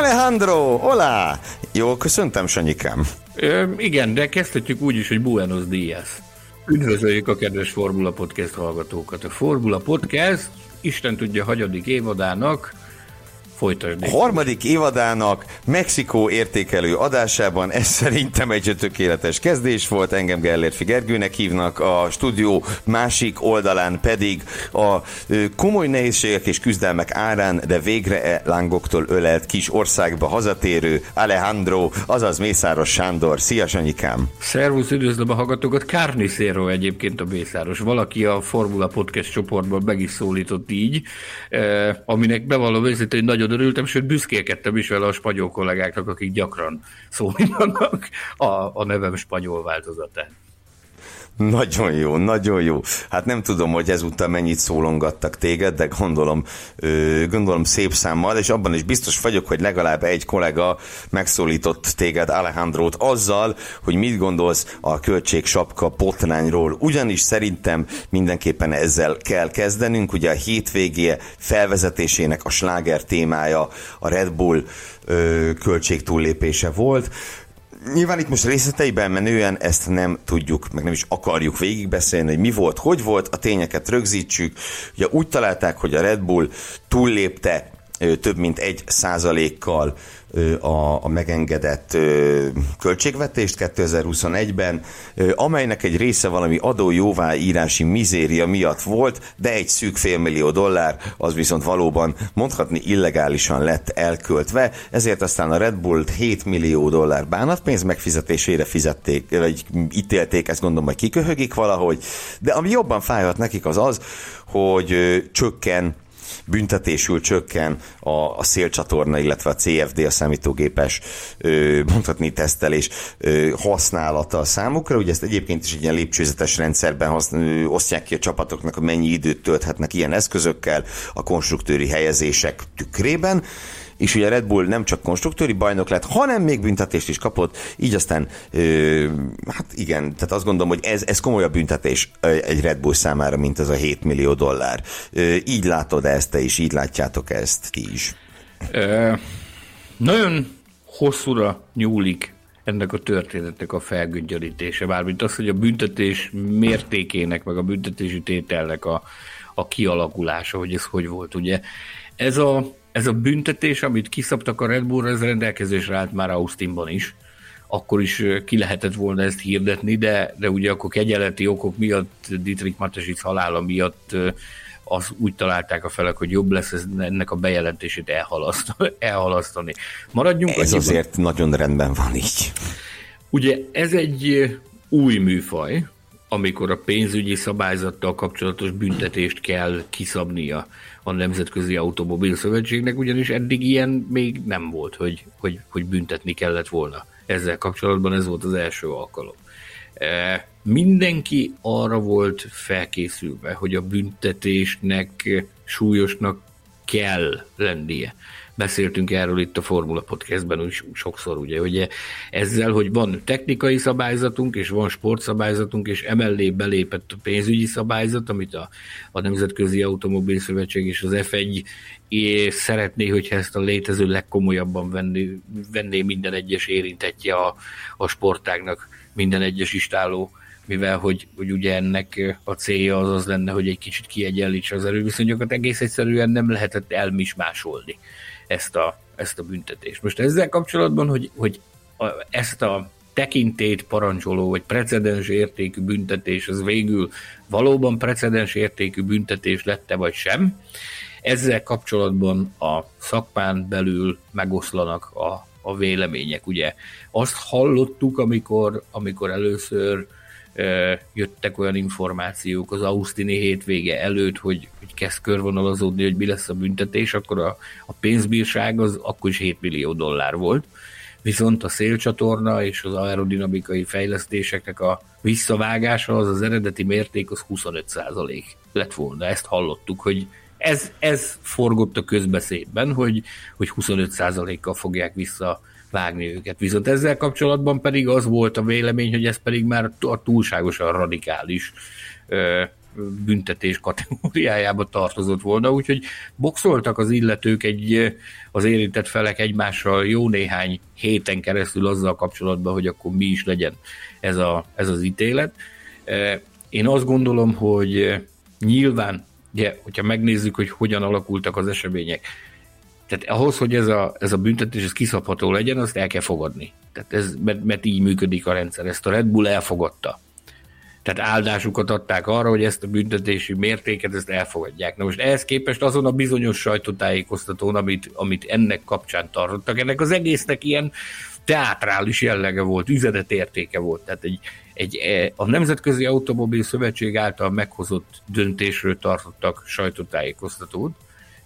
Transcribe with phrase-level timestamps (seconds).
[0.00, 1.38] Alejandro, hola!
[1.72, 3.06] Jól köszöntem, Sanyikám.
[3.34, 6.08] Ö, igen, de kezdhetjük úgy is, hogy Buenos Dias.
[6.66, 9.24] Üdvözöljük a kedves Formula Podcast hallgatókat.
[9.24, 10.48] A Formula Podcast,
[10.80, 12.72] Isten tudja, hagyadik évadának
[13.60, 14.02] Folytasd.
[14.02, 21.32] A harmadik évadának Mexikó értékelő adásában ez szerintem egy tökéletes kezdés volt, engem Gellért Figergőnek
[21.32, 24.42] hívnak, a stúdió másik oldalán pedig
[24.72, 24.96] a
[25.56, 32.38] komoly nehézségek és küzdelmek árán, de végre e lángoktól ölelt kis országba hazatérő Alejandro, azaz
[32.38, 33.40] Mészáros Sándor.
[33.40, 34.28] Szia, Sanyikám!
[34.38, 35.82] Szervusz, üdvözlöm a hallgatókat!
[35.82, 37.78] Carnicero egyébként a Mészáros.
[37.78, 41.02] Valaki a Formula Podcast csoportban meg is szólított így,
[41.48, 46.32] eh, aminek bevallom őszintén, hogy nagyon örültem, sőt büszkélkedtem is vele a spanyol kollégáknak, akik
[46.32, 50.28] gyakran szólítanak a, a nevem spanyol változatán.
[51.40, 52.80] Nagyon jó, nagyon jó.
[53.10, 56.44] Hát nem tudom, hogy ezúttal mennyit szólongattak téged, de gondolom,
[57.30, 60.78] gondolom szép számmal, és abban is biztos vagyok, hogy legalább egy kollega
[61.10, 66.76] megszólított téged, Alejandrót, azzal, hogy mit gondolsz a költségsapka potrányról.
[66.78, 70.12] Ugyanis szerintem mindenképpen ezzel kell kezdenünk.
[70.12, 73.68] Ugye a hétvégé felvezetésének a sláger témája
[73.98, 74.62] a Red Bull
[75.58, 77.10] költségtúllépése volt
[77.94, 82.50] nyilván itt most részleteiben menően ezt nem tudjuk, meg nem is akarjuk végigbeszélni, hogy mi
[82.50, 84.56] volt, hogy volt, a tényeket rögzítsük.
[84.96, 86.48] Ugye úgy találták, hogy a Red Bull
[86.88, 87.70] túllépte
[88.20, 89.96] több mint egy százalékkal
[90.60, 91.96] a, a megengedett
[92.78, 94.82] költségvetést 2021-ben,
[95.34, 101.34] amelynek egy része valami adó jóváírási mizéria miatt volt, de egy szűk félmillió dollár az
[101.34, 107.82] viszont valóban mondhatni illegálisan lett elköltve, ezért aztán a Red Bull 7 millió dollár bánatpénz
[107.82, 112.04] megfizetésére fizették, vagy ítélték, ezt gondolom, hogy kiköhögik valahogy,
[112.40, 114.00] de ami jobban fájhat nekik az az,
[114.46, 115.94] hogy csökken
[116.50, 121.00] büntetésül csökken a, a szélcsatorna, illetve a CFD, a számítógépes
[121.86, 122.88] mondhatni tesztelés
[123.56, 124.96] használata a számukra.
[124.96, 129.42] Ugye ezt egyébként is egy ilyen lépcsőzetes rendszerben használ, osztják ki a csapatoknak, mennyi időt
[129.42, 130.84] tölthetnek ilyen eszközökkel
[131.14, 133.42] a konstruktőri helyezések tükrében
[134.00, 137.94] és ugye Red Bull nem csak konstruktőri bajnok lett, hanem még büntetést is kapott, így
[137.94, 139.06] aztán, ö,
[139.46, 143.58] hát igen, tehát azt gondolom, hogy ez, ez komolyabb büntetés egy Red Bull számára, mint
[143.58, 144.82] ez a 7 millió dollár.
[145.12, 148.14] Ö, így látod ezt te is, így látjátok ezt ti is.
[148.70, 149.12] Ö,
[149.96, 150.46] nagyon
[150.84, 152.34] hosszúra nyúlik
[152.64, 158.84] ennek a történetnek a felgöngyörítése, mármint az, hogy a büntetés mértékének, meg a büntetési tételnek
[158.84, 159.02] a,
[159.54, 161.34] a kialakulása, hogy ez hogy volt.
[161.34, 161.60] Ugye
[162.16, 166.88] ez a ez a büntetés, amit kiszabtak a Red Bull, ez rendelkezésre állt már Austinban
[166.88, 167.14] is.
[167.66, 172.78] Akkor is ki lehetett volna ezt hirdetni, de, de ugye akkor kegyeleti okok miatt, Dietrich
[172.78, 174.16] Matesic halála miatt
[174.84, 178.08] az úgy találták a felek, hogy jobb lesz ez, ennek a bejelentését
[178.98, 179.72] elhalasztani.
[180.12, 180.80] Maradjunk Ez annyiban.
[180.80, 182.52] azért nagyon rendben van így.
[183.30, 184.54] Ugye ez egy
[184.88, 185.84] új műfaj,
[186.28, 190.66] amikor a pénzügyi szabályzattal kapcsolatos büntetést kell kiszabnia
[191.02, 196.68] a Nemzetközi Automobil Szövetségnek, ugyanis eddig ilyen még nem volt, hogy, hogy, hogy büntetni kellett
[196.68, 197.06] volna.
[197.26, 199.34] Ezzel kapcsolatban ez volt az első alkalom.
[199.94, 206.40] E, mindenki arra volt felkészülve, hogy a büntetésnek súlyosnak
[206.84, 208.14] kell lennie
[208.60, 211.88] beszéltünk erről itt a Formula Podcastben is sokszor, ugye, hogy
[212.30, 218.54] ezzel, hogy van technikai szabályzatunk, és van sportszabályzatunk, és emellé belépett a pénzügyi szabályzat, amit
[218.54, 218.68] a,
[219.12, 221.64] a Nemzetközi Automobil Szövetség és az F1
[222.08, 225.40] és szeretné, hogyha ezt a létező legkomolyabban venni,
[225.72, 227.54] venné minden egyes érintettje a,
[227.96, 230.30] a sportágnak, minden egyes istáló
[230.66, 234.84] mivel hogy, hogy ugye ennek a célja az az lenne, hogy egy kicsit kiegyenlítse az
[234.84, 237.98] erőviszonyokat, egész egyszerűen nem lehetett elmismásolni
[238.50, 240.02] ezt a, ezt a büntetést.
[240.02, 241.60] Most ezzel kapcsolatban, hogy, hogy
[241.96, 247.10] a, ezt a tekintét parancsoló, vagy precedens értékű büntetés, az végül
[247.48, 250.60] valóban precedens értékű büntetés lette, vagy sem.
[251.22, 256.46] Ezzel kapcsolatban a szakmán belül megoszlanak a, a vélemények.
[256.46, 256.74] Ugye
[257.10, 260.06] azt hallottuk, amikor, amikor először
[261.12, 266.54] jöttek olyan információk az Ausztini hétvége előtt, hogy, hogy kezd körvonalazódni, hogy mi lesz a
[266.54, 267.56] büntetés, akkor a,
[267.86, 270.64] a pénzbírság az akkor is 7 millió dollár volt.
[271.22, 277.88] Viszont a szélcsatorna és az aerodinamikai fejlesztéseknek a visszavágása az az eredeti mérték az 25
[277.88, 279.26] százalék lett volna.
[279.26, 280.26] Ezt hallottuk, hogy
[280.56, 283.22] ez, ez forgott a közbeszédben, hogy,
[283.56, 285.60] hogy 25 százalékkal fogják vissza
[285.90, 286.58] vágni őket.
[286.58, 291.72] Viszont ezzel kapcsolatban pedig az volt a vélemény, hogy ez pedig már a túlságosan radikális
[293.24, 296.02] büntetés kategóriájába tartozott volna, úgyhogy
[296.36, 298.16] boxoltak az illetők egy,
[298.50, 303.72] az érintett felek egymással jó néhány héten keresztül azzal kapcsolatban, hogy akkor mi is legyen
[304.20, 305.54] ez, a, ez az ítélet.
[306.68, 308.22] Én azt gondolom, hogy
[308.58, 312.26] nyilván, ugye, hogyha megnézzük, hogy hogyan alakultak az események,
[313.10, 316.72] tehát ahhoz, hogy ez a, ez a büntetés ez kiszabható legyen, azt el kell fogadni.
[316.92, 318.86] Tehát ez, mert, mert így működik a rendszer.
[318.86, 320.20] Ezt a Red Bull elfogadta.
[321.02, 324.96] Tehát áldásukat adták arra, hogy ezt a büntetési mértéket ezt elfogadják.
[324.96, 330.10] Na most ehhez képest azon a bizonyos sajtótájékoztatón, amit, amit ennek kapcsán tartottak, ennek az
[330.10, 330.92] egésznek ilyen
[331.44, 334.02] teátrális jellege volt, üzenetértéke volt.
[334.02, 334.38] Tehát egy,
[334.74, 340.92] egy, e, a Nemzetközi Automobil Szövetség által meghozott döntésről tartottak sajtótájékoztatót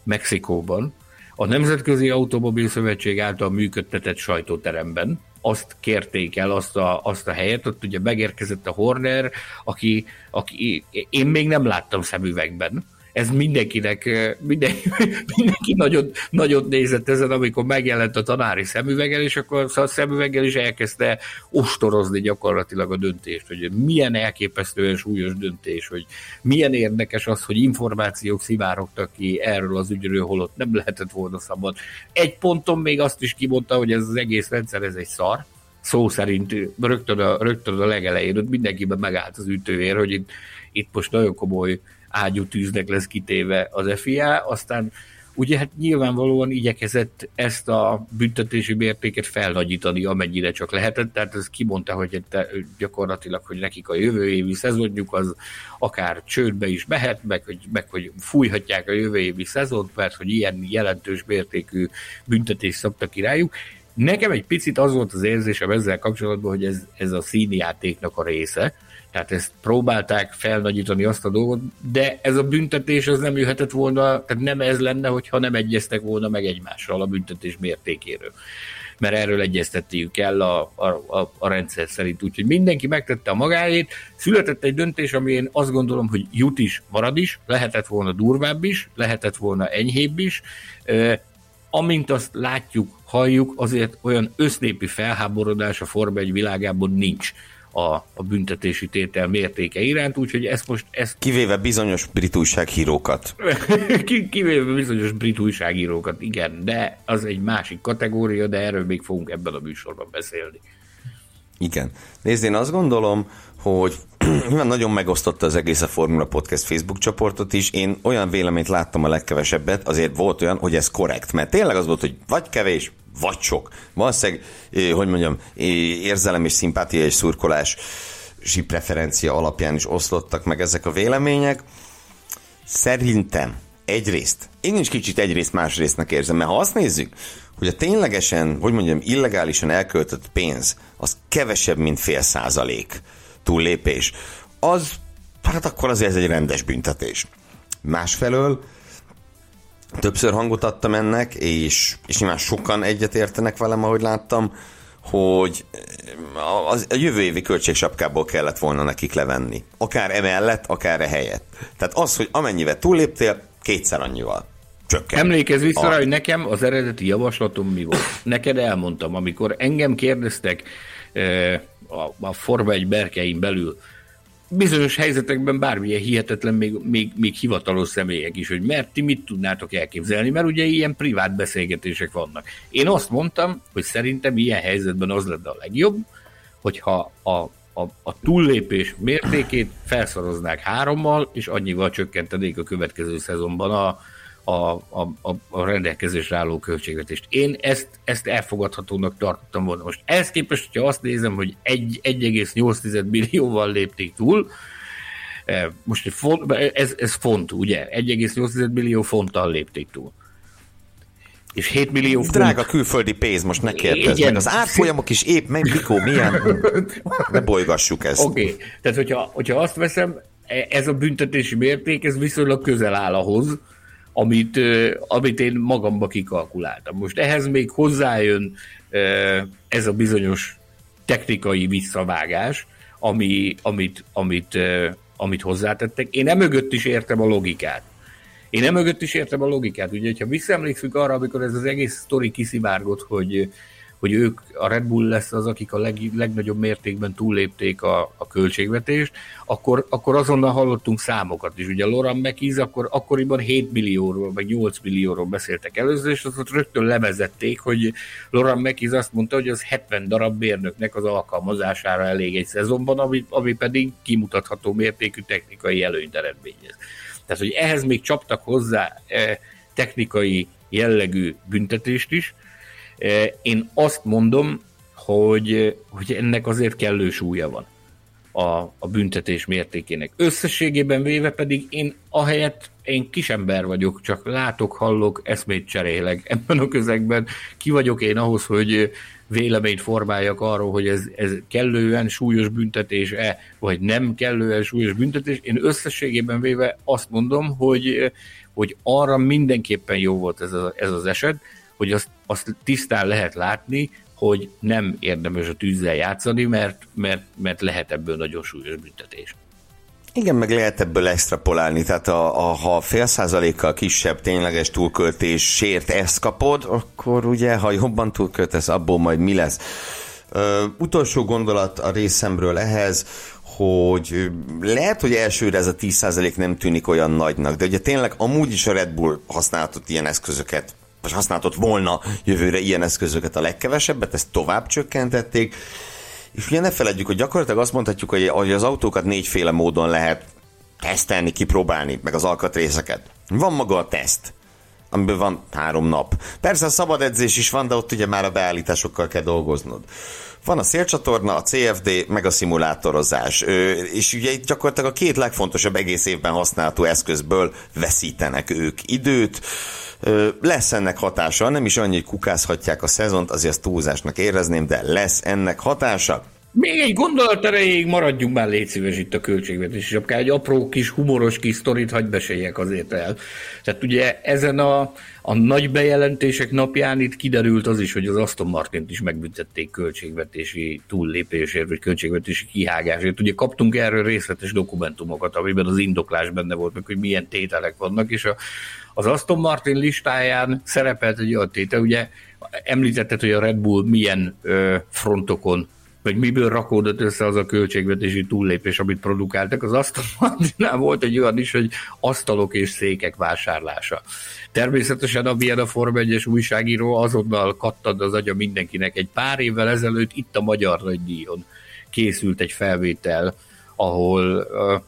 [0.02, 0.94] Mexikóban,
[1.36, 7.66] a Nemzetközi Automobil Szövetség által működtetett sajtóteremben, azt kérték el, azt a, azt a helyet,
[7.66, 9.30] ott ugye megérkezett a Horner,
[9.64, 12.84] aki, aki én még nem láttam szemüvegben,
[13.14, 14.04] ez mindenkinek,
[14.52, 14.92] mindenki,
[15.36, 20.54] mindenki nagyon, nagyon nézett ezen, amikor megjelent a tanári szemüveggel, és akkor a szemüveggel is
[20.54, 21.18] elkezdte
[21.50, 26.06] ostorozni gyakorlatilag a döntést, hogy milyen elképesztően súlyos döntés, hogy
[26.42, 31.76] milyen érdekes az, hogy információk szivárogtak ki erről az ügyről, holott nem lehetett volna szabad.
[32.12, 35.44] Egy ponton még azt is kimondta, hogy ez az egész rendszer, ez egy szar,
[35.80, 40.30] szó szerint rögtön a, rögtön a legelején, ott mindenkiben megállt az ütővér, hogy itt,
[40.72, 41.80] itt most nagyon komoly
[42.14, 44.92] ágyú tűznek lesz kitéve az FIA, aztán
[45.34, 51.94] ugye hát nyilvánvalóan igyekezett ezt a büntetési mértéket felnagyítani, amennyire csak lehetett, tehát ez kimondta,
[51.94, 52.22] hogy
[52.78, 55.34] gyakorlatilag, hogy nekik a jövő évi szezonjuk az
[55.78, 60.28] akár csődbe is mehet, meg hogy, meg hogy fújhatják a jövő évi szezont, mert hogy
[60.28, 61.88] ilyen jelentős mértékű
[62.24, 63.54] büntetést szabtak királyuk.
[63.94, 68.24] Nekem egy picit az volt az érzésem ezzel kapcsolatban, hogy ez, ez a színjátéknak a
[68.24, 68.74] része,
[69.14, 71.60] tehát ezt próbálták felnagyítani azt a dolgot,
[71.92, 76.00] de ez a büntetés az nem jöhetett volna, tehát nem ez lenne, hogyha nem egyeztek
[76.00, 78.32] volna meg egymással a büntetés mértékéről.
[78.98, 80.86] Mert erről egyeztetniük kell a, a,
[81.18, 82.22] a, a rendszer szerint.
[82.22, 86.82] Úgyhogy mindenki megtette a magáét, született egy döntés, ami én azt gondolom, hogy jut is,
[86.88, 90.42] marad is, lehetett volna durvább is, lehetett volna enyhébb is,
[91.70, 97.32] amint azt látjuk, halljuk, azért olyan össznépi felháborodás a Forma egy világában nincs
[97.74, 100.86] a, a büntetési tétel mértéke iránt, úgyhogy ezt most...
[100.90, 101.16] Ezt...
[101.18, 103.34] Kivéve bizonyos brit újságírókat.
[104.30, 109.54] Kivéve bizonyos brit újságírókat, igen, de az egy másik kategória, de erről még fogunk ebben
[109.54, 110.60] a műsorban beszélni.
[111.58, 111.90] Igen.
[112.22, 113.26] Nézd, én azt gondolom,
[113.62, 113.96] hogy
[114.48, 117.70] nyilván nagyon megosztotta az egész a Formula Podcast Facebook csoportot is.
[117.70, 121.86] Én olyan véleményt láttam a legkevesebbet, azért volt olyan, hogy ez korrekt, mert tényleg az
[121.86, 123.68] volt, hogy vagy kevés, vagy sok.
[123.94, 124.42] Valószínűleg,
[124.92, 127.76] hogy mondjam, érzelem és szimpátia és szurkolás
[128.66, 131.62] preferencia alapján is oszlottak meg ezek a vélemények.
[132.64, 137.14] Szerintem egyrészt, én is kicsit egyrészt másrésztnek érzem, mert ha azt nézzük,
[137.58, 143.02] hogy a ténylegesen, hogy mondjam, illegálisan elköltött pénz, az kevesebb, mint fél százalék
[143.42, 144.12] túllépés,
[144.60, 144.92] az,
[145.42, 147.26] hát akkor azért ez egy rendes büntetés.
[147.80, 148.62] Másfelől
[150.00, 154.52] többször hangot adtam ennek, és, és nyilván sokan egyetértenek velem, ahogy láttam,
[155.02, 155.64] hogy
[156.34, 159.64] a, a jövő évi költségsapkából kellett volna nekik levenni.
[159.78, 161.44] Akár emellett, akár e helyett.
[161.78, 164.46] Tehát az, hogy amennyivel túlléptél, kétszer annyival.
[164.86, 165.18] Csökken.
[165.18, 165.90] Emlékezz vissza a...
[165.90, 168.00] rá, hogy nekem az eredeti javaslatom mi volt.
[168.22, 170.62] Neked elmondtam, amikor engem kérdeztek
[171.12, 173.78] eh, a, a Forma egy berkein belül,
[174.48, 179.74] bizonyos helyzetekben bármilyen hihetetlen, még, még, még hivatalos személyek is, hogy mert ti mit tudnátok
[179.74, 182.46] elképzelni, mert ugye ilyen privát beszélgetések vannak.
[182.68, 185.96] Én azt mondtam, hogy szerintem ilyen helyzetben az lenne a legjobb,
[186.60, 187.44] hogyha a,
[187.74, 194.00] a, a túllépés mértékét felszoroznák hárommal, és annyival csökkentenék a következő szezonban a,
[194.44, 194.72] a,
[195.22, 197.26] a, a rendelkezésre álló költségvetést.
[197.28, 199.82] Én ezt, ezt elfogadhatónak tartottam volna.
[199.82, 204.50] Most ehhez képest, hogyha azt nézem, hogy 1,8 millióval lépték túl,
[205.44, 207.88] eh, most font, ez, ez font, ugye?
[207.90, 210.12] 1,8 millió fonttal lépték túl.
[211.54, 212.32] És 7 millió font.
[212.32, 214.36] Drága külföldi pénz, most ne kérdezz meg.
[214.36, 216.42] Az árfolyamok is épp, meg mikor, milyen.
[217.32, 218.24] Ne bolygassuk ezt.
[218.24, 218.56] Oké, okay.
[218.82, 223.58] tehát hogyha, hogyha azt veszem, e, ez a büntetési mérték, ez viszonylag közel áll ahhoz,
[224.12, 224.60] amit,
[225.08, 226.96] amit én magamba kikalkuláltam.
[226.96, 228.56] Most ehhez még hozzájön
[229.68, 230.56] ez a bizonyos
[231.04, 232.66] technikai visszavágás,
[232.98, 234.58] ami, amit, amit,
[235.16, 236.08] amit hozzátettek.
[236.10, 237.82] Én emögött is értem a logikát.
[238.54, 239.92] Én emögött is értem a logikát.
[239.92, 243.52] Ugye, ha visszaemlékszünk arra, amikor ez az egész sztori kiszivárgott, hogy,
[243.98, 248.26] hogy ők, a Red Bull lesz az, akik a leg, legnagyobb mértékben túllépték a, a
[248.26, 249.12] költségvetést,
[249.44, 251.66] akkor, akkor azonnal hallottunk számokat is.
[251.66, 256.84] Ugye Loran McKees akkor, akkoriban 7 millióról, vagy 8 millióról beszéltek először, és azt rögtön
[256.84, 257.92] levezették, hogy
[258.30, 263.24] Loran McKees azt mondta, hogy az 70 darab bérnöknek az alkalmazására elég egy szezonban, ami,
[263.28, 266.76] ami pedig kimutatható mértékű technikai előnyt eredményez.
[267.26, 269.36] Tehát, hogy ehhez még csaptak hozzá eh,
[269.74, 272.34] technikai jellegű büntetést is,
[273.42, 274.60] én azt mondom,
[274.94, 277.66] hogy, hogy ennek azért kellő súlya van
[278.32, 280.12] a, a büntetés mértékének.
[280.16, 286.68] Összességében véve pedig én ahelyett én kisember vagyok, csak látok, hallok, eszmét cserélek ebben a
[286.68, 287.26] közegben.
[287.56, 288.92] Ki vagyok én ahhoz, hogy
[289.34, 295.38] véleményt formáljak arról, hogy ez, ez kellően súlyos büntetés-e, vagy nem kellően súlyos büntetés.
[295.42, 298.12] Én összességében véve azt mondom, hogy,
[298.52, 301.36] hogy arra mindenképpen jó volt ez, a, ez az eset,
[301.76, 307.60] hogy azt, azt tisztán lehet látni, hogy nem érdemes a tűzzel játszani, mert, mert, mert
[307.60, 309.34] lehet ebből nagyon súlyos büntetés.
[310.16, 315.90] Igen, meg lehet ebből extrapolálni, tehát a, a, ha fél százalékkal kisebb tényleges túlköltés sért
[315.90, 319.58] ezt kapod, akkor ugye, ha jobban túlköltesz, abból majd mi lesz.
[320.30, 323.06] Ö, utolsó gondolat a részemről ehhez,
[323.42, 324.30] hogy
[324.60, 328.66] lehet, hogy elsőre ez a 10% nem tűnik olyan nagynak, de ugye tényleg amúgy is
[328.66, 334.28] a Red Bull használhatott ilyen eszközöket vagy használhatott volna jövőre ilyen eszközöket a legkevesebbet, ezt
[334.32, 335.54] tovább csökkentették.
[336.34, 340.24] És ugye ne feledjük, hogy gyakorlatilag azt mondhatjuk, hogy az autókat négyféle módon lehet
[340.80, 343.10] tesztelni, kipróbálni, meg az alkatrészeket.
[343.28, 344.32] Van maga a teszt,
[344.90, 346.22] amiben van három nap.
[346.40, 349.80] Persze a szabad edzés is van, de ott ugye már a beállításokkal kell dolgoznod.
[350.44, 353.44] Van a szélcsatorna, a CFD, meg a szimulátorozás.
[353.92, 359.40] És ugye itt gyakorlatilag a két legfontosabb egész évben használható eszközből veszítenek ők időt.
[360.40, 365.20] Lesz ennek hatása, nem is annyi, hogy kukázhatják a szezont, azért túlzásnak érezném, de lesz
[365.24, 366.24] ennek hatása.
[366.50, 370.68] Még egy gondolat erejéig maradjunk már légy szíves itt a költségvetés, és akár egy apró
[370.68, 373.16] kis humoros kis sztorit hagyd beséljek azért el.
[373.62, 374.92] Tehát ugye ezen a,
[375.26, 380.80] a nagy bejelentések napján itt kiderült az is, hogy az Aston Martint is megbüntették költségvetési
[380.86, 383.20] túllépésért, vagy költségvetési kihágásért.
[383.20, 388.10] Ugye kaptunk erről részletes dokumentumokat, amiben az indoklás benne volt, meg hogy milyen tételek vannak,
[388.10, 388.36] és a,
[388.94, 392.08] az Aston Martin listáján szerepelt egy olyan tétel, ugye
[392.64, 395.68] említetted, hogy a Red Bull milyen ö, frontokon
[396.04, 399.62] vagy miből rakódott össze az a költségvetési túllépés, amit produkáltak.
[399.62, 404.02] Az asztalnál volt egy olyan is, hogy asztalok és székek vásárlása.
[404.54, 408.96] Természetesen, amilyen a Form 1 újságíró, azonnal kattad az agya mindenkinek.
[408.96, 411.44] Egy pár évvel ezelőtt itt a Magyar Nagydíjon
[411.90, 413.34] készült egy felvétel,
[413.76, 414.38] ahol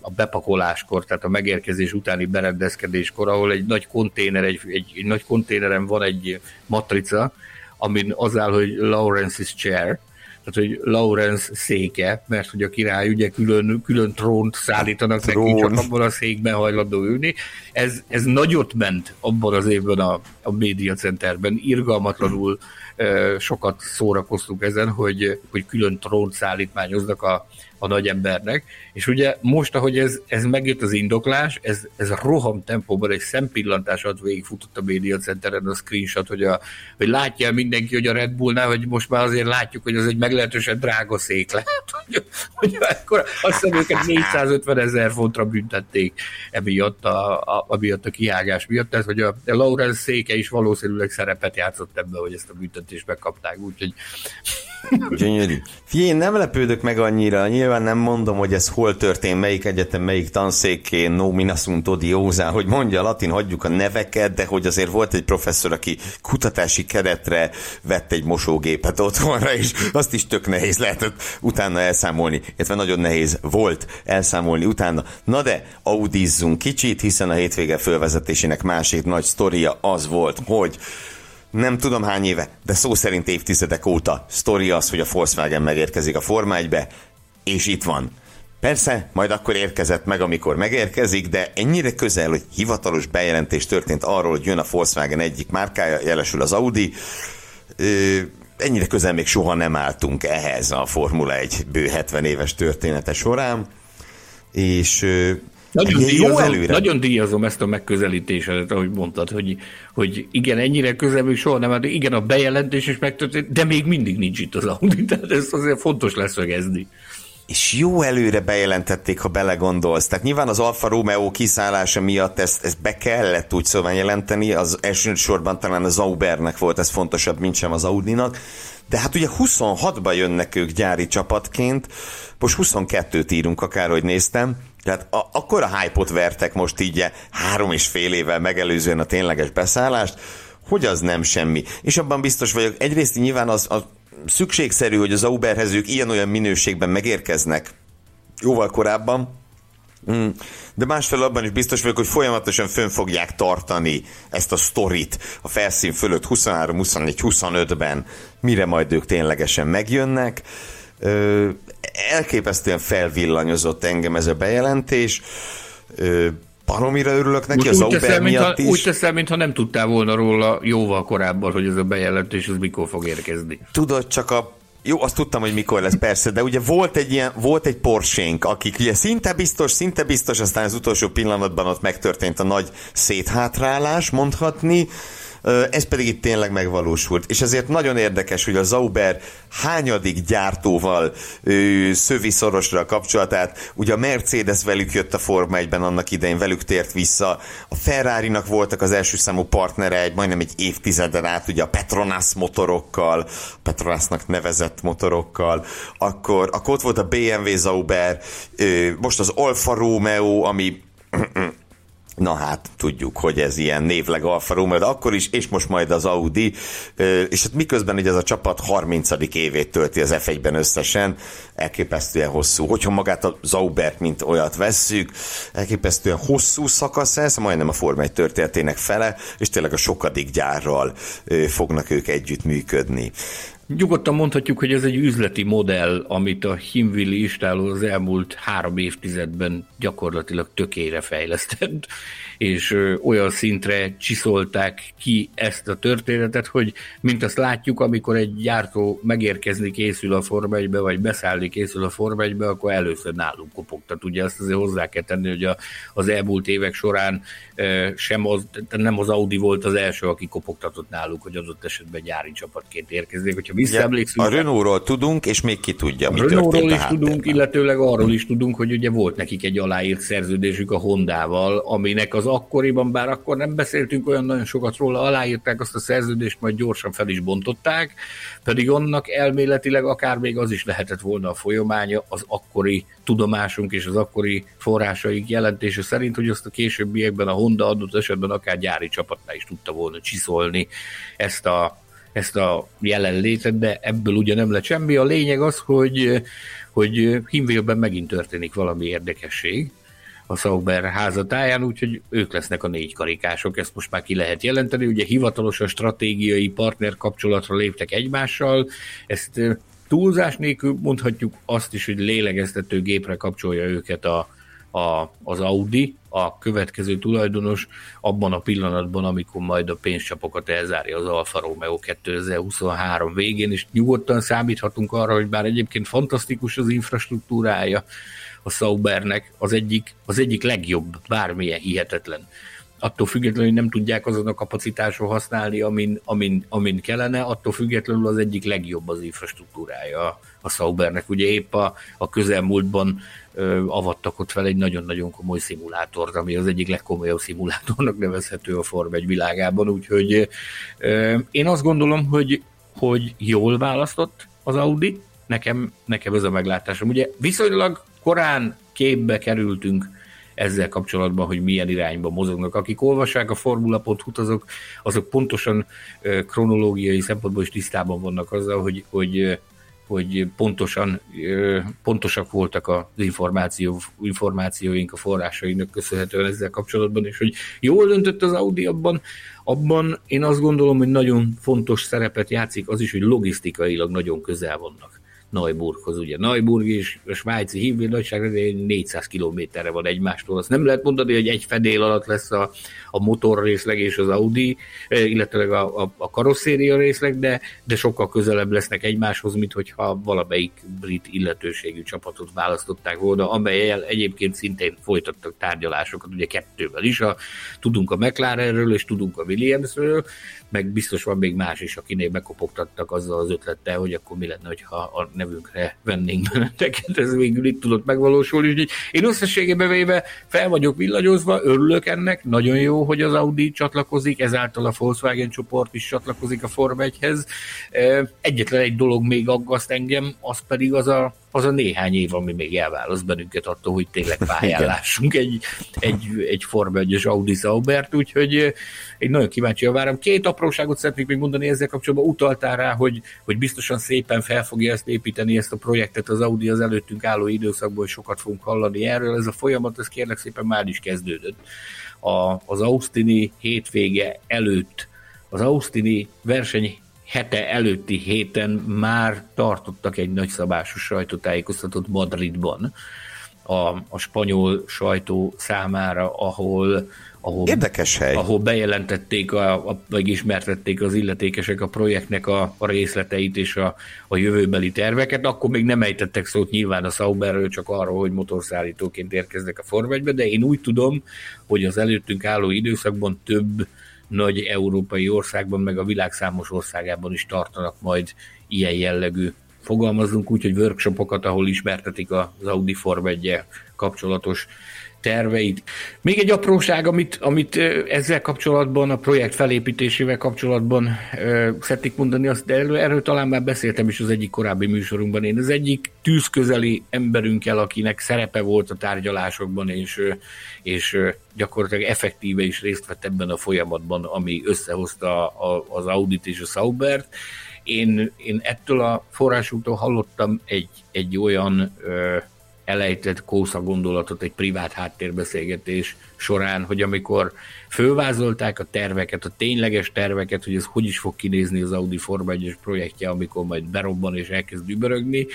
[0.00, 5.24] a bepakoláskor, tehát a megérkezés utáni berendezkedéskor, ahol egy nagy konténer, egy, egy, egy nagy
[5.24, 7.32] konténeren van egy matrica,
[7.76, 9.98] amin az áll, hogy Lawrence's chair,
[10.46, 15.44] tehát hogy Lawrence széke, mert hogy a király ugye külön, külön trónt szállítanak Trón.
[15.44, 17.34] neki, csak abban a székben hajlandó ülni.
[17.72, 22.58] Ez, ez nagyot ment abban az évben a, a média centerben, irgalmatlanul
[23.38, 27.46] sokat szórakoztunk ezen, hogy, hogy külön trónt szállítmányoznak a,
[27.78, 28.64] a nagy embernek.
[28.92, 34.04] És ugye most, ahogy ez, ez megjött az indoklás, ez, ez roham tempóban egy szempillantás
[34.04, 36.60] ad végigfutott a média centeren a screenshot, hogy, a,
[36.96, 40.16] hogy látja mindenki, hogy a Red Bullnál, hogy most már azért látjuk, hogy az egy
[40.16, 47.04] meglehetősen drága szék lehet, hogy, hogy akkor azt hiszem őket 450 ezer fontra büntették emiatt
[47.04, 51.56] a, a, amiatt a kiágás miatt, tehát hogy a, a Lawrence széke is valószínűleg szerepet
[51.56, 53.94] játszott ebben, hogy ezt a büntetést megkapták, úgyhogy
[55.16, 55.62] Gyönyörű.
[55.84, 60.02] Figyelj, én nem lepődök meg annyira, nyilván nem mondom, hogy ez hol történt, melyik egyetem,
[60.02, 65.14] melyik tanszékén, no minasunt odiózá, hogy mondja latin, hagyjuk a neveket, de hogy azért volt
[65.14, 67.50] egy professzor, aki kutatási keretre
[67.82, 73.38] vett egy mosógépet otthonra, és azt is tök nehéz lehetett utána elszámolni, illetve nagyon nehéz
[73.42, 75.04] volt elszámolni utána.
[75.24, 80.78] Na de, audizzunk kicsit, hiszen a hétvége fölvezetésének másik nagy sztoria az volt, hogy
[81.56, 86.16] nem tudom hány éve, de szó szerint évtizedek óta sztori az, hogy a Volkswagen megérkezik
[86.16, 86.88] a Forma 1-be,
[87.44, 88.10] és itt van.
[88.60, 94.30] Persze, majd akkor érkezett meg, amikor megérkezik, de ennyire közel, hogy hivatalos bejelentés történt arról,
[94.30, 96.92] hogy jön a Volkswagen egyik márkája, jelesül az Audi.
[97.76, 98.18] Ö,
[98.56, 103.66] ennyire közel még soha nem álltunk ehhez a Formula 1 bő 70 éves története során,
[104.52, 105.06] és
[105.72, 106.72] nagyon díjazom, jó előre.
[106.72, 109.56] nagyon díjazom ezt a megközelítésedet, ahogy mondtad, hogy,
[109.94, 113.84] hogy igen, ennyire közel még soha nem, de igen, a bejelentés is megtörtént, de még
[113.84, 116.86] mindig nincs itt az Audi, tehát ezt azért fontos leszögezni
[117.46, 120.06] és jó előre bejelentették, ha belegondolsz.
[120.06, 124.78] Tehát nyilván az Alfa Romeo kiszállása miatt ezt, ezt be kellett úgy szóval jelenteni, az
[124.80, 128.40] elsősorban talán az Aubernek volt ez fontosabb, mint sem az Audinak,
[128.88, 131.86] de hát ugye 26-ba jönnek ők gyári csapatként,
[132.38, 137.86] most 22-t írunk, akárhogy néztem, tehát a, akkor a hype-ot vertek most így három és
[137.86, 140.20] fél évvel megelőzően a tényleges beszállást,
[140.68, 141.64] hogy az nem semmi.
[141.82, 143.84] És abban biztos vagyok, egyrészt nyilván az, az
[144.26, 147.70] szükségszerű, hogy az Uberhez ők ilyen-olyan minőségben megérkeznek
[148.40, 149.38] jóval korábban,
[150.12, 150.28] mm.
[150.74, 155.48] de másfelől abban is biztos vagyok, hogy folyamatosan fönn fogják tartani ezt a sztorit a
[155.48, 158.06] felszín fölött 23, 24, 25-ben,
[158.40, 160.42] mire majd ők ténylegesen megjönnek.
[162.10, 165.22] Elképesztően felvillanyozott engem ez a bejelentés.
[165.94, 166.28] Ö,
[166.66, 168.68] baromira örülök neki, Most az Uber teszel, miatt mintha, is.
[168.68, 172.88] Úgy teszel, mintha nem tudtál volna róla jóval korábban, hogy ez a bejelentés, az mikor
[172.88, 173.60] fog érkezni.
[173.72, 174.54] Tudod, csak a
[174.86, 178.44] jó, azt tudtam, hogy mikor lesz, persze, de ugye volt egy ilyen, volt egy porsénk,
[178.44, 184.10] akik ugye szinte biztos, szinte biztos, aztán az utolsó pillanatban ott megtörtént a nagy széthátrálás,
[184.10, 184.88] mondhatni,
[185.70, 187.24] ez pedig itt tényleg megvalósult.
[187.30, 191.12] És ezért nagyon érdekes, hogy a Zauber hányadik gyártóval
[191.42, 193.72] ö, szövi szorosra a kapcsolatát.
[193.74, 197.38] Ugye a Mercedes velük jött a Forma 1-ben annak idején, velük tért vissza.
[197.68, 202.34] A Ferrari-nak voltak az első számú partnere egy majdnem egy évtizeden át, ugye a Petronas
[202.34, 203.28] motorokkal,
[203.62, 205.64] Petronasnak nevezett motorokkal.
[205.98, 208.20] Akkor, akkor ott volt a BMW Zauber,
[209.00, 210.82] most az Alfa Romeo, ami
[212.16, 215.90] Na hát, tudjuk, hogy ez ilyen névleg Alfa Romeo, de akkor is, és most majd
[215.90, 216.52] az Audi,
[217.28, 219.10] és hát miközben hogy ez a csapat 30.
[219.32, 221.16] évét tölti az F1-ben összesen,
[221.54, 222.66] elképesztően hosszú.
[222.66, 225.10] Hogyha magát a Zaubert, mint olyat vesszük,
[225.52, 230.92] elképesztően hosszú szakasz ez, majdnem a Forma 1 történetének fele, és tényleg a sokadik gyárral
[231.48, 233.12] fognak ők együtt működni.
[233.66, 239.66] Nyugodtan mondhatjuk, hogy ez egy üzleti modell, amit a Himvili istáló az elmúlt három évtizedben
[239.78, 241.86] gyakorlatilag tökére fejlesztett
[242.38, 249.00] és olyan szintre csiszolták ki ezt a történetet, hogy mint azt látjuk, amikor egy gyártó
[249.02, 254.04] megérkezni készül a Forma 1 vagy beszállni készül a Forma 1 akkor először nálunk kopogtat.
[254.04, 255.56] Ugye azt azért hozzá kell tenni, hogy a,
[255.94, 257.22] az elmúlt évek során
[257.94, 262.32] sem az, nem az Audi volt az első, aki kopogtatott náluk, hogy adott esetben gyári
[262.32, 263.34] csapatként érkezik.
[263.34, 264.26] Hogyha visszaemlékszünk...
[264.26, 268.56] A Renault-ról tudunk, és még ki tudja, mi Renault-ról is tudunk, illetőleg arról is tudunk,
[268.56, 273.36] hogy ugye volt nekik egy aláírt szerződésük a Hondával, aminek az az akkoriban, bár akkor
[273.36, 277.94] nem beszéltünk olyan nagyon sokat róla, aláírták azt a szerződést, majd gyorsan fel is bontották,
[278.44, 283.86] pedig annak elméletileg akár még az is lehetett volna a folyamánya az akkori tudomásunk és
[283.86, 288.88] az akkori forrásaik jelentése szerint, hogy azt a későbbiekben a Honda adott esetben akár gyári
[288.88, 290.68] csapatnál is tudta volna csiszolni
[291.16, 291.78] ezt a,
[292.12, 294.96] ezt a jelenlétet, de ebből ugye nem lett semmi.
[294.96, 296.22] A lényeg az, hogy,
[296.70, 299.70] hogy Himvélben megint történik valami érdekesség,
[300.26, 304.86] a Sauber házatáján, úgyhogy ők lesznek a négy karikások, ezt most már ki lehet jelenteni.
[304.86, 308.68] Ugye hivatalosan stratégiai partner kapcsolatra léptek egymással,
[309.06, 309.40] ezt
[309.88, 314.28] túlzás nélkül mondhatjuk azt is, hogy lélegeztető gépre kapcsolja őket a,
[314.70, 317.68] a, az Audi, a következő tulajdonos
[318.00, 324.20] abban a pillanatban, amikor majd a pénzcsapokat elzárja az Alfa Romeo 2023 végén, és nyugodtan
[324.20, 327.84] számíthatunk arra, hogy bár egyébként fantasztikus az infrastruktúrája,
[328.46, 332.28] a Saubernek az egyik, az egyik legjobb, bármilyen hihetetlen.
[332.78, 338.06] Attól függetlenül, hogy nem tudják azon a kapacitáson használni, amin, amin, amin kellene, attól függetlenül
[338.06, 341.08] az egyik legjobb az infrastruktúrája a Saubernek.
[341.08, 343.00] Ugye épp a, a közelmúltban
[343.34, 348.62] ö, avattak ott fel egy nagyon-nagyon komoly szimulátort, ami az egyik legkomolyabb szimulátornak nevezhető a
[348.62, 350.28] Form 1 világában, úgyhogy
[350.78, 352.42] ö, én azt gondolom, hogy,
[352.76, 356.88] hogy jól választott az Audi, nekem, nekem ez a meglátásom.
[356.88, 359.88] Ugye viszonylag korán képbe kerültünk
[360.34, 362.54] ezzel kapcsolatban, hogy milyen irányba mozognak.
[362.54, 364.44] Akik olvassák a formula.hu-t, azok,
[364.82, 365.66] azok pontosan
[366.26, 369.38] kronológiai szempontból is tisztában vannak azzal, hogy, hogy
[369.86, 371.00] hogy pontosan,
[371.82, 378.32] pontosak voltak az információ, információink a forrásainak köszönhetően ezzel kapcsolatban, és hogy jól döntött az
[378.32, 379.00] Audi abban,
[379.44, 384.58] abban én azt gondolom, hogy nagyon fontos szerepet játszik az is, hogy logisztikailag nagyon közel
[384.58, 385.98] vannak Neuburghoz.
[385.98, 390.38] Ugye Neuburg és a svájci hívvéd nagyságra 400 kilométerre van egymástól.
[390.38, 392.50] Azt nem lehet mondani, hogy egy fedél alatt lesz a,
[392.90, 394.56] a motor részleg és az Audi,
[394.88, 400.00] eh, illetve a, a, a karosszéria részleg, de, de sokkal közelebb lesznek egymáshoz, mint hogyha
[400.04, 407.00] valamelyik brit illetőségű csapatot választották volna, amelyel egyébként szintén folytattak tárgyalásokat, ugye kettővel is.
[407.00, 407.16] A,
[407.60, 410.04] tudunk a McLarenről és tudunk a Williamsről,
[410.48, 414.54] meg biztos van még más is, akinél bekopogtattak azzal az ötlettel, hogy akkor mi lenne,
[414.62, 418.48] ha a nevünkre vennénk benneteket, ez végül itt tudott megvalósulni.
[418.48, 424.20] Úgyhogy én összességében véve fel vagyok villanyozva, örülök ennek, nagyon jó, hogy az Audi csatlakozik,
[424.20, 427.26] ezáltal a Volkswagen csoport is csatlakozik a Form 1-hez.
[428.20, 432.32] Egyetlen egy dolog még aggaszt engem, az pedig az a az a néhány év, ami
[432.32, 435.42] még elválaszt bennünket attól, hogy tényleg pályán lássunk egy,
[435.78, 438.32] egy, egy Forma 1 Audi Saubert, úgyhogy
[438.98, 439.98] én nagyon kíváncsi várom.
[439.98, 442.08] Két apróságot szeretnék még mondani ezzel kapcsolatban.
[442.08, 446.48] Utaltál rá, hogy, hogy biztosan szépen fel fogja ezt építeni, ezt a projektet az Audi
[446.48, 449.16] az előttünk álló időszakból, sokat fogunk hallani erről.
[449.16, 451.38] Ez a folyamat, ez kérlek szépen már is kezdődött.
[452.00, 454.88] A, az Austini hétvége előtt
[455.28, 462.72] az Austini verseny hete előtti héten már tartottak egy nagyszabású sajtótájékoztatót Madridban
[463.42, 466.88] a, a spanyol sajtó számára, ahol
[467.26, 468.14] ahol, Érdekes hely.
[468.14, 473.74] ahol bejelentették, a, a, vagy ismertették az illetékesek a projektnek a, a részleteit és a,
[474.08, 479.12] a jövőbeli terveket, akkor még nem ejtettek szót nyilván a Sauberről, csak arról, hogy motorszállítóként
[479.12, 481.02] érkeznek a Form de én úgy tudom,
[481.46, 483.66] hogy az előttünk álló időszakban több
[484.08, 488.14] nagy európai országban, meg a világ számos országában is tartanak majd
[488.48, 493.40] ilyen jellegű fogalmazunk úgy, hogy workshopokat, ahol ismertetik az Audi Form 1
[493.76, 494.46] kapcsolatos
[495.06, 495.62] terveit.
[496.00, 497.56] Még egy apróság, amit, amit
[497.88, 500.98] ezzel kapcsolatban, a projekt felépítésével kapcsolatban
[501.60, 505.24] szeretnék mondani, azt, de erről, talán már beszéltem is az egyik korábbi műsorunkban.
[505.24, 510.00] Én az egyik tűzközeli emberünkkel, akinek szerepe volt a tárgyalásokban, és,
[510.62, 510.98] és
[511.34, 515.28] gyakorlatilag effektíve is részt vett ebben a folyamatban, ami összehozta
[515.68, 517.14] az Audit és a Saubert.
[517.62, 522.16] Én, én ettől a forrásuktól hallottam egy, egy olyan ö,
[522.66, 527.32] elejtett kósza gondolatot egy privát háttérbeszélgetés során, hogy amikor
[527.68, 532.32] fölvázolták a terveket, a tényleges terveket, hogy ez hogy is fog kinézni az Audi Forma
[532.32, 535.26] 1 projektje, amikor majd berobban és elkezd dübörögni,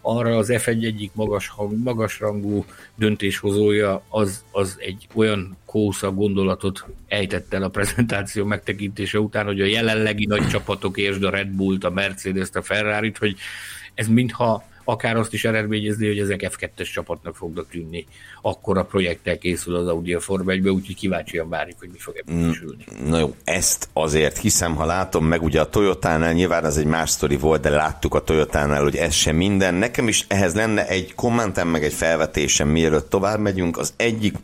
[0.00, 1.52] arra az F1 egyik magas,
[1.84, 9.60] magasrangú döntéshozója az, az egy olyan kósza gondolatot ejtett el a prezentáció megtekintése után, hogy
[9.60, 13.36] a jelenlegi nagy csapatok, és a Red Bullt, a Mercedes-t, a Ferrari-t, hogy
[13.94, 18.06] ez mintha akár azt is eredményezni, hogy ezek F2-es csapatnak fognak tűnni.
[18.42, 22.16] Akkor a projekttel készül az Audi a Forma 1 úgyhogy kíváncsian várjuk, hogy mi fog
[22.16, 22.84] ebből mm, kisülni.
[23.06, 27.10] Na jó, ezt azért hiszem, ha látom meg, ugye a Toyotánál nyilván az egy más
[27.10, 29.74] sztori volt, de láttuk a Toyotánál, hogy ez sem minden.
[29.74, 33.78] Nekem is ehhez lenne egy kommentem, meg egy felvetésem, mielőtt tovább megyünk.
[33.78, 34.34] Az egyik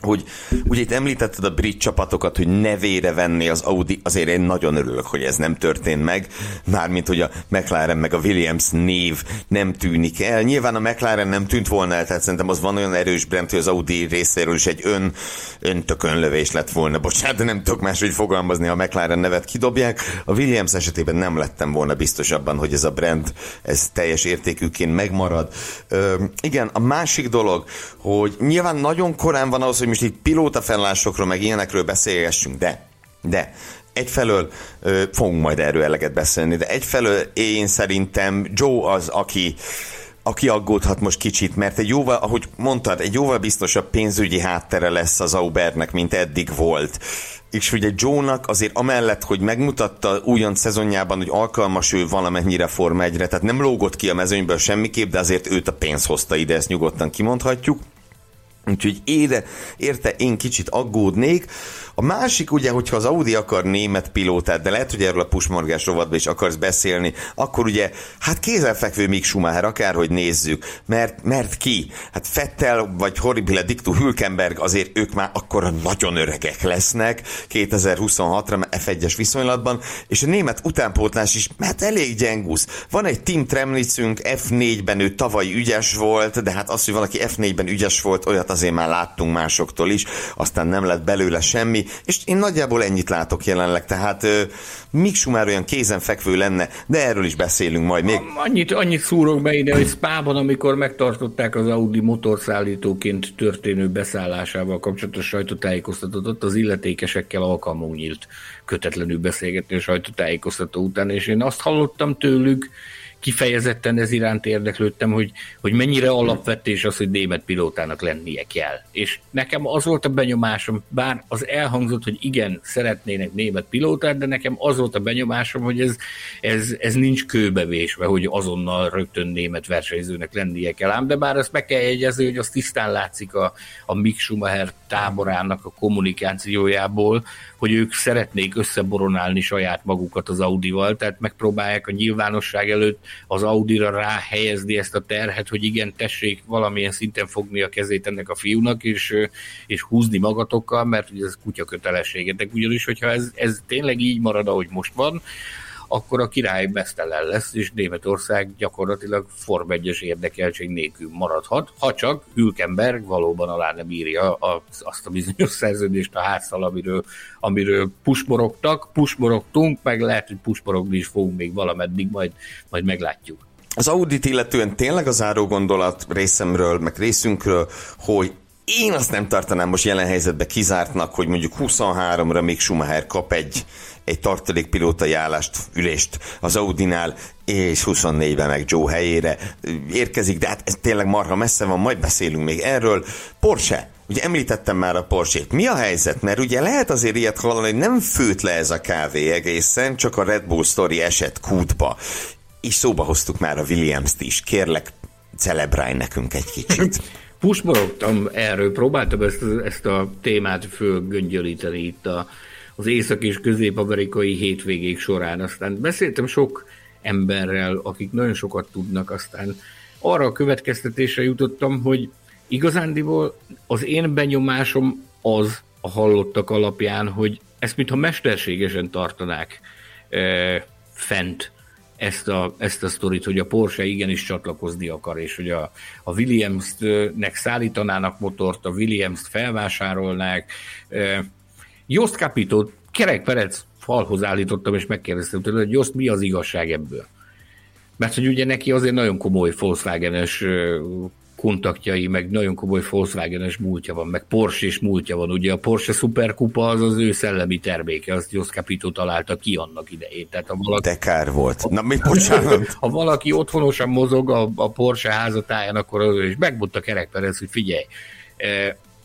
[0.00, 0.24] hogy
[0.64, 5.06] ugye itt említetted a brit csapatokat, hogy nevére venni az Audi, azért én nagyon örülök,
[5.06, 6.26] hogy ez nem történt meg,
[6.64, 10.42] mármint hogy a McLaren meg a Williams név nem tűnik el.
[10.42, 13.58] Nyilván a McLaren nem tűnt volna el, tehát szerintem az van olyan erős brand, hogy
[13.58, 15.12] az Audi részéről is egy ön,
[15.60, 16.98] öntökönlövés lett volna.
[16.98, 20.22] Bocsánat, de nem tudok máshogy fogalmazni, a McLaren nevet kidobják.
[20.24, 23.32] A Williams esetében nem lettem volna biztos abban, hogy ez a brand
[23.62, 25.48] ez teljes értékűként megmarad.
[25.88, 27.64] Ö, igen, a másik dolog,
[27.96, 32.86] hogy nyilván nagyon korán van ahhoz, hogy most itt pilóta fennlásokról, meg ilyenekről beszélgessünk, de,
[33.22, 33.54] de
[33.92, 34.50] egyfelől
[34.80, 39.54] ö, fogunk majd erről eleget beszélni, de egyfelől én szerintem Joe az, aki
[40.22, 45.20] aki aggódhat most kicsit, mert egy jóval, ahogy mondtad, egy jóval biztosabb pénzügyi háttere lesz
[45.20, 46.98] az Aubernek, mint eddig volt.
[47.50, 53.16] És ugye Joe-nak azért amellett, hogy megmutatta újon szezonjában, hogy alkalmas ő valamennyire Forma 1
[53.16, 56.68] tehát nem lógott ki a mezőnyből semmiképp, de azért őt a pénz hozta ide, ezt
[56.68, 57.78] nyugodtan kimondhatjuk.
[58.66, 59.44] Úgyhogy ére,
[59.76, 61.46] érte én kicsit aggódnék.
[62.00, 65.86] A másik ugye, hogyha az Audi akar német pilótát, de lehet, hogy erről a pusmorgás
[65.86, 71.90] rovatban is akarsz beszélni, akkor ugye, hát kézzelfekvő Mick Schumacher, akárhogy nézzük, mert, mert ki?
[72.12, 79.14] Hát Fettel vagy Horribile Diktu Hülkenberg azért ők már akkor nagyon öregek lesznek 2026-ra F1-es
[79.16, 82.86] viszonylatban, és a német utánpótlás is, mert elég gyengusz.
[82.90, 87.68] Van egy Tim Tremlitzünk, F4-ben ő tavaly ügyes volt, de hát az, hogy valaki F4-ben
[87.68, 90.04] ügyes volt, olyat azért már láttunk másoktól is,
[90.36, 94.26] aztán nem lett belőle semmi, és én nagyjából ennyit látok jelenleg, tehát
[94.90, 98.20] Mik Schumacher olyan kézenfekvő lenne, de erről is beszélünk majd még.
[98.36, 105.26] Annyit, annyit szúrok be ide, hogy Spában, amikor megtartották az Audi motorszállítóként történő beszállásával kapcsolatos
[105.26, 108.28] sajtótájékoztatót, ott az illetékesekkel alkalmunk nyílt
[108.64, 112.70] kötetlenül beszélgetni a sajtótájékoztató után, és én azt hallottam tőlük,
[113.20, 118.76] kifejezetten ez iránt érdeklődtem, hogy, hogy mennyire alapvetés az, hogy német pilótának lennie kell.
[118.90, 124.26] És nekem az volt a benyomásom, bár az elhangzott, hogy igen, szeretnének német pilótát, de
[124.26, 125.96] nekem az volt a benyomásom, hogy ez,
[126.40, 130.90] ez, ez nincs kőbevésve, hogy azonnal rögtön német versenyzőnek lennie kell.
[130.90, 133.52] Ám de bár ezt meg kell jegyezni, hogy az tisztán látszik a,
[133.86, 137.24] a Mick Schumacher táborának a kommunikációjából,
[137.56, 143.90] hogy ők szeretnék összeboronálni saját magukat az Audival, tehát megpróbálják a nyilvánosság előtt az Audira
[143.90, 148.84] ráhelyezni ezt a terhet, hogy igen, tessék valamilyen szinten fogni a kezét ennek a fiúnak,
[148.84, 149.14] és,
[149.66, 154.48] és húzni magatokkal, mert ugye ez kutya kötelességetek, ugyanis, hogyha ez, ez tényleg így marad,
[154.48, 155.22] ahogy most van,
[155.92, 162.24] akkor a király mesztelen lesz, és Németország gyakorlatilag Form 1 érdekeltség nélkül maradhat, ha csak
[162.34, 164.34] Hülkenberg valóban alá nem írja
[164.82, 167.04] azt a bizonyos szerződést a háztal, amiről,
[167.40, 172.32] amiről pusmorogtak, pusmorogtunk, meg lehet, hogy pusmorogni is fogunk még valameddig, majd,
[172.68, 173.46] majd meglátjuk.
[173.74, 178.32] Az audit illetően tényleg az záró gondolat részemről, meg részünkről, hogy
[178.64, 183.64] én azt nem tartanám most jelen helyzetben kizártnak, hogy mondjuk 23-ra még Schumacher kap egy,
[184.10, 189.38] egy tartalékpilótai állást, ülést az Audinál, és 24-ben meg Joe helyére
[189.92, 193.04] érkezik, de hát ez tényleg marha messze van, majd beszélünk még erről.
[193.40, 195.52] Porsche, ugye említettem már a Porsche-t.
[195.52, 196.22] Mi a helyzet?
[196.22, 200.16] Mert ugye lehet azért ilyet hallani, hogy nem főt le ez a kávé egészen, csak
[200.16, 201.96] a Red Bull Story esett kútba.
[202.60, 204.40] És szóba hoztuk már a Williams-t is.
[204.40, 204.92] Kérlek,
[205.36, 207.02] celebrálj nekünk egy kicsit.
[207.40, 212.28] Pusmorogtam erről, próbáltam ezt, ezt a témát fölgöngyölíteni itt a,
[212.80, 215.40] az észak- és közép-amerikai hétvégék során.
[215.40, 216.64] Aztán beszéltem sok
[217.02, 219.56] emberrel, akik nagyon sokat tudnak, aztán
[219.98, 222.08] arra a következtetésre jutottam, hogy
[222.48, 229.60] igazándiból az én benyomásom az a hallottak alapján, hogy ezt mintha mesterségesen tartanák
[230.08, 231.52] e, fent
[231.96, 235.72] ezt a, ezt a sztorit, hogy a Porsche igenis csatlakozni akar, és hogy a,
[236.04, 240.52] a Williams-nek szállítanának motort, a Williams-t felvásárolnák.
[241.92, 247.06] Jost Capito, Kerek Perec falhoz állítottam, és megkérdeztem tőle, hogy Jost, mi az igazság ebből?
[247.96, 250.44] Mert hogy ugye neki azért nagyon komoly Volkswagen-es
[251.36, 255.30] kontaktjai, meg nagyon komoly Volkswagen-es múltja van, meg Porsche és múltja van.
[255.30, 259.92] Ugye a Porsche Superkupa az az ő szellemi terméke, azt Jos Capito találta ki annak
[259.92, 260.28] idején.
[260.30, 261.68] Tehát a valaki, De kár volt.
[261.68, 262.66] Na, mi bocsánat?
[262.72, 267.84] ha valaki otthonosan mozog a, a Porsche házatáján, akkor az is megmondta kerekperec, hogy figyelj,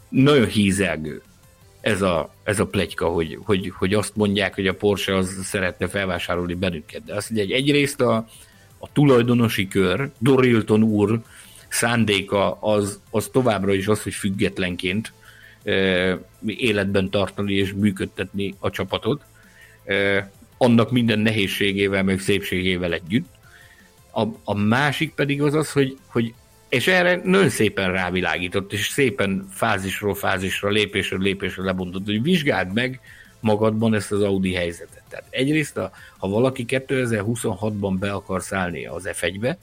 [0.10, 1.22] nagyon hízelgő
[1.86, 5.88] ez a, ez a plegyka, hogy, hogy, hogy azt mondják, hogy a Porsche az szeretne
[5.88, 7.04] felvásárolni bennünket.
[7.04, 8.16] De azt mondja, egyrészt a,
[8.78, 11.22] a tulajdonosi kör, Dorilton úr
[11.68, 15.14] szándéka az, az továbbra is az, hogy függetlenként
[15.64, 15.74] e,
[16.46, 19.22] életben tartani és működtetni a csapatot,
[19.86, 23.30] e, annak minden nehézségével, meg szépségével együtt.
[24.12, 26.34] A, a másik pedig az az, hogy, hogy
[26.70, 33.00] és erre nagyon szépen rávilágított, és szépen fázisról fázisra, lépésről lépésre lebontott, hogy vizsgáld meg
[33.40, 35.04] magadban ezt az Audi helyzetet.
[35.10, 35.80] Tehát egyrészt,
[36.18, 39.58] ha valaki 2026-ban be akar szállni az F1-be,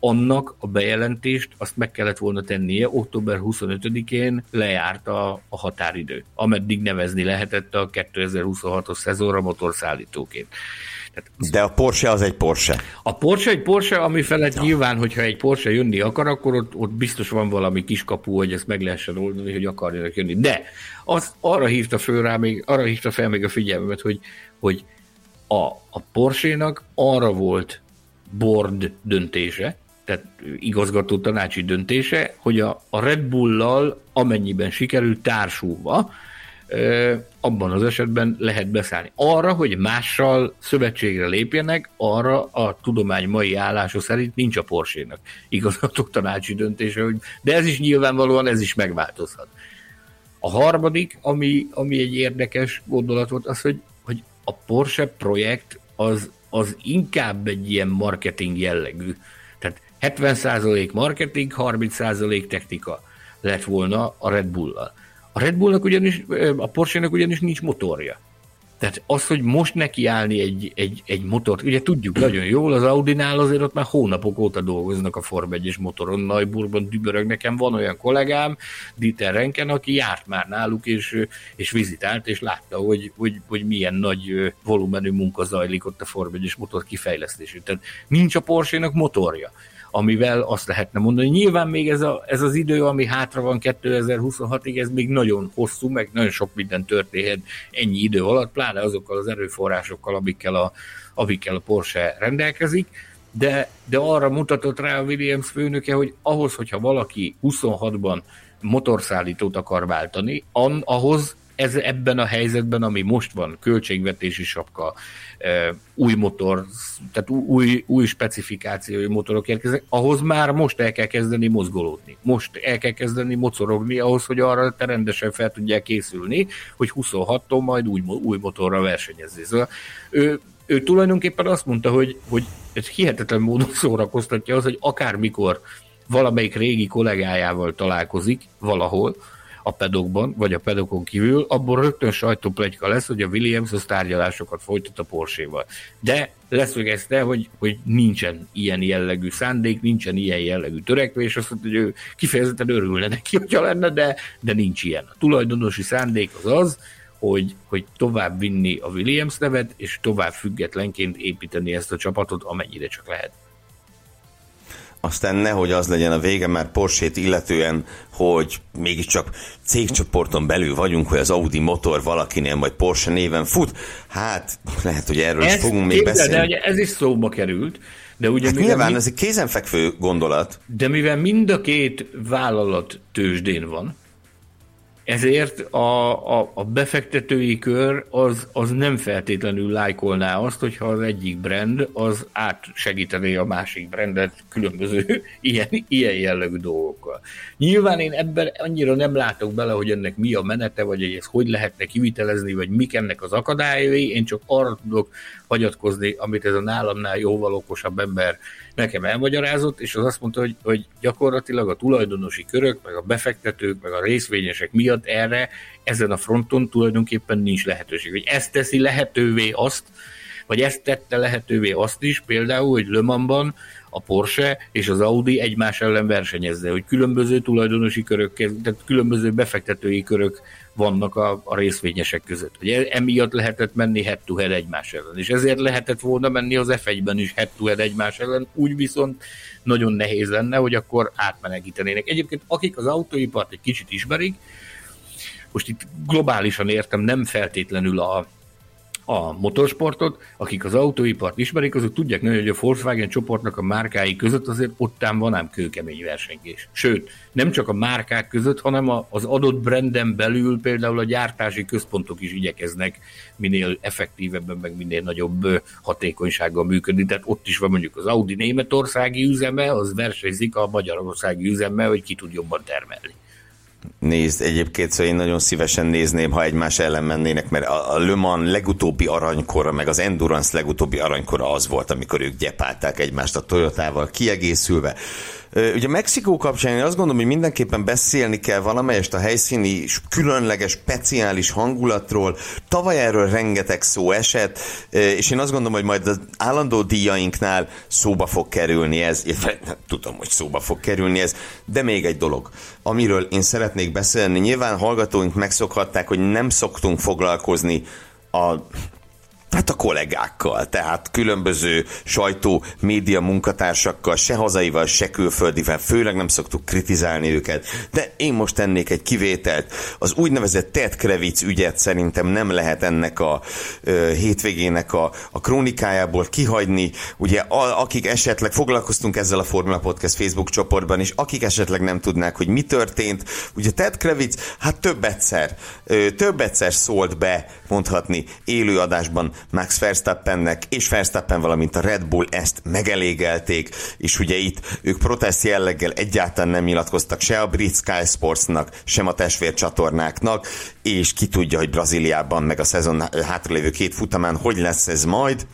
[0.00, 6.82] annak a bejelentést azt meg kellett volna tennie, október 25-én lejárt a, a határidő, ameddig
[6.82, 10.46] nevezni lehetett a 2026-os szezonra motorszállítóként.
[11.50, 12.80] De a Porsche az egy Porsche.
[13.02, 14.62] A Porsche egy Porsche, ami felett ja.
[14.62, 18.66] nyilván, hogyha egy Porsche jönni akar, akkor ott, ott biztos van valami kiskapu, hogy ezt
[18.66, 20.40] meg lehessen oldani, hogy akarjanak jönni.
[20.40, 20.62] De
[21.04, 24.20] az arra hívta föl rá még, arra hívta fel még a figyelmemet, hogy,
[24.58, 24.84] hogy
[25.46, 27.80] a, a Porsche-nak arra volt
[28.30, 30.24] board döntése, tehát
[30.58, 36.10] igazgató tanácsi döntése, hogy a, a Red Bull-lal amennyiben sikerül társulva,
[37.40, 39.12] abban az esetben lehet beszállni.
[39.14, 46.02] Arra, hogy mással szövetségre lépjenek, arra a tudomány mai állása szerint nincs a Porsche-nak igazgató
[46.02, 49.48] tanácsi döntése, hogy, de ez is nyilvánvalóan ez is megváltozhat.
[50.38, 56.30] A harmadik, ami, ami egy érdekes gondolat volt, az, hogy, hogy a Porsche projekt az,
[56.50, 59.14] az inkább egy ilyen marketing jellegű
[60.00, 63.02] 70% marketing, 30% technika
[63.40, 64.92] lett volna a Red Bull-lal.
[65.32, 66.24] A Red Bullnak ugyanis,
[66.56, 68.18] a Porsche-nak ugyanis nincs motorja.
[68.78, 73.38] Tehát az, hogy most nekiállni egy, egy, egy motort, ugye tudjuk nagyon jól, az Audinál
[73.38, 77.26] azért ott már hónapok óta dolgoznak a Form 1 motoron, Neuburgban dübörög.
[77.26, 78.56] Nekem van olyan kollégám,
[78.94, 81.24] Dieter Renken, aki járt már náluk, és,
[81.56, 86.34] és vizitált, és látta, hogy, hogy, hogy milyen nagy volumenű munka zajlik ott a Form
[86.34, 87.62] 1 motor kifejlesztésén.
[87.64, 89.52] Tehát nincs a Porsche-nak motorja
[89.98, 91.28] amivel azt lehetne mondani.
[91.28, 95.88] Nyilván még ez, a, ez az idő, ami hátra van 2026-ig, ez még nagyon hosszú,
[95.88, 97.38] meg nagyon sok minden történhet
[97.70, 100.72] ennyi idő alatt, pláne azokkal az erőforrásokkal, amikkel a,
[101.14, 102.88] amikkel a Porsche rendelkezik,
[103.30, 108.18] de, de arra mutatott rá a Williams főnöke, hogy ahhoz, hogyha valaki 26-ban
[108.60, 114.94] motorszállítót akar váltani, an, ahhoz ez ebben a helyzetben, ami most van, költségvetési sapka,
[115.94, 116.66] új motor,
[117.12, 122.16] tehát új, új specifikációi motorok érkeznek, ahhoz már most el kell kezdeni mozgolódni.
[122.22, 126.46] Most el kell kezdeni mocorogni ahhoz, hogy arra te rendesen fel tudják készülni,
[126.76, 129.44] hogy 26-tól majd új, új motorra versenyezni.
[129.44, 129.68] Szóval
[130.10, 135.60] ő, ő tulajdonképpen azt mondta, hogy, hogy ez hihetetlen módon szórakoztatja az, hogy akármikor
[136.06, 139.16] valamelyik régi kollégájával találkozik valahol,
[139.68, 144.62] a pedokban, vagy a pedokon kívül, abból rögtön sajtóplegyka lesz, hogy a Williams az tárgyalásokat
[144.62, 145.66] folytat a Porsche-val.
[146.00, 151.76] De leszögezte, hogy, hogy nincsen ilyen jellegű szándék, nincsen ilyen jellegű törekvés, azt mondta, hogy
[151.76, 155.04] ő kifejezetten örülne neki, hogyha lenne, de, de nincs ilyen.
[155.04, 156.78] A tulajdonosi szándék az az,
[157.18, 162.86] hogy, hogy tovább vinni a Williams nevet, és tovább függetlenként építeni ezt a csapatot, amennyire
[162.86, 163.32] csak lehet
[165.00, 169.30] aztán nehogy az legyen a vége, mert Porsét illetően, hogy mégiscsak
[169.64, 173.76] cégcsoporton belül vagyunk, hogy az Audi motor valakinél majd Porsche néven fut,
[174.08, 176.48] hát lehet, hogy erről ez is fogunk még beszélni.
[176.48, 177.80] De ez is szóba került.
[178.16, 178.96] De ugye hát nyilván mi...
[178.96, 180.60] ez egy kézenfekvő gondolat.
[180.66, 183.96] De mivel mind a két vállalat tőzsdén van,
[185.08, 191.38] ezért a, a, a befektetői kör az, az nem feltétlenül lájkolná azt, hogyha az egyik
[191.38, 197.20] brand az átsegítené a másik brandet különböző ilyen, ilyen jellegű dolgokkal.
[197.56, 201.24] Nyilván én ebben annyira nem látok bele, hogy ennek mi a menete, vagy hogy ez
[201.24, 205.08] hogy lehetne kivitelezni, vagy mik ennek az akadályai, én csak arra tudok
[205.46, 208.38] hagyatkozni, amit ez a nálamnál jóval okosabb ember
[208.78, 213.82] nekem elmagyarázott, és az azt mondta, hogy, hogy gyakorlatilag a tulajdonosi körök, meg a befektetők,
[213.82, 215.48] meg a részvényesek miatt erre
[215.84, 218.10] ezen a fronton tulajdonképpen nincs lehetőség.
[218.10, 219.84] Hogy ezt teszi lehetővé azt,
[220.46, 223.54] vagy ezt tette lehetővé azt is, például, hogy Le Mansban
[223.90, 230.02] a Porsche és az Audi egymás ellen versenyezze, hogy különböző tulajdonosi körök, tehát különböző befektetői
[230.02, 230.40] körök
[230.74, 232.54] vannak a, a részvényesek között.
[232.60, 236.74] Ugye emiatt lehetett menni head to head egymás ellen, és ezért lehetett volna menni az
[236.84, 239.24] F1-ben is head to head egymás ellen, úgy viszont
[239.62, 242.08] nagyon nehéz lenne, hogy akkor átmenekítenének.
[242.08, 244.34] Egyébként akik az autóipart egy kicsit ismerik,
[245.52, 248.26] most itt globálisan értem, nem feltétlenül a,
[249.10, 254.16] a motorsportot, akik az autóipart ismerik, azok tudják nagyon, hogy a Volkswagen csoportnak a márkái
[254.16, 256.68] között azért ottán van ám kőkemény versengés.
[256.72, 262.20] Sőt, nem csak a márkák között, hanem az adott branden belül például a gyártási központok
[262.20, 262.98] is igyekeznek
[263.36, 267.04] minél effektívebben, meg minél nagyobb hatékonysággal működni.
[267.04, 272.02] Tehát ott is van mondjuk az Audi németországi üzeme, az versenyzik a magyarországi üzemmel, hogy
[272.02, 273.14] ki tud jobban termelni.
[273.98, 278.14] Nézd, egyébként szóval én nagyon szívesen nézném, ha egymás ellen mennének, mert a, a Le
[278.14, 283.40] Mans legutóbbi aranykora, meg az Endurance legutóbbi aranykora az volt, amikor ők gyepálták egymást a
[283.40, 284.94] Toyotával kiegészülve.
[285.54, 291.50] Ugye Mexikó kapcsán én azt gondolom, hogy mindenképpen beszélni kell valamelyest a helyszíni különleges, speciális
[291.50, 292.36] hangulatról.
[292.68, 294.58] Tavaly erről rengeteg szó esett,
[294.90, 299.22] és én azt gondolom, hogy majd az állandó díjainknál szóba fog kerülni ez.
[299.26, 299.36] Én
[299.88, 301.34] tudom, hogy szóba fog kerülni ez,
[301.64, 302.50] de még egy dolog,
[302.82, 304.38] amiről én szeretnék beszélni.
[304.38, 307.82] Nyilván hallgatóink megszokhatták, hogy nem szoktunk foglalkozni
[308.30, 308.54] a
[309.50, 316.64] Hát a kollégákkal, tehát különböző sajtó, média munkatársakkal, se hazaival, se külföldivel, főleg nem szoktuk
[316.64, 319.72] kritizálni őket, de én most tennék egy kivételt.
[319.98, 323.42] Az úgynevezett Ted Krevic ügyet szerintem nem lehet ennek a
[323.80, 326.90] ö, hétvégének a, a krónikájából kihagyni.
[327.16, 332.00] Ugye a, akik esetleg foglalkoztunk ezzel a Formula Podcast Facebook csoportban, és akik esetleg nem
[332.00, 337.46] tudnák, hogy mi történt, ugye Ted Krevic, hát több egyszer, ö, több egyszer szólt be,
[337.68, 344.78] mondhatni, élőadásban Max Verstappennek és Verstappen, valamint a Red Bull ezt megelégelték, és ugye itt
[344.82, 350.46] ők protest jelleggel egyáltalán nem nyilatkoztak se a brit Sky Sportsnak, sem a testvércsatornáknak,
[350.82, 355.46] és ki tudja, hogy Brazíliában meg a szezon hátralévő két futamán hogy lesz ez majd.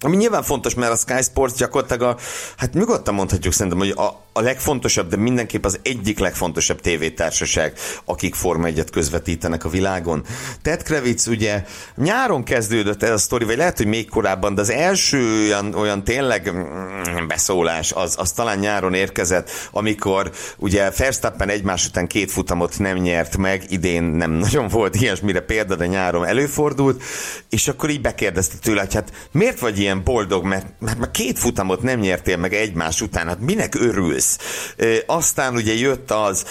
[0.00, 2.16] Ami nyilván fontos, mert a Sky Sports gyakorlatilag a,
[2.56, 7.72] hát nyugodtan mondhatjuk szerintem, hogy a, a legfontosabb, de mindenképp az egyik legfontosabb tévétársaság,
[8.04, 10.24] akik Forma 1 közvetítenek a világon.
[10.62, 11.64] Ted Kravitz ugye
[11.96, 16.04] nyáron kezdődött ez a sztori, vagy lehet, hogy még korábban, de az első olyan, olyan
[16.04, 22.78] tényleg mm, beszólás az, az talán nyáron érkezett, amikor ugye Verstappen egymás után két futamot
[22.78, 27.02] nem nyert meg, idén nem nagyon volt ilyesmire példa, de nyáron előfordult,
[27.48, 31.38] és akkor így bekérdezte tőle, hogy hát miért vagy ilyen boldog, mert, mert már két
[31.38, 34.21] futamot nem nyertél meg egymás után, hát minek örülsz?
[35.06, 36.44] Aztán ugye jött az,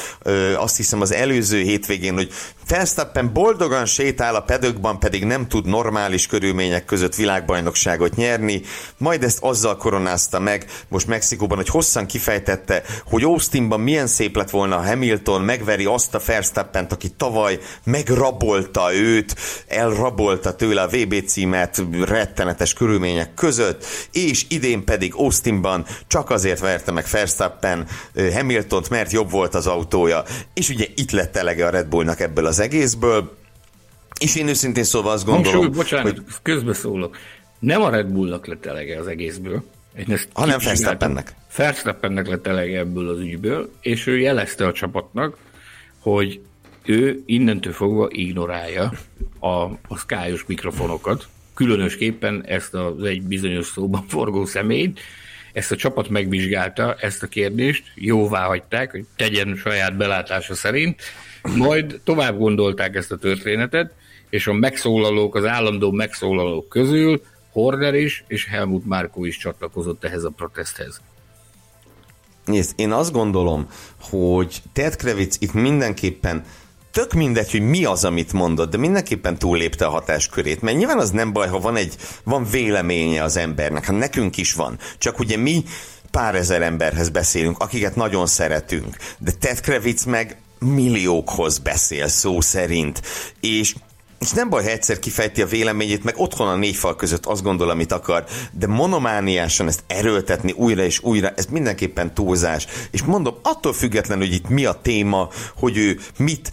[0.55, 2.31] azt hiszem az előző hétvégén, hogy
[2.71, 8.61] Verstappen boldogan sétál a pedökban, pedig nem tud normális körülmények között világbajnokságot nyerni,
[8.97, 14.49] majd ezt azzal koronázta meg, most Mexikóban, hogy hosszan kifejtette, hogy Austinban milyen szép lett
[14.49, 19.35] volna, a Hamilton megveri azt a Verstappent, aki tavaly megrabolta őt,
[19.67, 26.91] elrabolta tőle a VB címet rettenetes körülmények között, és idén pedig Austinban csak azért verte
[26.91, 27.87] meg Verstappen
[28.33, 32.45] Hamiltont, mert jobb volt az autója, és ugye itt lett elege a Red Bullnak ebből
[32.45, 33.37] az egészből,
[34.19, 36.23] és én őszintén szóval azt gondolom, Hangsúly, bocsánat, hogy...
[36.41, 37.17] közbeszólok.
[37.59, 39.63] Nem a Red Bullnak lett elege az egészből,
[40.33, 41.33] hanem Verstappennek.
[41.55, 45.37] Verstappennek lett elege ebből az ügyből, és ő jelezte a csapatnak,
[45.99, 46.41] hogy
[46.85, 48.91] ő innentől fogva ignorálja
[49.39, 49.47] a,
[49.87, 54.99] a skyos mikrofonokat, különösképpen ezt az egy bizonyos szóban forgó személyt,
[55.53, 61.01] ezt a csapat megvizsgálta, ezt a kérdést, jóvá hagyták, hogy tegyen saját belátása szerint,
[61.55, 63.93] majd tovább gondolták ezt a történetet,
[64.29, 67.21] és a megszólalók, az állandó megszólalók közül
[67.51, 71.01] Horner is, és Helmut Márkó is csatlakozott ehhez a protesthez.
[72.45, 73.67] Nézd, én azt gondolom,
[74.01, 76.43] hogy Ted Kravitz itt mindenképpen
[76.91, 81.09] tök mindegy, hogy mi az, amit mondod, de mindenképpen túllépte a hatáskörét, mert nyilván az
[81.09, 85.37] nem baj, ha van egy, van véleménye az embernek, hát nekünk is van, csak ugye
[85.37, 85.63] mi
[86.11, 93.01] pár ezer emberhez beszélünk, akiket nagyon szeretünk, de Ted Kravitz meg milliókhoz beszél szó szerint,
[93.39, 93.75] és
[94.21, 97.43] és nem baj, ha egyszer kifejti a véleményét, meg otthon a négy fal között azt
[97.43, 102.67] gondol, amit akar, de monomániásan ezt erőltetni újra és újra, ez mindenképpen túlzás.
[102.91, 106.51] És mondom, attól függetlenül, hogy itt mi a téma, hogy ő mit,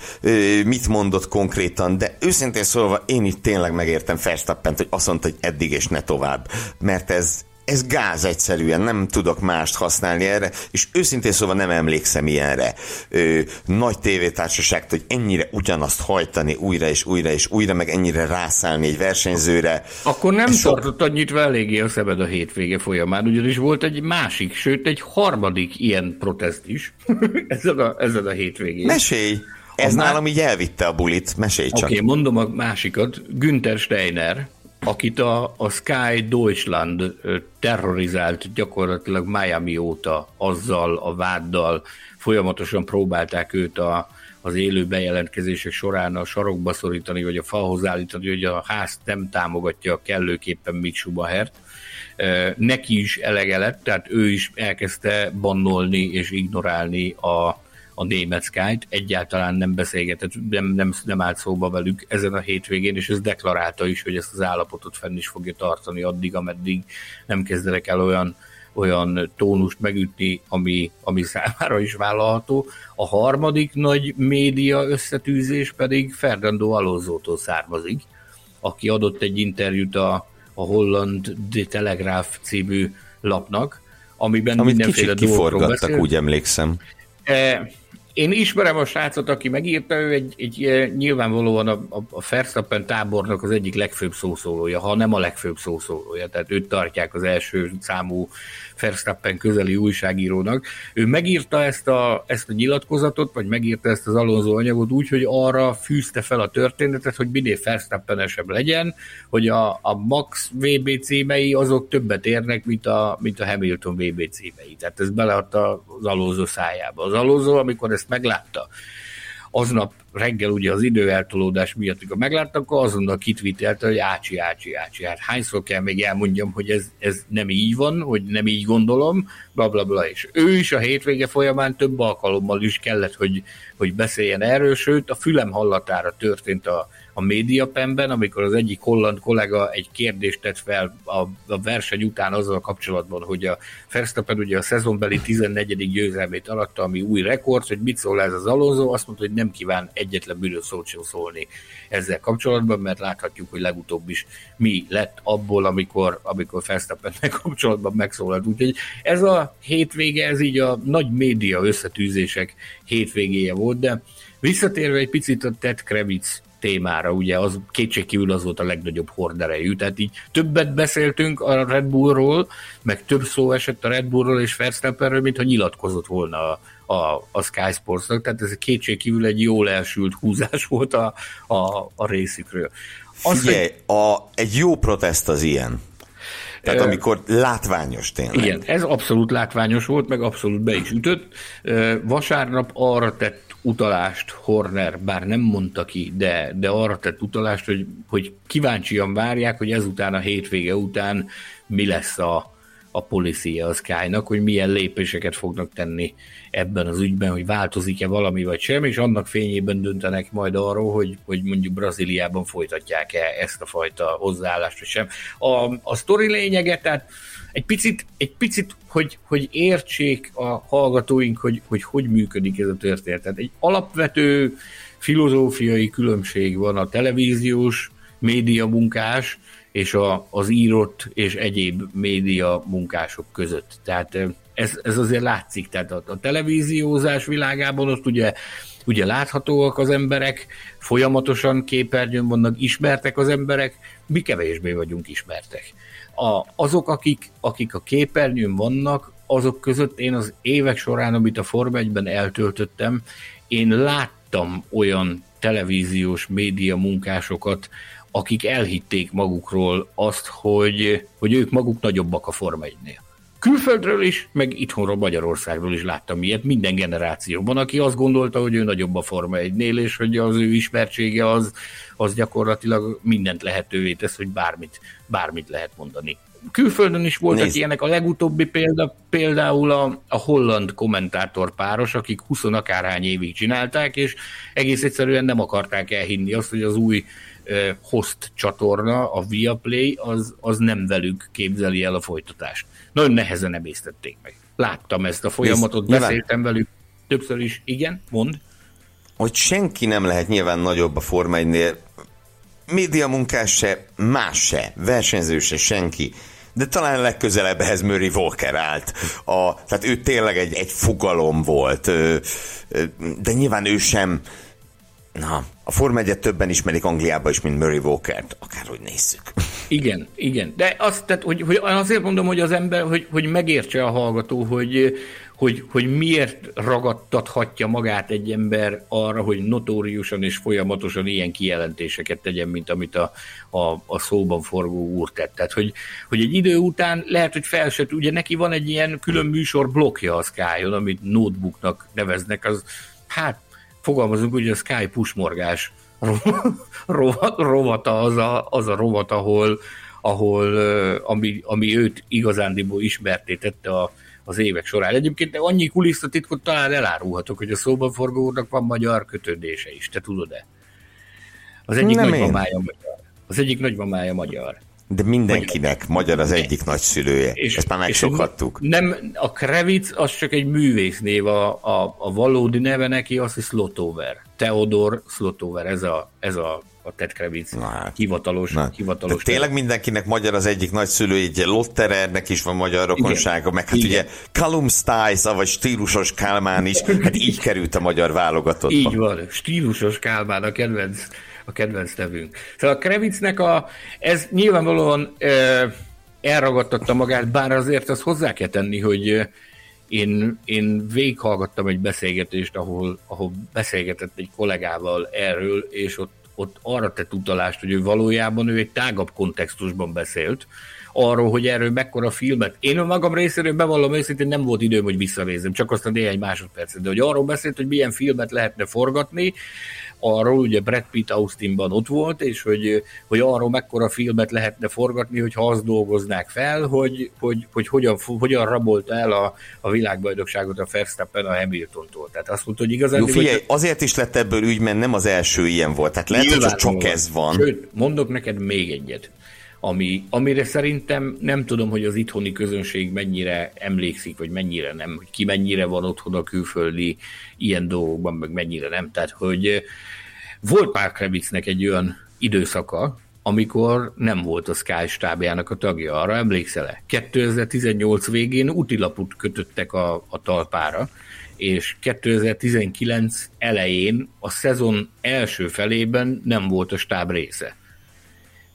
[0.65, 5.39] mit mondott konkrétan, de őszintén szólva én itt tényleg megértem Verstappent, hogy azt mondta, hogy
[5.41, 6.51] eddig és ne tovább.
[6.79, 12.27] Mert ez, ez gáz egyszerűen, nem tudok mást használni erre, és őszintén szóval nem emlékszem
[12.27, 12.75] ilyenre
[13.09, 18.87] ö, nagy tévétársaságt, hogy ennyire ugyanazt hajtani újra és újra és újra, meg ennyire rászállni
[18.87, 19.83] egy versenyzőre.
[20.03, 20.95] Akkor nem sok...
[20.99, 26.17] annyit eléggé a szemed a hétvége folyamán, ugyanis volt egy másik, sőt egy harmadik ilyen
[26.19, 26.93] protest is
[27.49, 28.87] ezen, a, ezen a hétvégén.
[28.87, 29.39] Mesélj!
[29.75, 30.29] Ez a nálam má...
[30.29, 31.85] így elvitte a bulit, mesélj csak.
[31.85, 33.39] Oké, okay, mondom a másikat.
[33.39, 34.49] Günther Steiner,
[34.81, 37.15] akit a, a Sky Deutschland
[37.59, 41.83] terrorizált gyakorlatilag Miami óta azzal a váddal,
[42.17, 44.09] folyamatosan próbálták őt a,
[44.41, 49.29] az élő bejelentkezések során a sarokba szorítani, vagy a falhoz állítani, hogy a ház nem
[49.31, 51.55] támogatja kellőképpen Mick Schubahert.
[52.57, 57.67] Neki is elege lett, tehát ő is elkezdte bannolni és ignorálni a,
[57.99, 62.97] a német Sky-t, egyáltalán nem beszélgetett, nem, nem, nem állt szóba velük ezen a hétvégén,
[62.97, 66.85] és ez deklarálta is, hogy ezt az állapotot fenn is fogja tartani addig, ameddig
[67.27, 68.37] nem kezdenek el olyan
[68.73, 72.67] olyan tónust megütni, ami, ami számára is vállalható.
[72.95, 78.03] A harmadik nagy média összetűzés pedig Fernando Alonso-tól származik,
[78.61, 83.81] aki adott egy interjút a, a Holland De Telegraph című lapnak,
[84.17, 85.99] amiben Amit mindenféle dolgokról beszél.
[85.99, 86.77] úgy emlékszem.
[87.23, 87.71] E,
[88.19, 92.87] én ismerem a srácot, aki megírta, ő egy, egy eh, nyilvánvalóan a, a, a Verstappen
[92.87, 97.71] tábornak az egyik legfőbb szószólója, ha nem a legfőbb szószólója, tehát őt tartják az első
[97.81, 98.29] számú
[98.81, 100.67] Verstappen közeli újságírónak.
[100.95, 105.23] Ő megírta ezt a, ezt a nyilatkozatot, vagy megírta ezt az Alonso anyagot úgy, hogy
[105.27, 108.95] arra fűzte fel a történetet, hogy minél Verstappenesebb legyen,
[109.29, 114.29] hogy a, a Max VB címei azok többet érnek, mint a, mint a Hamilton VB
[114.31, 114.77] címei.
[114.79, 117.05] Tehát ez beleadta az Alonso szájába.
[117.05, 118.69] Az Alonso, amikor ezt meglátta,
[119.51, 125.05] aznap reggel ugye az időeltolódás miatt, amikor megláttam, akkor azonnal kitvitelte, hogy ácsi, ácsi, ácsi.
[125.05, 129.29] Hát hányszor kell még elmondjam, hogy ez, ez nem így van, hogy nem így gondolom,
[129.53, 130.09] bla, bla, bla.
[130.09, 133.43] És ő is a hétvége folyamán több alkalommal is kellett, hogy,
[133.77, 136.89] hogy beszéljen erről, sőt a fülem hallatára történt a,
[137.19, 142.33] a médiapemben, amikor az egyik holland kollega egy kérdést tett fel a, a verseny után
[142.33, 143.59] azzal kapcsolatban, hogy a
[143.93, 145.91] Verstappen ugye a szezonbeli 14.
[145.91, 149.51] győzelmét alatta, ami új rekord, hogy mit szól ez az Alonso, azt mondta, hogy nem
[149.51, 151.47] kíván egyetlen bűnös szót sem szólni
[151.89, 158.47] ezzel kapcsolatban, mert láthatjuk, hogy legutóbb is mi lett abból, amikor, amikor Verstappennel kapcsolatban megszólalt.
[158.47, 162.55] Úgyhogy ez a hétvége, ez így a nagy média összetűzések
[162.85, 164.03] hétvégéje volt, de
[164.41, 169.75] visszatérve egy picit a Ted Kravitz témára, ugye az kétségkívül az volt a legnagyobb horderejű,
[169.75, 172.49] tehát így többet beszéltünk a Red Bullról,
[172.83, 177.29] meg több szó esett a Red Bullról és Verstappenről, mint ha nyilatkozott volna a, a,
[177.31, 181.15] a Sky Sportsnak, tehát ez kétségkívül egy jól elsült húzás volt a,
[181.47, 182.71] a, a részükről.
[183.23, 183.97] Azt, Figyelj, hogy...
[183.97, 185.81] a, egy jó protest az ilyen.
[186.63, 188.45] Tehát amikor látványos tényleg.
[188.45, 191.35] Igen, ez abszolút látványos volt, meg abszolút be is ütött.
[192.03, 197.87] Vasárnap arra tett utalást Horner, bár nem mondta ki, de, de arra tett utalást, hogy,
[198.07, 201.27] hogy kíváncsian várják, hogy ezután a hétvége után
[201.67, 202.58] mi lesz a,
[202.91, 206.15] a policia a Sky-nak, hogy milyen lépéseket fognak tenni
[206.51, 211.19] ebben az ügyben, hogy változik-e valami vagy sem, és annak fényében döntenek majd arról, hogy,
[211.25, 215.09] hogy mondjuk Brazíliában folytatják-e ezt a fajta hozzáállást, vagy sem.
[215.39, 217.11] A, a sztori lényege, tehát
[217.53, 222.77] egy picit, egy picit hogy, hogy értsék a hallgatóink, hogy, hogy hogy működik ez a
[222.77, 223.23] történet.
[223.23, 224.57] Tehát egy alapvető
[224.99, 229.39] filozófiai különbség van a televíziós média munkás
[229.79, 233.81] és a, az írott és egyéb média munkások között.
[233.85, 234.19] Tehát
[234.55, 238.33] ez, ez azért látszik, tehát a, a televíziózás világában ott ugye,
[238.85, 240.47] ugye láthatóak az emberek,
[240.79, 245.73] folyamatosan képernyőn vannak, ismertek az emberek, mi kevésbé vagyunk ismertek.
[246.15, 251.43] A, azok, akik, akik a képernyőn vannak, azok között én az évek során, amit a
[251.43, 253.03] Form 1-ben eltöltöttem,
[253.49, 257.69] én láttam olyan televíziós média munkásokat,
[258.11, 262.99] akik elhitték magukról azt, hogy, hogy ők maguk nagyobbak a Forma 1-nél.
[263.39, 268.63] Külföldről is, meg itthonról Magyarországról is láttam ilyet, minden generációban, aki azt gondolta, hogy ő
[268.63, 271.53] nagyobb a Forma 1-nél, és hogy az ő ismertsége az,
[271.97, 276.19] az gyakorlatilag mindent lehetővé tesz, hogy bármit, bármit lehet mondani.
[276.53, 277.57] Külföldön is voltak Nézd.
[277.57, 283.97] ilyenek, a legutóbbi példa például a, a holland kommentátor páros, akik 20 akárhány évig csinálták,
[283.97, 284.15] és
[284.55, 287.05] egész egyszerűen nem akarták elhinni azt, hogy az új
[287.83, 292.67] host csatorna, a Viaplay, az, az nem velük képzeli el a folytatást.
[292.93, 294.37] Nagyon nehezen emésztették meg.
[294.57, 296.69] Láttam ezt a folyamatot, Nézd, beszéltem nyilván, velük
[297.09, 297.63] többször is.
[297.65, 298.39] Igen, mond.
[299.17, 301.77] Hogy senki nem lehet nyilván nagyobb a Forma 1
[302.73, 306.13] média munkás se, más se, versenyző se, senki
[306.59, 308.93] de talán legközelebb ehhez Murray Walker állt.
[309.25, 311.91] A, tehát ő tényleg egy, egy fogalom volt,
[313.23, 314.21] de nyilván ő sem
[315.19, 319.23] Na, a Forma 1 többen ismerik Angliába is, mint Murray Walker-t, akárhogy nézzük.
[319.69, 320.53] Igen, igen.
[320.57, 324.43] De azt, tehát, hogy, hogy azért mondom, hogy az ember, hogy, hogy megértse a hallgató,
[324.43, 324.97] hogy,
[325.37, 332.49] hogy, hogy miért ragadtathatja magát egy ember arra, hogy notóriusan és folyamatosan ilyen kijelentéseket tegyen,
[332.49, 333.13] mint amit a,
[333.51, 335.35] a, a szóban forgó úr tett.
[335.35, 335.73] Tehát, hogy,
[336.09, 339.71] hogy egy idő után lehet, hogy fel se, ugye neki van egy ilyen külön műsor
[339.71, 342.65] blokja a sky amit notebooknak neveznek, az
[343.07, 343.41] hát
[343.81, 345.73] fogalmazunk hogy a Sky pusmorgás
[347.37, 349.59] rovata az a, az a rovat, ahol,
[350.01, 350.57] ahol
[350.99, 353.93] ami, ami őt igazándiból ismertétette a,
[354.25, 354.95] az évek során.
[354.95, 360.01] Egyébként annyi kulisszatitkot talán elárulhatok, hogy a szóban forgó úrnak van magyar kötődése is, te
[360.01, 360.47] tudod-e?
[361.65, 362.97] Az egyik nagymamája magyar.
[363.27, 364.59] Az egyik nagymamája magyar.
[364.89, 367.33] De mindenkinek magyar, az egyik nagyszülője.
[367.33, 368.61] És, Ezt már megszokhattuk.
[368.61, 373.43] Nem, a Krevic az csak egy művésznév, a, a, a valódi neve neki az, hogy
[373.43, 374.17] Slotover.
[374.37, 378.53] Theodor Slotover, ez a, ez a a Ted Kravitz na, hát, hivatalos.
[378.53, 383.53] Na, hivatalos tényleg mindenkinek magyar az egyik nagyszülő, így Lotterernek is van magyar rokonsága, Igen.
[383.55, 383.89] meg hát Igen.
[383.89, 388.77] ugye Callum Stiles, vagy stílusos Kálmán is, hát így került a magyar válogatottba.
[388.77, 391.07] Így van, stílusos Kálmán a kedvenc
[391.49, 392.37] a kedvenc nevünk.
[392.59, 393.69] Szóval a Krevicnek a,
[393.99, 395.75] ez nyilvánvalóan e,
[396.21, 399.29] elragadtatta magát, bár azért azt hozzá kell tenni, hogy
[399.89, 406.93] én, én végighallgattam egy beszélgetést, ahol, ahol beszélgetett egy kollégával erről, és ott, ott arra
[406.93, 410.47] tett utalást, hogy ő valójában ő egy tágabb kontextusban beszélt,
[410.93, 412.57] arról, hogy erről mekkora filmet.
[412.61, 416.83] Én magam részéről bevallom őszintén nem volt időm, hogy visszanézzem, csak azt a néhány másodpercet,
[416.83, 419.35] de hogy arról beszélt, hogy milyen filmet lehetne forgatni,
[420.01, 425.21] arról, ugye Brad Pitt Austinban ott volt, és hogy, hogy arról mekkora filmet lehetne forgatni,
[425.21, 430.67] hogyha azt dolgoznák fel, hogy, hogy, hogy hogyan, hogyan rabolta el a, a világbajnokságot a
[430.73, 432.09] Verstappen a Hamiltontól.
[432.13, 433.01] Tehát azt mondta, hogy igazán...
[433.01, 433.45] Jó, figyelj, hogy...
[433.47, 435.93] azért is lett ebből ügy, mert nem az első ilyen volt.
[435.93, 437.35] Tehát lehet, hogy csak ez van.
[437.35, 439.11] Sőt, mondok neked még egyet
[439.61, 445.11] ami, amire szerintem nem tudom, hogy az itthoni közönség mennyire emlékszik, vagy mennyire nem, hogy
[445.11, 446.97] ki mennyire van otthon a külföldi
[447.37, 448.91] ilyen dolgokban, meg mennyire nem.
[448.91, 449.63] Tehát, hogy eh,
[450.41, 456.01] volt Mark Krabitznek egy olyan időszaka, amikor nem volt a Sky stábjának a tagja.
[456.01, 456.83] Arra emlékszel-e?
[456.87, 460.89] 2018 végén utilaput kötöttek a, a talpára,
[461.37, 467.57] és 2019 elején a szezon első felében nem volt a stáb része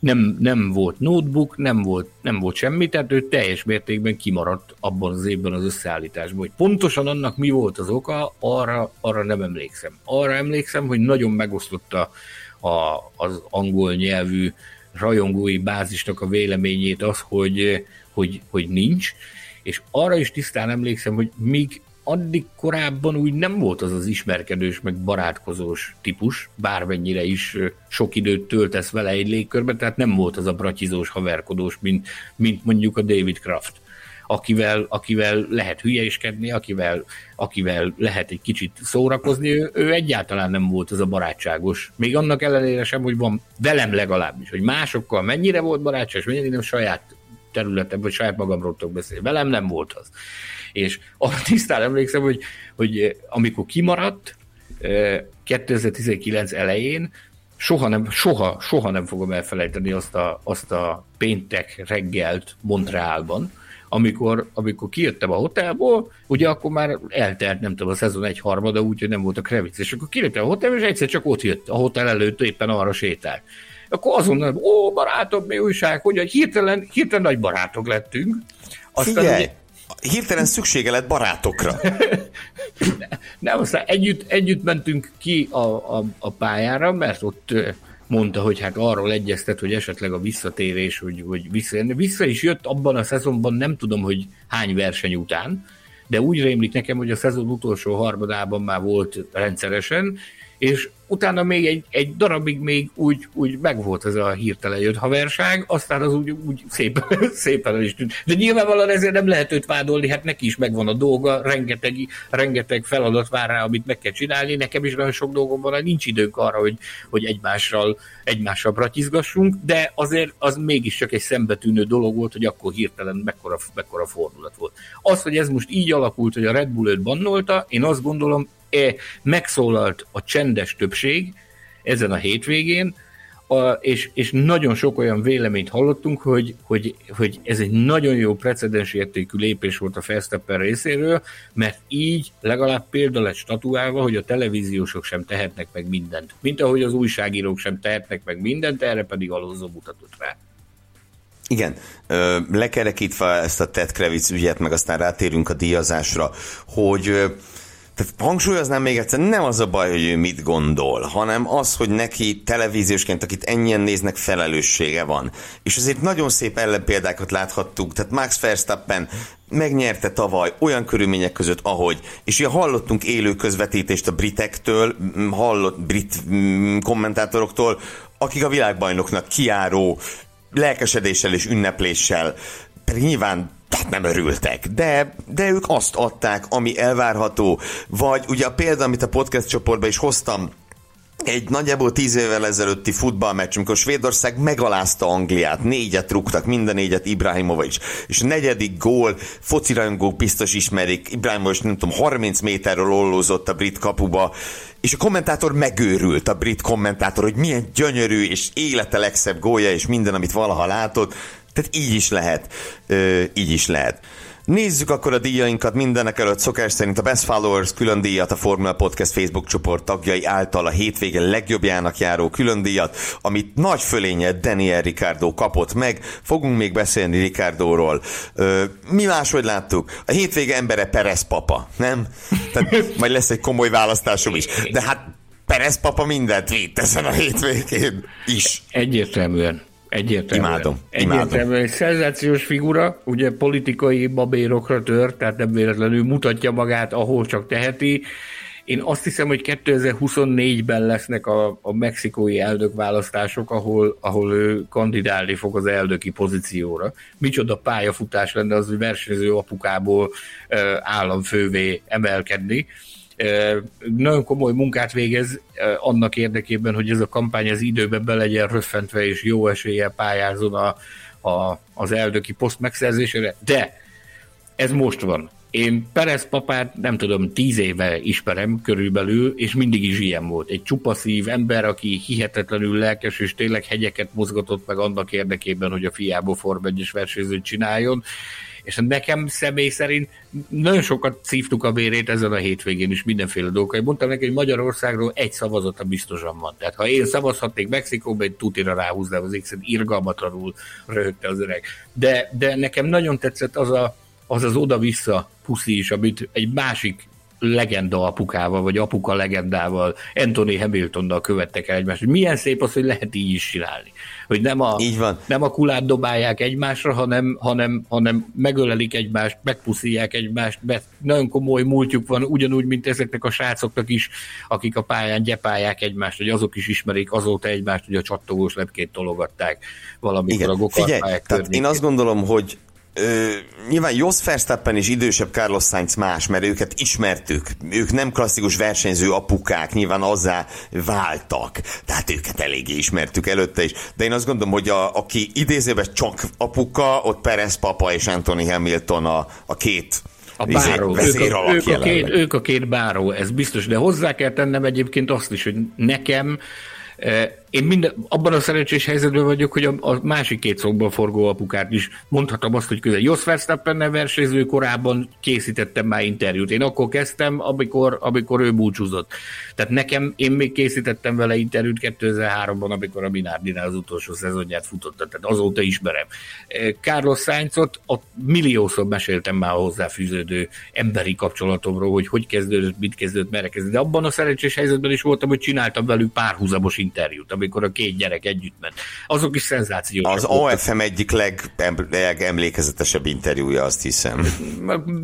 [0.04, 5.12] nem, nem volt notebook, nem volt, nem volt semmi, tehát ő teljes mértékben kimaradt abban
[5.12, 6.39] az évben az összeállításban.
[6.39, 9.99] Hogy pontosan annak mi volt az oka, arra, arra nem emlékszem.
[10.04, 12.12] Arra emlékszem, hogy nagyon megosztotta
[12.60, 14.54] a, az angol nyelvű
[14.91, 19.14] rajongói bázisnak a véleményét az, hogy, hogy, hogy nincs,
[19.64, 24.82] és arra is tisztán emlékszem, hogy míg addig korábban úgy nem volt az az ismerkedős,
[24.82, 30.45] meg barátkozós típus, bármennyire is sok időt töltesz vele egy légkörben, tehát nem volt az
[30.45, 33.82] a bratizós, haverkodós, mint, mint mondjuk a David Kraft
[34.28, 37.04] akivel, akivel lehet hülyeskedni, akivel,
[37.36, 41.91] akivel lehet egy kicsit szórakozni, ő, ő egyáltalán nem volt az a barátságos.
[41.95, 46.62] Még annak ellenére sem, hogy van velem legalábbis, hogy másokkal mennyire volt barátságos, mennyire nem
[46.62, 47.16] saját
[47.51, 49.24] területem, vagy saját magamról tudok beszélni.
[49.24, 50.10] Velem nem volt az.
[50.74, 52.39] És arra tisztán emlékszem, hogy,
[52.76, 54.36] hogy amikor kimaradt
[55.43, 57.11] 2019 elején,
[57.55, 63.51] soha nem, soha, soha nem fogom elfelejteni azt a, azt a péntek reggelt Montrealban,
[63.89, 68.82] amikor, amikor kijöttem a hotelból, ugye akkor már eltelt, nem tudom, a szezon egy harmada,
[68.82, 71.69] úgyhogy nem volt a krevic, és akkor kijöttem a hotelból, és egyszer csak ott jött
[71.69, 73.41] a hotel előtt, éppen arra sétált.
[73.89, 78.36] Akkor azonnal, ó, barátok, mi újság, hogy hirtelen, hirtelen nagy barátok lettünk.
[78.91, 79.51] Aztán Figyelj, ugye,
[80.01, 81.79] hirtelen szüksége lett barátokra.
[83.39, 87.53] Nem, aztán együtt, együtt mentünk ki a, a, a pályára, mert ott
[88.07, 91.93] mondta, hogy hát arról egyeztet, hogy esetleg a visszatérés, hogy, hogy visszajönni.
[91.93, 95.65] Vissza is jött abban a szezonban, nem tudom, hogy hány verseny után,
[96.07, 100.17] de úgy rémlik nekem, hogy a szezon utolsó harmadában már volt rendszeresen,
[100.64, 105.64] és utána még egy, egy darabig még úgy, úgy megvolt ez a hirtelen jött haverság,
[105.68, 107.03] aztán az úgy, úgy szépen,
[107.34, 108.14] szépen is tűnt.
[108.26, 111.95] De nyilvánvalóan ezért nem lehet őt vádolni, hát neki is megvan a dolga, rengeteg,
[112.30, 116.05] rengeteg feladat vár rá, amit meg kell csinálni, nekem is nagyon sok dolgom van, nincs
[116.05, 116.78] időnk arra, hogy,
[117.09, 123.22] hogy egymással, egymással bratizgassunk, de azért az mégiscsak egy szembetűnő dolog volt, hogy akkor hirtelen
[123.26, 124.74] mekkora, mekkora fordulat volt.
[125.01, 128.47] Az, hogy ez most így alakult, hogy a Red Bull őt bannolta, én azt gondolom,
[129.21, 131.34] megszólalt a csendes többség
[131.84, 132.95] ezen a hétvégén,
[133.47, 138.36] a, és, és nagyon sok olyan véleményt hallottunk, hogy, hogy, hogy ez egy nagyon jó
[138.36, 141.21] precedens értékű lépés volt a Verstappen részéről,
[141.53, 146.34] mert így legalább példa lett statuálva, hogy a televíziósok sem tehetnek meg mindent.
[146.39, 150.38] Mint ahogy az újságírók sem tehetnek meg mindent, erre pedig Alonso mutatott rá.
[151.47, 151.76] Igen,
[152.51, 156.32] lekerekítve ezt a Ted Kravitz ügyet, meg aztán rátérünk a díjazásra,
[156.65, 157.34] hogy
[157.95, 161.89] tehát hangsúlyoznám még egyszer, nem az a baj, hogy ő mit gondol, hanem az, hogy
[161.89, 165.31] neki televíziósként, akit ennyien néznek, felelőssége van.
[165.63, 169.09] És azért nagyon szép ellenpéldákat láthattuk, tehát Max Verstappen
[169.49, 174.95] megnyerte tavaly olyan körülmények között, ahogy, és ugye hallottunk élő közvetítést a britektől,
[175.31, 176.15] hallott brit
[176.83, 177.79] kommentátoroktól,
[178.17, 179.99] akik a világbajnoknak kiáró
[180.51, 182.35] lelkesedéssel és ünnepléssel.
[182.85, 187.59] Pedig nyilván tehát nem örültek, de, de ők azt adták, ami elvárható.
[187.88, 190.49] Vagy ugye a példa, amit a podcast csoportban is hoztam,
[191.24, 197.78] egy nagyjából tíz évvel ezelőtti futballmeccs, amikor Svédország megalázta Angliát, négyet rúgtak, minden négyet Ibrahimovic,
[198.07, 203.78] és a negyedik gól, focirajongók biztos ismerik, Ibrahimovic nem tudom, 30 méterről ollózott a brit
[203.78, 204.34] kapuba,
[204.82, 209.88] és a kommentátor megőrült, a brit kommentátor, hogy milyen gyönyörű és élete legszebb gólja, és
[209.88, 211.13] minden, amit valaha látott,
[211.54, 212.54] tehát így is lehet.
[212.88, 213.99] Ö, így is lehet.
[214.45, 218.74] Nézzük akkor a díjainkat mindenek előtt szokás szerint a Best Followers külön díjat a Formula
[218.74, 224.82] Podcast Facebook csoport tagjai által a hétvége legjobbjának járó külön díjat, amit nagy fölénye Daniel
[224.82, 225.99] Ricardo kapott meg.
[226.22, 228.01] Fogunk még beszélni Ricardóról.
[228.34, 230.01] Ö, mi máshogy láttuk?
[230.06, 232.08] A hétvége embere Perez papa, nem?
[232.54, 234.45] Tehát majd lesz egy komoly választásom is.
[234.72, 235.08] De hát
[235.45, 238.64] Perez papa mindent vitt ezen a hétvégén is.
[238.70, 239.72] Egyértelműen.
[239.93, 240.49] Egyértelműen.
[240.51, 240.79] Imádom.
[240.89, 247.47] Egyértelműen egy szenzációs figura, ugye politikai babérokra tör, tehát nem véletlenül mutatja magát, ahol csak
[247.47, 248.03] teheti.
[248.65, 255.57] Én azt hiszem, hogy 2024-ben lesznek a, a mexikói elnökválasztások, ahol, ahol ő kandidálni fog
[255.57, 256.93] az elnöki pozícióra.
[257.17, 260.11] Micsoda pályafutás lenne az, hogy versenyző apukából
[260.81, 262.67] államfővé emelkedni
[263.95, 265.39] nagyon komoly munkát végez
[265.80, 270.53] annak érdekében, hogy ez a kampány az időben be legyen röffentve, és jó eséllyel pályázon
[270.53, 270.76] a,
[271.30, 273.82] a, az elnöki poszt megszerzésére, de
[274.55, 275.30] ez most van.
[275.53, 280.49] Én Perez papát nem tudom, tíz éve ismerem körülbelül, és mindig is ilyen volt.
[280.49, 285.91] Egy csupaszív ember, aki hihetetlenül lelkes, és tényleg hegyeket mozgatott meg annak érdekében, hogy a
[285.91, 288.03] fiából Form 1 versenyzőt csináljon,
[288.64, 290.09] és nekem személy szerint
[290.47, 293.82] nagyon sokat szívtuk a vérét ezen a hétvégén is mindenféle dolgokkal.
[293.82, 296.55] Mondtam neki, hogy Magyarországról egy szavazata biztosan van.
[296.57, 300.53] Tehát ha én szavazhatnék Mexikóba, egy tutira ráhúznám az X-et, irgalmatlanul
[300.86, 301.64] röhögte az öreg.
[301.93, 303.95] De, de nekem nagyon tetszett az a,
[304.28, 307.07] az, az oda-vissza puszi is, amit egy másik
[307.39, 312.05] legenda apukával, vagy apuka legendával, Anthony Hamiltonnal követtek el egymást.
[312.05, 313.91] Milyen szép az, hogy lehet így is csinálni.
[314.34, 315.19] Hogy nem a, így van.
[315.27, 321.63] Nem a kulát dobálják egymásra, hanem, hanem, hanem megölelik egymást, megpuszíják egymást, mert nagyon komoly
[321.63, 324.09] múltjuk van, ugyanúgy, mint ezeknek a srácoknak is,
[324.47, 328.91] akik a pályán gyepálják egymást, hogy azok is ismerik azóta egymást, hogy a csattogós lepkét
[328.91, 329.65] tologatták
[329.99, 330.49] valamikor Igen.
[330.49, 332.57] a gokart Én azt gondolom, hogy
[332.93, 333.29] Ö,
[333.69, 337.47] nyilván Jos Verstappen és idősebb Carlos Sainz más, mert őket ismertük.
[337.71, 340.45] Ők nem klasszikus versenyző apukák, nyilván azzá
[340.85, 341.61] váltak.
[341.85, 343.71] Tehát őket eléggé ismertük előtte is.
[343.95, 348.51] De én azt gondolom, hogy a, aki idézőben csak apuka, ott Perez papa és Anthony
[348.51, 350.01] Hamilton a, a két
[350.37, 354.15] a báró, ők a, ők, a két, ők a két báró, ez biztos, de hozzá
[354.15, 356.39] kell tennem egyébként azt is, hogy nekem
[357.54, 361.72] én minden, abban a szerencsés helyzetben vagyok, hogy a, a másik két szokban forgó apukát
[361.72, 366.51] is mondhatom azt, hogy közel Jos Verstappen versenyző korában készítettem már interjút.
[366.51, 369.12] Én akkor kezdtem, amikor, amikor ő búcsúzott.
[369.56, 375.08] Tehát nekem, én még készítettem vele interjút 2003-ban, amikor a Minardinál az utolsó szezonját futotta,
[375.08, 376.06] tehát azóta ismerem.
[376.82, 377.95] Carlos Sainzot a
[378.26, 383.80] milliószor meséltem már hozzáfűződő emberi kapcsolatomról, hogy hogy kezdődött, mit kezdődött, merre kezdődött.
[383.80, 387.97] De abban a szerencsés helyzetben is voltam, hogy csináltam velük párhuzamos interjút, amikor a két
[387.97, 388.73] gyerek együtt ment.
[389.07, 390.15] Azok is szenzációsak.
[390.15, 391.11] Az OFM egyik
[391.89, 394.25] legemlékezetesebb interjúja, azt hiszem.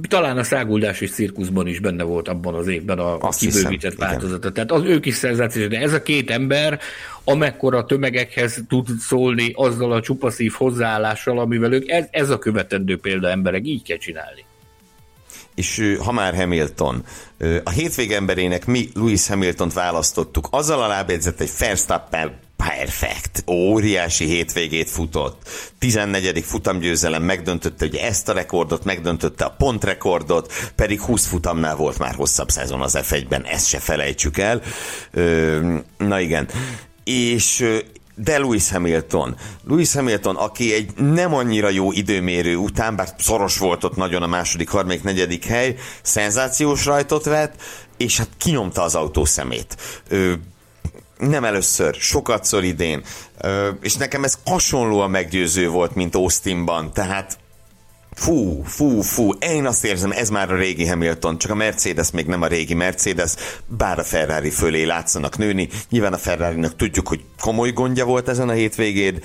[0.07, 4.51] Talán a száguldás és cirkuszban is benne volt abban az évben a azt kibővített változata.
[4.51, 6.79] Tehát az ők is szenzációs, de ez a két ember,
[7.23, 13.29] amekkora tömegekhez tud szólni azzal a csupaszív hozzáállással, amivel ők, ez, ez a követendő példa
[13.29, 14.47] emberek, így kell csinálni
[15.59, 17.03] és ha már Hamilton,
[17.63, 24.89] a hétvég emberének mi Louis Hamilton-t választottuk, azzal a lábjegyzet egy Verstappen perfekt, óriási hétvégét
[24.89, 25.49] futott.
[25.79, 26.43] 14.
[26.45, 32.49] futamgyőzelem megdöntötte hogy ezt a rekordot, megdöntötte a pontrekordot, pedig 20 futamnál volt már hosszabb
[32.49, 34.61] szezon az F1-ben, ezt se felejtsük el.
[35.97, 36.47] na igen.
[37.03, 37.65] És
[38.23, 39.35] de Lewis Hamilton.
[39.67, 44.27] Lewis Hamilton, aki egy nem annyira jó időmérő után, bár szoros volt ott nagyon a
[44.27, 47.61] második, harmadik, negyedik hely, szenzációs rajtot vett,
[47.97, 49.77] és hát kinyomta az autó szemét.
[50.07, 50.33] Ö,
[51.17, 53.03] nem először, sokatszor idén,
[53.37, 57.37] ö, és nekem ez hasonlóan meggyőző volt, mint Austinban, tehát
[58.19, 62.25] Fú, fú, fú, én azt érzem, ez már a régi Hamilton, csak a Mercedes még
[62.25, 63.33] nem a régi Mercedes,
[63.65, 65.69] bár a Ferrari fölé látszanak nőni.
[65.89, 69.19] Nyilván a ferrari tudjuk, hogy komoly gondja volt ezen a hétvégén,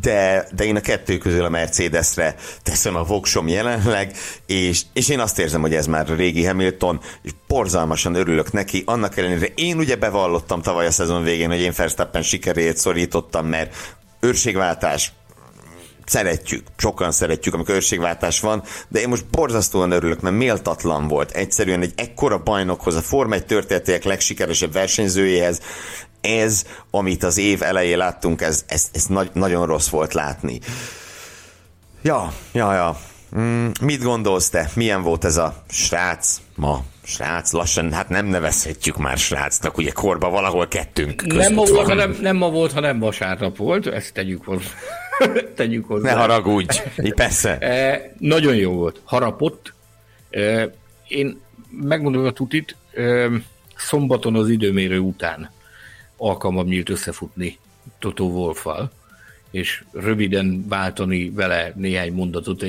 [0.00, 4.16] de, de én a kettő közül a Mercedesre teszem a voksom jelenleg,
[4.46, 8.82] és, és én azt érzem, hogy ez már a régi Hamilton, és borzalmasan örülök neki,
[8.86, 13.96] annak ellenére én ugye bevallottam tavaly a szezon végén, hogy én Verstappen sikerét szorítottam, mert
[14.20, 15.12] őrségváltás,
[16.04, 21.82] szeretjük, sokan szeretjük, amikor őrségváltás van, de én most borzasztóan örülök, mert méltatlan volt egyszerűen
[21.82, 25.60] egy ekkora bajnokhoz, a Forma 1 történetek legsikeresebb versenyzőjéhez,
[26.20, 30.60] ez, amit az év elején láttunk, ez, ez, ez nagy, nagyon rossz volt látni.
[32.02, 32.98] Ja, ja, ja.
[33.38, 34.70] Mm, mit gondolsz te?
[34.74, 36.84] Milyen volt ez a srác ma?
[37.04, 42.16] Srác, lassan, hát nem nevezhetjük már srácnak, ugye korba valahol kettünk nem ma, volt, hanem,
[42.20, 44.68] nem ma volt, hanem vasárnap volt, ezt tegyük hozzá.
[45.54, 46.14] tegyük hozzá.
[46.14, 47.58] Ne haragudj, így persze.
[47.58, 49.72] E, nagyon jó volt, harapott.
[50.30, 50.74] E,
[51.08, 51.40] én
[51.70, 53.28] megmondom a tutit, e,
[53.76, 55.50] szombaton az időmérő után
[56.16, 57.58] alkalmam nyílt összefutni
[57.98, 58.90] Totó Wolffal,
[59.52, 62.64] és röviden váltani vele néhány mondatot.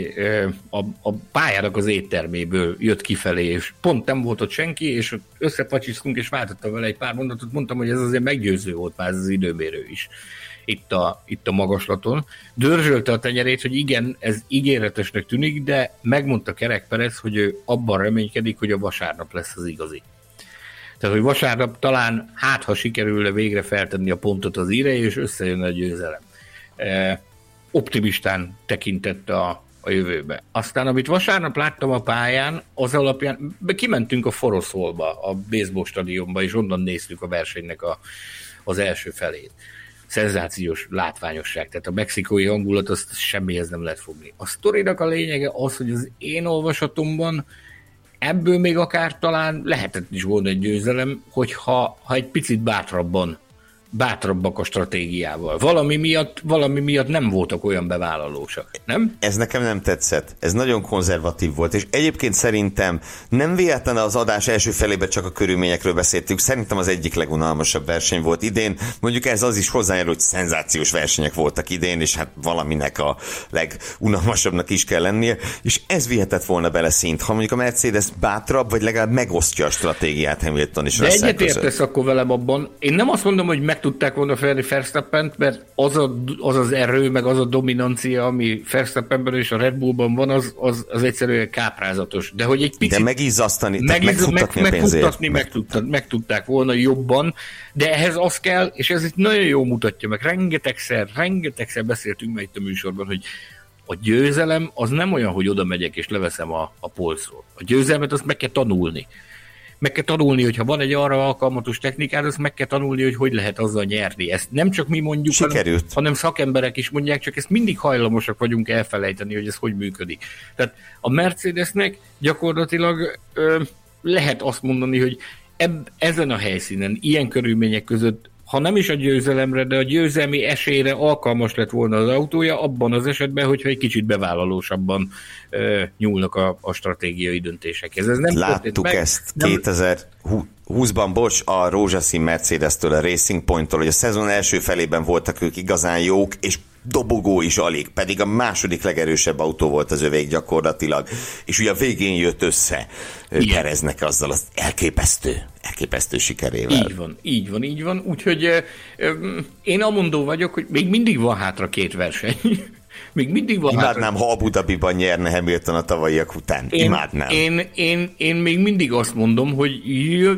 [0.69, 6.17] A, a pályának az étterméből jött kifelé, és pont nem volt ott senki, és összepacsisztunk,
[6.17, 9.29] és váltottam vele egy pár mondatot, mondtam, hogy ez azért meggyőző volt már ez az
[9.29, 10.09] időmérő is
[10.65, 12.25] itt a, itt a magaslaton.
[12.53, 18.01] Dörzsölte a tenyerét, hogy igen, ez ígéretesnek tűnik, de megmondta Kerek Perez, hogy ő abban
[18.01, 20.01] reménykedik, hogy a vasárnap lesz az igazi.
[20.97, 25.61] Tehát, hogy vasárnap talán hát, ha sikerülne végre feltenni a pontot az íre, és összejön
[25.61, 26.21] a győzelem.
[26.75, 27.21] E,
[27.71, 30.43] optimistán tekintett a, a jövőbe.
[30.51, 36.55] Aztán, amit vasárnap láttam a pályán, az alapján kimentünk a Foroszolba, a baseball stadionba, és
[36.55, 37.99] onnan néztük a versenynek a,
[38.63, 39.51] az első felét.
[40.05, 44.33] Szenzációs látványosság, tehát a mexikói hangulat azt semmihez nem lehet fogni.
[44.37, 47.45] A sztorinak a lényege az, hogy az én olvasatomban
[48.19, 53.37] ebből még akár talán lehetett is volna egy győzelem, hogyha ha egy picit bátrabban
[53.97, 55.57] bátrabbak a stratégiával.
[55.57, 59.15] Valami miatt, valami miatt nem voltak olyan bevállalósak, nem?
[59.19, 60.35] Ez nekem nem tetszett.
[60.39, 65.31] Ez nagyon konzervatív volt, és egyébként szerintem nem véletlen az adás első felében csak a
[65.31, 66.39] körülményekről beszéltünk.
[66.39, 68.77] Szerintem az egyik legunalmasabb verseny volt idén.
[68.99, 73.17] Mondjuk ez az is hozzájárul, hogy szenzációs versenyek voltak idén, és hát valaminek a
[73.49, 78.69] legunalmasabbnak is kell lennie, és ez vihetett volna bele szint, ha mondjuk a Mercedes bátrabb,
[78.69, 82.69] vagy legalább megosztja a stratégiát Hamilton és De egyetértesz akkor velem abban.
[82.79, 86.71] Én nem azt mondom, hogy meg tudták volna felni Verstappent, mert az, a, az az
[86.71, 91.03] erő, meg az a dominancia, ami Verstappenben és a Red Bullban van, az, az, az
[91.03, 92.31] egyszerűen káprázatos.
[92.35, 92.97] De hogy egy picit...
[92.97, 95.19] De megizzasztani, meg, megfuttatni meg, a pénzért.
[95.19, 97.33] Meg, tudtad, meg tudták volna jobban,
[97.73, 100.21] de ehhez az kell, és ez itt nagyon jó mutatja meg.
[100.21, 103.23] Rengetegszer, rengetegszer beszéltünk meg itt a műsorban, hogy
[103.85, 107.43] a győzelem az nem olyan, hogy oda megyek és leveszem a, a polcról.
[107.53, 109.07] A győzelmet azt meg kell tanulni
[109.83, 113.33] meg kell tanulni, hogyha van egy arra alkalmatos technikád, azt meg kell tanulni, hogy hogy
[113.33, 114.31] lehet azzal nyerni.
[114.31, 118.69] Ezt nem csak mi mondjuk, hanem, hanem szakemberek is mondják, csak ezt mindig hajlamosak vagyunk
[118.69, 120.23] elfelejteni, hogy ez hogy működik.
[120.55, 123.61] Tehát a Mercedesnek gyakorlatilag ö,
[124.01, 125.17] lehet azt mondani, hogy
[125.57, 130.43] ebb, ezen a helyszínen, ilyen körülmények között ha nem is a győzelemre, de a győzelmi
[130.43, 135.09] esélyre alkalmas lett volna az autója, abban az esetben, hogyha egy kicsit bevállalósabban
[135.49, 138.07] e, nyúlnak a, a stratégiai döntésekhez.
[138.07, 139.61] Ez nem Láttuk meg, ezt nem...
[139.63, 145.57] 2020-ban, bocs, a rózsaszín Mercedes-től, a Racing Point-tól, hogy a szezon első felében voltak ők
[145.57, 151.07] igazán jók, és dobogó is alig, pedig a második legerősebb autó volt az övék gyakorlatilag,
[151.45, 152.87] és ugye a végén jött össze
[153.31, 153.55] Igen.
[153.55, 156.77] Pereznek azzal az elképesztő, elképesztő sikerével.
[156.77, 158.63] Így van, így van, így van, úgyhogy
[159.63, 162.35] én amondó vagyok, hogy még mindig van hátra két verseny.
[163.13, 163.71] Még mindig van.
[163.71, 166.67] Imádnám, ha Abu Dhabiban nyerne Hamilton a tavalyiak után.
[166.69, 167.29] Én, Imádnám.
[167.29, 169.81] Én, én, én még mindig azt mondom, hogy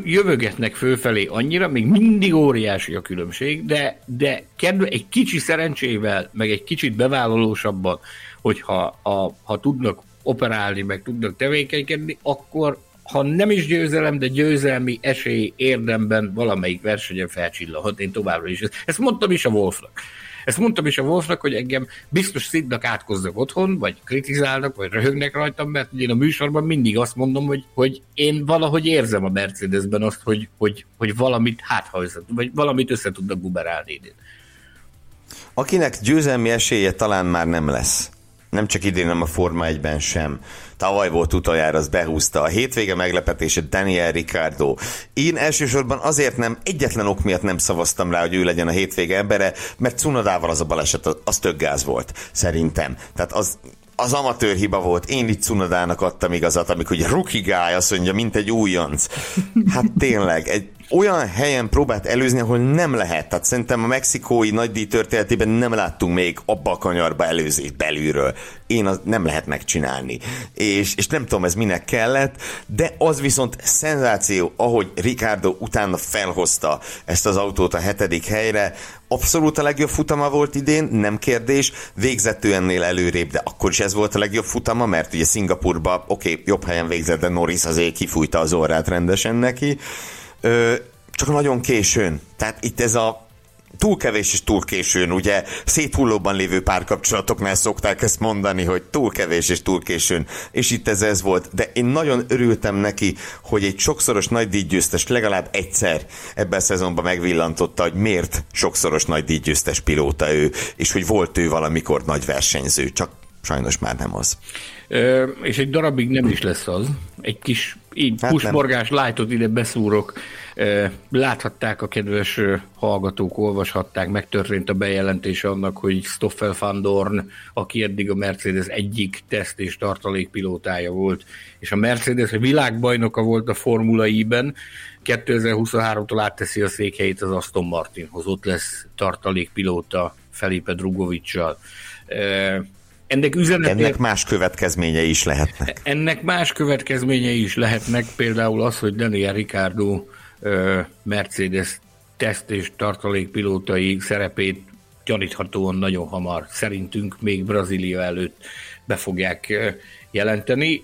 [0.04, 6.50] jövögetnek fölfelé annyira, még mindig óriási a különbség, de, de kedve, egy kicsi szerencsével, meg
[6.50, 7.98] egy kicsit bevállalósabban,
[8.42, 14.98] hogyha a, ha tudnak operálni, meg tudnak tevékenykedni, akkor ha nem is győzelem, de győzelmi
[15.00, 18.00] esély érdemben valamelyik versenyen felcsillanhat.
[18.00, 18.62] Én továbbra is.
[18.84, 20.00] Ezt mondtam is a Wolfnak.
[20.46, 25.34] Ezt mondtam is a Wolfnak, hogy engem biztos szidnak átkoznak otthon, vagy kritizálnak, vagy röhögnek
[25.34, 30.02] rajtam, mert én a műsorban mindig azt mondom, hogy, hogy én valahogy érzem a Mercedesben
[30.02, 34.12] azt, hogy, hogy, hogy valamit háthajzat, vagy valamit össze tudnak guberálni idén.
[35.54, 38.10] Akinek győzelmi esélye talán már nem lesz.
[38.50, 40.40] Nem csak idén, hanem a Forma 1-ben sem
[40.76, 42.42] Tavaly volt utoljára, az behúzta.
[42.42, 44.74] A hétvége meglepetése Daniel Ricardo.
[45.12, 49.16] Én elsősorban azért nem, egyetlen ok miatt nem szavaztam rá, hogy ő legyen a hétvége
[49.16, 52.96] embere, mert Cunodával az a baleset, az tök gáz volt, szerintem.
[53.14, 53.58] Tehát az
[53.96, 55.10] az amatőr hiba volt.
[55.10, 59.06] Én itt Cunodának adtam igazat, amikor egy rookie guy azt mondja, mint egy újonc.
[59.74, 63.28] Hát tényleg, egy olyan helyen próbált előzni, ahol nem lehet.
[63.28, 68.34] Tehát szerintem a mexikói nagydíj történetében nem láttunk még abba a kanyarba előzést belülről.
[68.66, 70.18] Én az nem lehet megcsinálni.
[70.54, 72.34] És, és nem tudom, ez minek kellett,
[72.66, 78.74] de az viszont szenzáció, ahogy Ricardo utána felhozta ezt az autót a hetedik helyre,
[79.08, 83.94] abszolút a legjobb futama volt idén, nem kérdés, végzettő ennél előrébb, de akkor is ez
[83.94, 87.94] volt a legjobb futama, mert ugye Szingapurba, oké, okay, jobb helyen végzett, de Norris azért
[87.94, 89.78] kifújta az orrát rendesen neki.
[91.12, 92.20] Csak nagyon későn.
[92.36, 93.26] Tehát itt ez a
[93.78, 99.48] túl kevés és túl későn, ugye széthullóban lévő párkapcsolatoknál szokták ezt mondani, hogy túl kevés
[99.48, 103.78] és túl későn, és itt ez ez volt, de én nagyon örültem neki, hogy egy
[103.78, 110.32] sokszoros nagy díjgyőztes legalább egyszer ebben a szezonban megvillantotta, hogy miért sokszoros nagy díjgyőztes pilóta
[110.32, 113.10] ő, és hogy volt ő valamikor nagy versenyző, csak
[113.42, 114.38] sajnos már nem az.
[114.88, 116.86] Ö, és egy darabig nem is lesz az.
[117.20, 120.12] Egy kis így hát pusmorgás lájtot ide beszúrok.
[121.08, 122.40] Láthatták a kedves
[122.74, 129.22] hallgatók, olvashatták, megtörtént a bejelentés annak, hogy Stoffel van Dorn, aki eddig a Mercedes egyik
[129.28, 131.24] teszt és tartalékpilótája volt,
[131.58, 134.54] és a Mercedes világbajnoka volt a Formula I-ben,
[135.04, 141.58] 2023-tól átteszi a székhelyét az Aston Martinhoz, ott lesz tartalékpilóta Felipe Drugovicsal.
[143.06, 143.70] Ennek, üzenet...
[143.70, 145.80] ennek más következményei is lehetnek.
[145.82, 150.04] Ennek más következményei is lehetnek, például az, hogy Daniel Ricardo
[151.02, 151.80] Mercedes
[152.16, 154.62] teszt és tartalékpilótai szerepét
[155.04, 158.36] gyaníthatóan nagyon hamar, szerintünk még Brazília előtt
[158.84, 159.52] be fogják
[160.10, 160.82] jelenteni.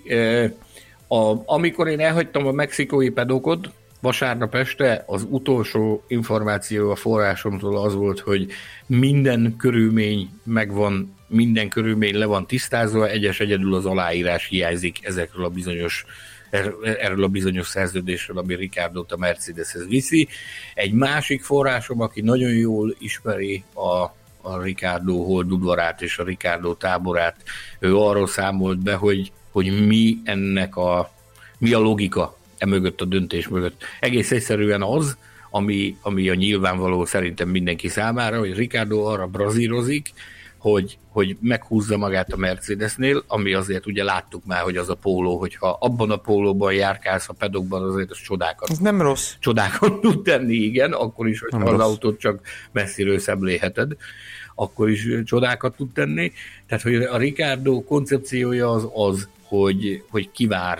[1.07, 3.69] A, amikor én elhagytam a mexikói pedokot,
[4.01, 8.47] vasárnap este az utolsó információ a forrásomtól az volt, hogy
[8.85, 15.49] minden körülmény megvan, minden körülmény le van tisztázva, egyes egyedül az aláírás hiányzik ezekről a
[15.49, 16.05] bizonyos
[16.49, 20.27] er, erről a bizonyos szerződésről, ami Ricardo a Mercedeshez viszi.
[20.73, 24.03] Egy másik forrásom, aki nagyon jól ismeri a,
[24.41, 27.35] a Ricardo holdudvarát és a Ricardo táborát,
[27.79, 31.13] ő arról számolt be, hogy, hogy mi ennek a,
[31.57, 33.83] mi a logika e mögött a döntés mögött.
[33.99, 35.17] Egész egyszerűen az,
[35.49, 40.13] ami, ami a nyilvánvaló szerintem mindenki számára, hogy Ricardo arra brazírozik,
[40.63, 45.37] hogy, hogy meghúzza magát a Mercedesnél, ami azért ugye láttuk már, hogy az a póló,
[45.37, 48.69] hogyha abban a pólóban járkálsz a pedokban, azért az csodákat.
[48.69, 49.33] Ez nem rossz.
[49.39, 52.41] Csodákat tud tenni, igen, akkor is, hogyha az autót csak
[52.71, 53.91] messziről szemléheted,
[54.55, 56.31] akkor is csodákat tud tenni.
[56.67, 60.79] Tehát, hogy a Ricardo koncepciója az az, hogy, hogy kivár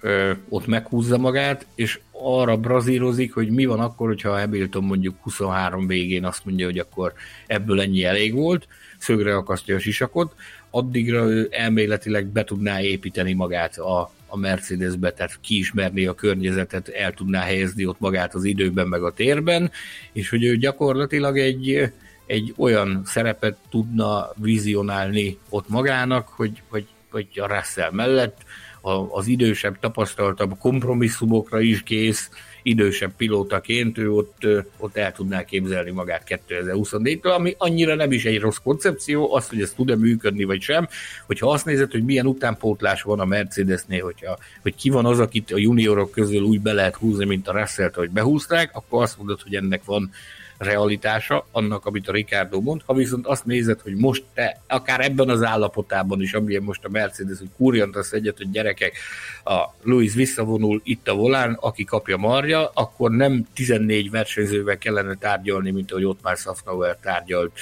[0.00, 5.86] ö, ott meghúzza magát, és arra brazírozik, hogy mi van akkor, hogyha Hamilton mondjuk 23
[5.86, 7.12] végén azt mondja, hogy akkor
[7.46, 8.68] ebből ennyi elég volt,
[8.98, 10.34] szögre akasztja a sisakot,
[10.70, 17.12] addigra ő elméletileg be tudná építeni magát a, a Mercedesbe, tehát kiismerni a környezetet, el
[17.12, 19.70] tudná helyezni ott magát az időben, meg a térben,
[20.12, 21.92] és hogy ő gyakorlatilag egy,
[22.26, 28.42] egy olyan szerepet tudna vizionálni ott magának, hogy, hogy, hogy a Russell mellett
[29.10, 32.30] az idősebb, tapasztaltabb kompromisszumokra is kész,
[32.62, 34.46] idősebb pilótaként ő ott,
[34.78, 39.60] ott el tudná képzelni magát 2024-től, ami annyira nem is egy rossz koncepció, azt, hogy
[39.60, 40.88] ez tud-e működni vagy sem,
[41.26, 45.52] hogyha azt nézed, hogy milyen utánpótlás van a Mercedesnél, hogyha, hogy ki van az, akit
[45.52, 49.42] a juniorok közül úgy be lehet húzni, mint a Russell-t, hogy behúzták, akkor azt mondod,
[49.42, 50.10] hogy ennek van
[50.58, 52.82] realitása annak, amit a Ricardo mond.
[52.86, 56.88] Ha viszont azt nézed, hogy most te, akár ebben az állapotában is, amilyen most a
[56.88, 58.96] Mercedes, hogy kurjantasz egyet, hogy gyerekek,
[59.44, 65.70] a Louis visszavonul itt a volán, aki kapja marja, akkor nem 14 versenyzővel kellene tárgyalni,
[65.70, 67.58] mint ahogy ott már Safnauer tárgyalt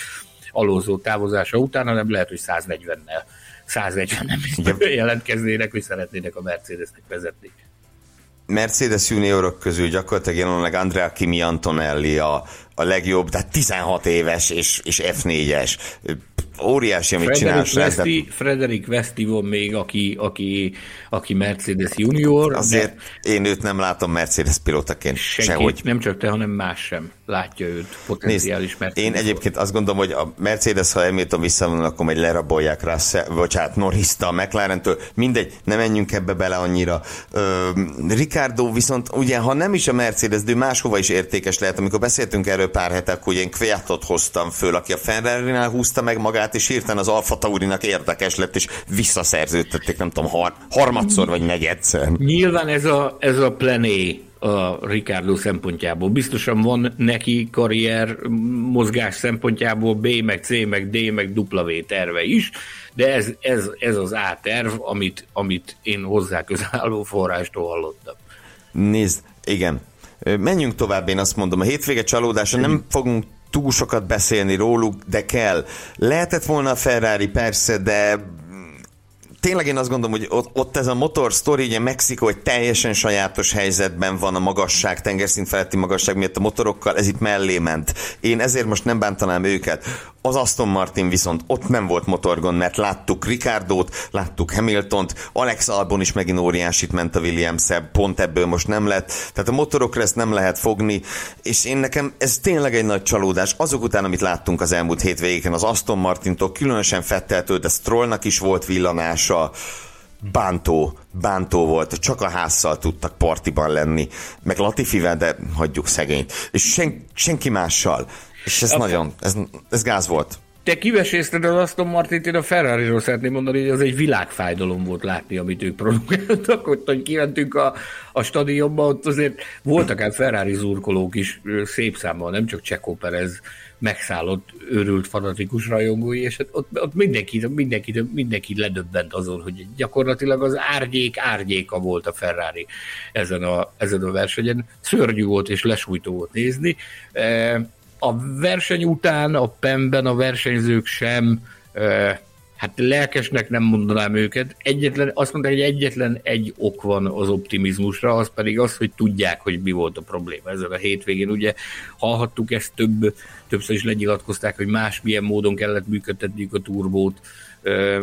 [0.51, 3.22] alózó távozása után, hanem lehet, hogy 140-nel
[3.64, 7.51] 140 nem jelentkeznének, hogy szeretnének a Mercedesnek vezetni.
[8.47, 12.44] Mercedes juniorok közül gyakorlatilag jelenleg Andrea Kimi Antonelli a,
[12.74, 15.76] a legjobb, tehát 16 éves és, és F4-es
[16.62, 17.64] óriási, amit csinál.
[17.74, 18.32] Veszti, de...
[18.32, 20.74] Frederick Veszti van még, aki, aki,
[21.11, 22.55] aki Mercedes junior.
[22.55, 23.30] Azért de...
[23.30, 25.80] én őt nem látom Mercedes pilótaként senki, sehogy.
[25.84, 28.99] Nem csak te, hanem más sem látja őt potenciális Nézd.
[28.99, 32.97] Én egyébként azt gondolom, hogy a Mercedes, ha Hamilton visszavonul, akkor majd lerabolják rá,
[33.29, 34.99] vagy hát norris a McLaren-től.
[35.14, 37.03] Mindegy, nem menjünk ebbe bele annyira.
[37.33, 37.70] Ö,
[38.09, 41.79] Ricardo viszont ugye, ha nem is a Mercedes, de máshova is értékes lehet.
[41.79, 46.20] Amikor beszéltünk erről pár hetek, hogy én Kviatot hoztam föl, aki a Ferrari-nál húzta meg
[46.20, 51.29] magát, magát, és hirtelen az Alfa Taurinak érdekes lett, és visszaszerződtették, nem tudom, har- harmadszor
[51.29, 52.09] vagy negyedszer.
[52.09, 56.09] Nyilván ez a, ez a plené a Ricardo szempontjából.
[56.09, 58.16] Biztosan van neki karrier
[58.72, 62.51] mozgás szempontjából B, meg C, meg D, meg W terve is,
[62.94, 68.14] de ez, ez, ez az A terv, amit, amit én hozzá közálló forrástól hallottam.
[68.72, 69.80] Nézd, igen,
[70.38, 71.61] Menjünk tovább, én azt mondom.
[71.61, 75.64] A hétvége csalódása nem fogunk túl sokat beszélni róluk, de kell.
[75.94, 78.26] Lehetett volna a Ferrari persze, de
[79.41, 82.93] tényleg én azt gondolom, hogy ott, ott ez a motor story, ugye Mexikó egy teljesen
[82.93, 87.95] sajátos helyzetben van a magasság, tengerszint feletti magasság miatt a motorokkal, ez itt mellé ment.
[88.20, 89.84] Én ezért most nem bántanám őket.
[90.26, 96.01] Az Aston Martin viszont ott nem volt motorgond, mert láttuk Ricardót, láttuk Hamiltont, Alex Albon
[96.01, 99.12] is megint óriásit ment a williams pont ebből most nem lett.
[99.32, 101.03] Tehát a motorokra ezt nem lehet fogni,
[101.43, 103.55] és én nekem ez tényleg egy nagy csalódás.
[103.57, 108.39] Azok után, amit láttunk az elmúlt hétvégéken az Aston Martintól, különösen Fetteltől, de Strollnak is
[108.39, 108.64] volt
[109.27, 109.51] villanása,
[110.33, 114.09] bántó, bántó volt, csak a házzal tudtak partiban lenni,
[114.43, 118.07] meg Latifivel, de hagyjuk szegényt, és sen, senki mással.
[118.45, 119.37] És ez a nagyon, ez,
[119.70, 120.39] ez gáz volt.
[120.62, 125.03] Te kivesézted az Aston Martin-t, én a ferrari szeretném mondani, hogy az egy világfájdalom volt
[125.03, 127.74] látni, amit ők produkáltak, ott, hogy kimentünk a,
[128.12, 133.41] a stadionba, ott azért voltak el Ferrari zurkolók is szép számmal, nem csak Csekó Perez
[133.79, 140.57] megszállott, őrült, fanatikus rajongói, és ott, ott mindenki, mindenki, mindenki ledöbbent azon, hogy gyakorlatilag az
[140.59, 142.66] árnyék árnyéka volt a Ferrari
[143.12, 144.64] ezen a, ezen a versenyen.
[144.81, 146.77] Szörnyű volt és lesújtó volt nézni.
[147.12, 147.55] E,
[147.99, 151.41] a verseny után a PEM-ben a versenyzők sem
[152.57, 154.57] hát lelkesnek nem mondanám őket.
[154.59, 159.41] Egyetlen, azt mondták, hogy egyetlen egy ok van az optimizmusra, az pedig az, hogy tudják,
[159.41, 161.31] hogy mi volt a probléma ezen a hétvégén.
[161.31, 161.55] Ugye
[161.99, 163.14] hallhattuk ezt több,
[163.49, 167.20] többször is lenyilatkozták, hogy másmilyen módon kellett működtetniük a turbót,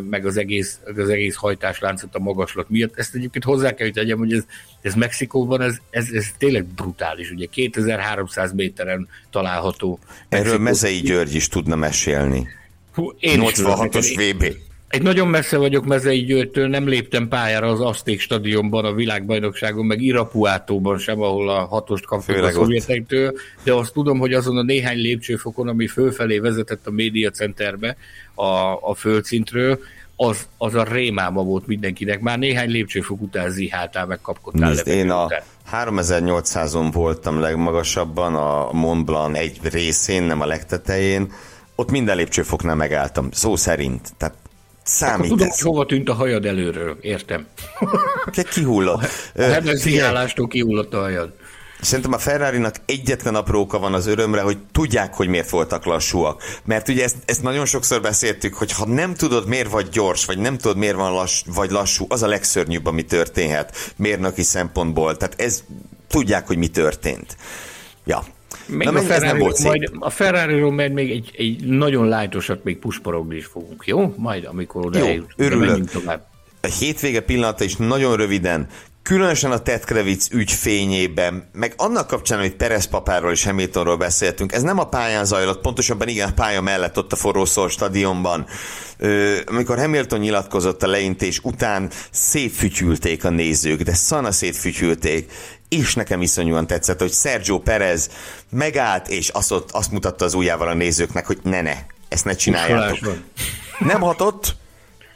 [0.10, 2.98] meg az egész, az egész hajtásláncot a magaslat miatt.
[2.98, 4.44] Ezt egyébként hozzá kell, hogy tegyem, hogy ez,
[4.82, 7.32] ez Mexikóban, ez, ez, ez tényleg brutális.
[7.32, 10.00] Ugye 2300 méteren található.
[10.30, 10.64] Erről Mexikó.
[10.64, 12.48] Mezei György is tudna mesélni.
[12.94, 14.56] Hú, én 86-os VB.
[14.94, 20.02] Egy nagyon messze vagyok Mezei Győrtől, nem léptem pályára az Azték stadionban, a világbajnokságon, meg
[20.02, 23.34] Irapuátóban sem, ahol a hatost kaptuk Főleg a szovjetektől,
[23.64, 27.96] de azt tudom, hogy azon a néhány lépcsőfokon, ami fölfelé vezetett a médiacenterbe
[28.34, 28.46] a,
[28.82, 29.80] a földszintről,
[30.16, 32.20] az, az a rémáma volt mindenkinek.
[32.20, 34.70] Már néhány lépcsőfok után ziháltál, meg kapkodtál.
[34.70, 35.28] Nézd, én a
[35.72, 41.32] 3800-on voltam legmagasabban, a Mont Blanc egy részén, nem a legtetején.
[41.76, 44.14] Ott minden lépcsőfoknál megálltam, szó szerint.
[44.18, 44.43] Tehát
[44.84, 45.62] számít Akkor tudom, ez.
[45.62, 47.48] hova tűnt a hajad előről, értem.
[48.50, 49.02] Kihullott.
[49.36, 51.34] A hebezziálástól kihullott a hajad.
[51.84, 56.44] Szerintem a ferrari egyetlen apróka van az örömre, hogy tudják, hogy miért voltak lassúak.
[56.66, 60.38] Mert ugye ezt, ezt nagyon sokszor beszéltük, hogy ha nem tudod, miért vagy gyors, vagy
[60.38, 65.18] nem tudod, miért van lass, vagy lassú, az a legszörnyűbb, ami történhet mérnöki szempontból.
[65.18, 65.64] Tehát ez
[66.08, 67.38] tudják, hogy mi történt.
[68.06, 68.24] Ja,
[68.68, 73.36] még Na, a ferrari majd, a ferrari majd még egy, egy nagyon lájtosat még pusporogni
[73.36, 74.14] is fogunk, jó?
[74.18, 75.90] Majd, amikor oda jó, örülök.
[75.90, 76.26] tovább.
[76.62, 78.68] A hétvége pillanata is nagyon röviden
[79.04, 84.52] különösen a Ted Kravitz ügy fényében, meg annak kapcsán, hogy Perez papáról és Hamiltonról beszéltünk,
[84.52, 88.46] ez nem a pályán zajlott, pontosabban igen, a pálya mellett ott a forrószor stadionban.
[88.98, 95.32] Ö, amikor Hamilton nyilatkozott a leintés után, szétfütyülték a nézők, de szana szétfütyülték,
[95.78, 98.10] és nekem iszonyúan tetszett, hogy Sergio Perez
[98.50, 101.76] megállt, és azt, ott, azt mutatta az ujjával a nézőknek, hogy ne, ne,
[102.08, 103.18] ezt ne csináljátok.
[103.80, 104.56] Nem hatott,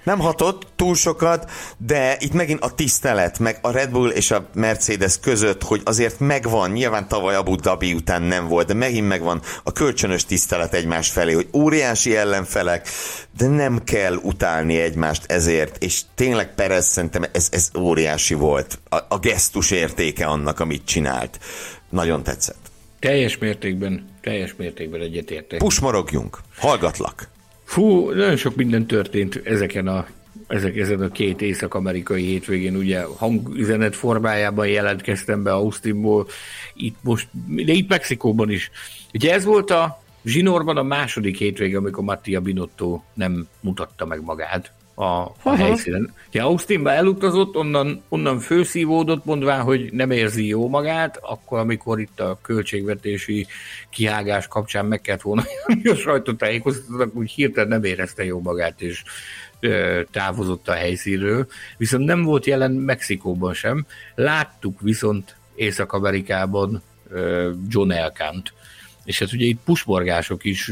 [0.07, 4.49] nem hatott túl sokat, de itt megint a tisztelet, meg a Red Bull és a
[4.53, 9.41] Mercedes között, hogy azért megvan, nyilván tavaly Abu Dhabi után nem volt, de megint megvan
[9.63, 12.87] a kölcsönös tisztelet egymás felé, hogy óriási ellenfelek,
[13.37, 18.79] de nem kell utálni egymást ezért, és tényleg Perez szerintem ez, ez óriási volt.
[18.89, 21.39] A, a gesztus értéke annak, amit csinált.
[21.89, 22.71] Nagyon tetszett.
[22.99, 25.59] Teljes mértékben, teljes mértékben egyetértek.
[25.59, 27.35] Pusmorogjunk, hallgatlak.
[27.67, 30.07] Fú, nagyon sok minden történt ezeken a
[30.47, 36.27] ezek, ezen a két észak-amerikai hétvégén ugye hangüzenet formájában jelentkeztem be Austinból,
[36.73, 37.27] itt most,
[37.65, 38.71] de itt Mexikóban is.
[39.13, 44.71] Ugye ez volt a zsinórban a második hétvége, amikor Mattia Binotto nem mutatta meg magát
[44.99, 46.13] a, a helyszínen.
[46.31, 52.19] Ha Austinba elutazott, onnan, onnan főszívódott, mondván, hogy nem érzi jó magát, akkor amikor itt
[52.19, 53.47] a költségvetési
[53.89, 55.43] kihágás kapcsán meg kellett volna
[55.83, 59.03] a sajtótájékoztatnak, úgy hirtelen nem érezte jó magát, és
[59.59, 61.47] ö, távozott a helyszínről.
[61.77, 63.85] Viszont nem volt jelen Mexikóban sem.
[64.15, 66.83] Láttuk viszont Észak-Amerikában
[67.67, 68.53] John Elkant,
[69.07, 70.71] és hát ugye itt pusborgások is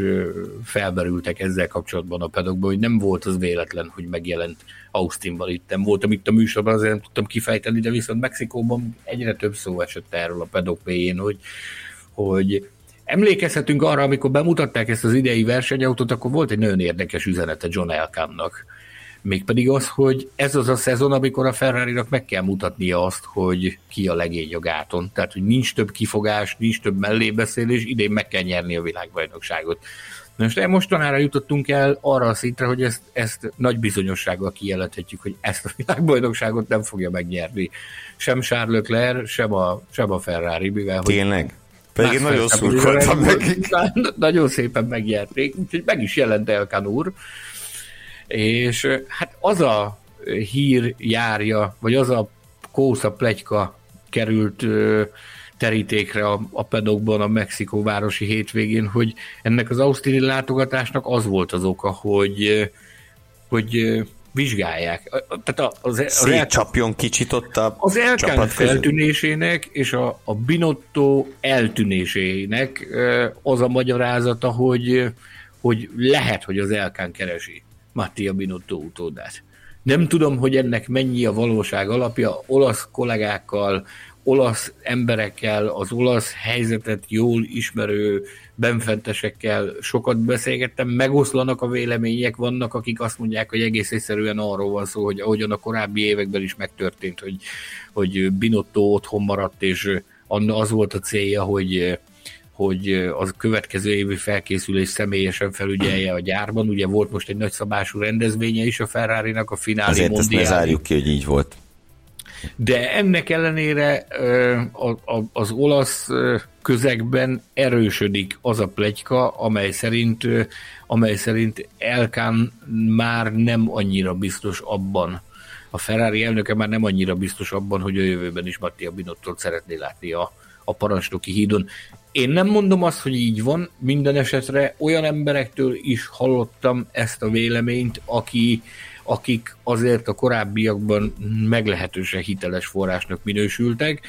[0.63, 5.63] felberültek ezzel kapcsolatban a pedokban, hogy nem volt az véletlen, hogy megjelent Austinban itt.
[5.69, 9.81] Nem voltam itt a műsorban, azért nem tudtam kifejteni, de viszont Mexikóban egyre több szó
[9.81, 10.79] esett erről a pedok
[11.17, 11.37] hogy,
[12.11, 12.69] hogy
[13.03, 17.91] emlékezhetünk arra, amikor bemutatták ezt az idei versenyautót, akkor volt egy nagyon érdekes üzenete John
[17.91, 18.65] Elkannak
[19.27, 23.79] Mégpedig az, hogy ez az a szezon, amikor a ferrari meg kell mutatnia azt, hogy
[23.89, 25.11] ki a legény a gáton.
[25.13, 29.77] Tehát, hogy nincs több kifogás, nincs több mellébeszélés, idén meg kell nyerni a világbajnokságot.
[30.35, 35.35] Na most mostanára jutottunk el arra a szintre, hogy ezt, ezt nagy bizonyossággal kijelenthetjük, hogy
[35.41, 37.69] ezt a világbajnokságot nem fogja megnyerni.
[38.15, 41.53] Sem Charles Leclerc, sem a, sem a Ferrari, mivel Tényleg?
[41.93, 43.67] Pedig nagyon szurkoltam nekik.
[44.15, 47.13] Nagyon szépen megnyerték, úgyhogy meg is jelent Elkan úr,
[48.27, 49.97] és hát az a
[50.51, 52.29] hír járja, vagy az a
[52.71, 54.65] kósza plegyka került
[55.57, 61.51] terítékre a, a pedokban a Mexikó városi hétvégén, hogy ennek az ausztini látogatásnak az volt
[61.51, 62.71] az oka, hogy,
[63.47, 65.23] hogy vizsgálják.
[65.43, 72.87] Tehát az, az Szétcsapjon kicsit ott a Az Elkán feltűnésének és a, a Binotto eltűnésének
[73.41, 75.05] az a magyarázata, hogy,
[75.61, 77.63] hogy lehet, hogy az Elkán keresi
[77.95, 79.43] Mattia Binotto utódát.
[79.83, 83.85] Nem tudom, hogy ennek mennyi a valóság alapja, olasz kollégákkal,
[84.23, 88.23] olasz emberekkel, az olasz helyzetet jól ismerő
[88.55, 94.85] benfentesekkel sokat beszélgettem, megoszlanak a vélemények, vannak, akik azt mondják, hogy egész egyszerűen arról van
[94.85, 97.35] szó, hogy ahogyan a korábbi években is megtörtént, hogy,
[97.93, 100.01] hogy Binotto otthon maradt, és
[100.47, 101.99] az volt a célja, hogy
[102.55, 106.69] hogy az következő évi felkészülés személyesen felügyelje a gyárban.
[106.69, 110.43] Ugye volt most egy nagyszabású rendezvénye is a Ferrari-nak, a finálé Azért mondiáli.
[110.43, 111.55] ezt ne zárjuk ki, hogy így volt.
[112.55, 114.07] De ennek ellenére
[115.33, 116.07] az olasz
[116.61, 120.27] közegben erősödik az a plegyka, amely szerint,
[120.87, 122.51] amely szerint Elkán
[122.95, 125.21] már nem annyira biztos abban,
[125.69, 129.75] a Ferrari elnöke már nem annyira biztos abban, hogy a jövőben is Mattia Binottot szeretné
[129.75, 130.31] látni a,
[130.63, 131.67] a parancsnoki hídon.
[132.15, 137.29] Én nem mondom azt, hogy így van, minden esetre olyan emberektől is hallottam ezt a
[137.29, 138.61] véleményt, aki,
[139.03, 141.13] akik azért a korábbiakban
[141.49, 144.01] meglehetősen hiteles forrásnak minősültek,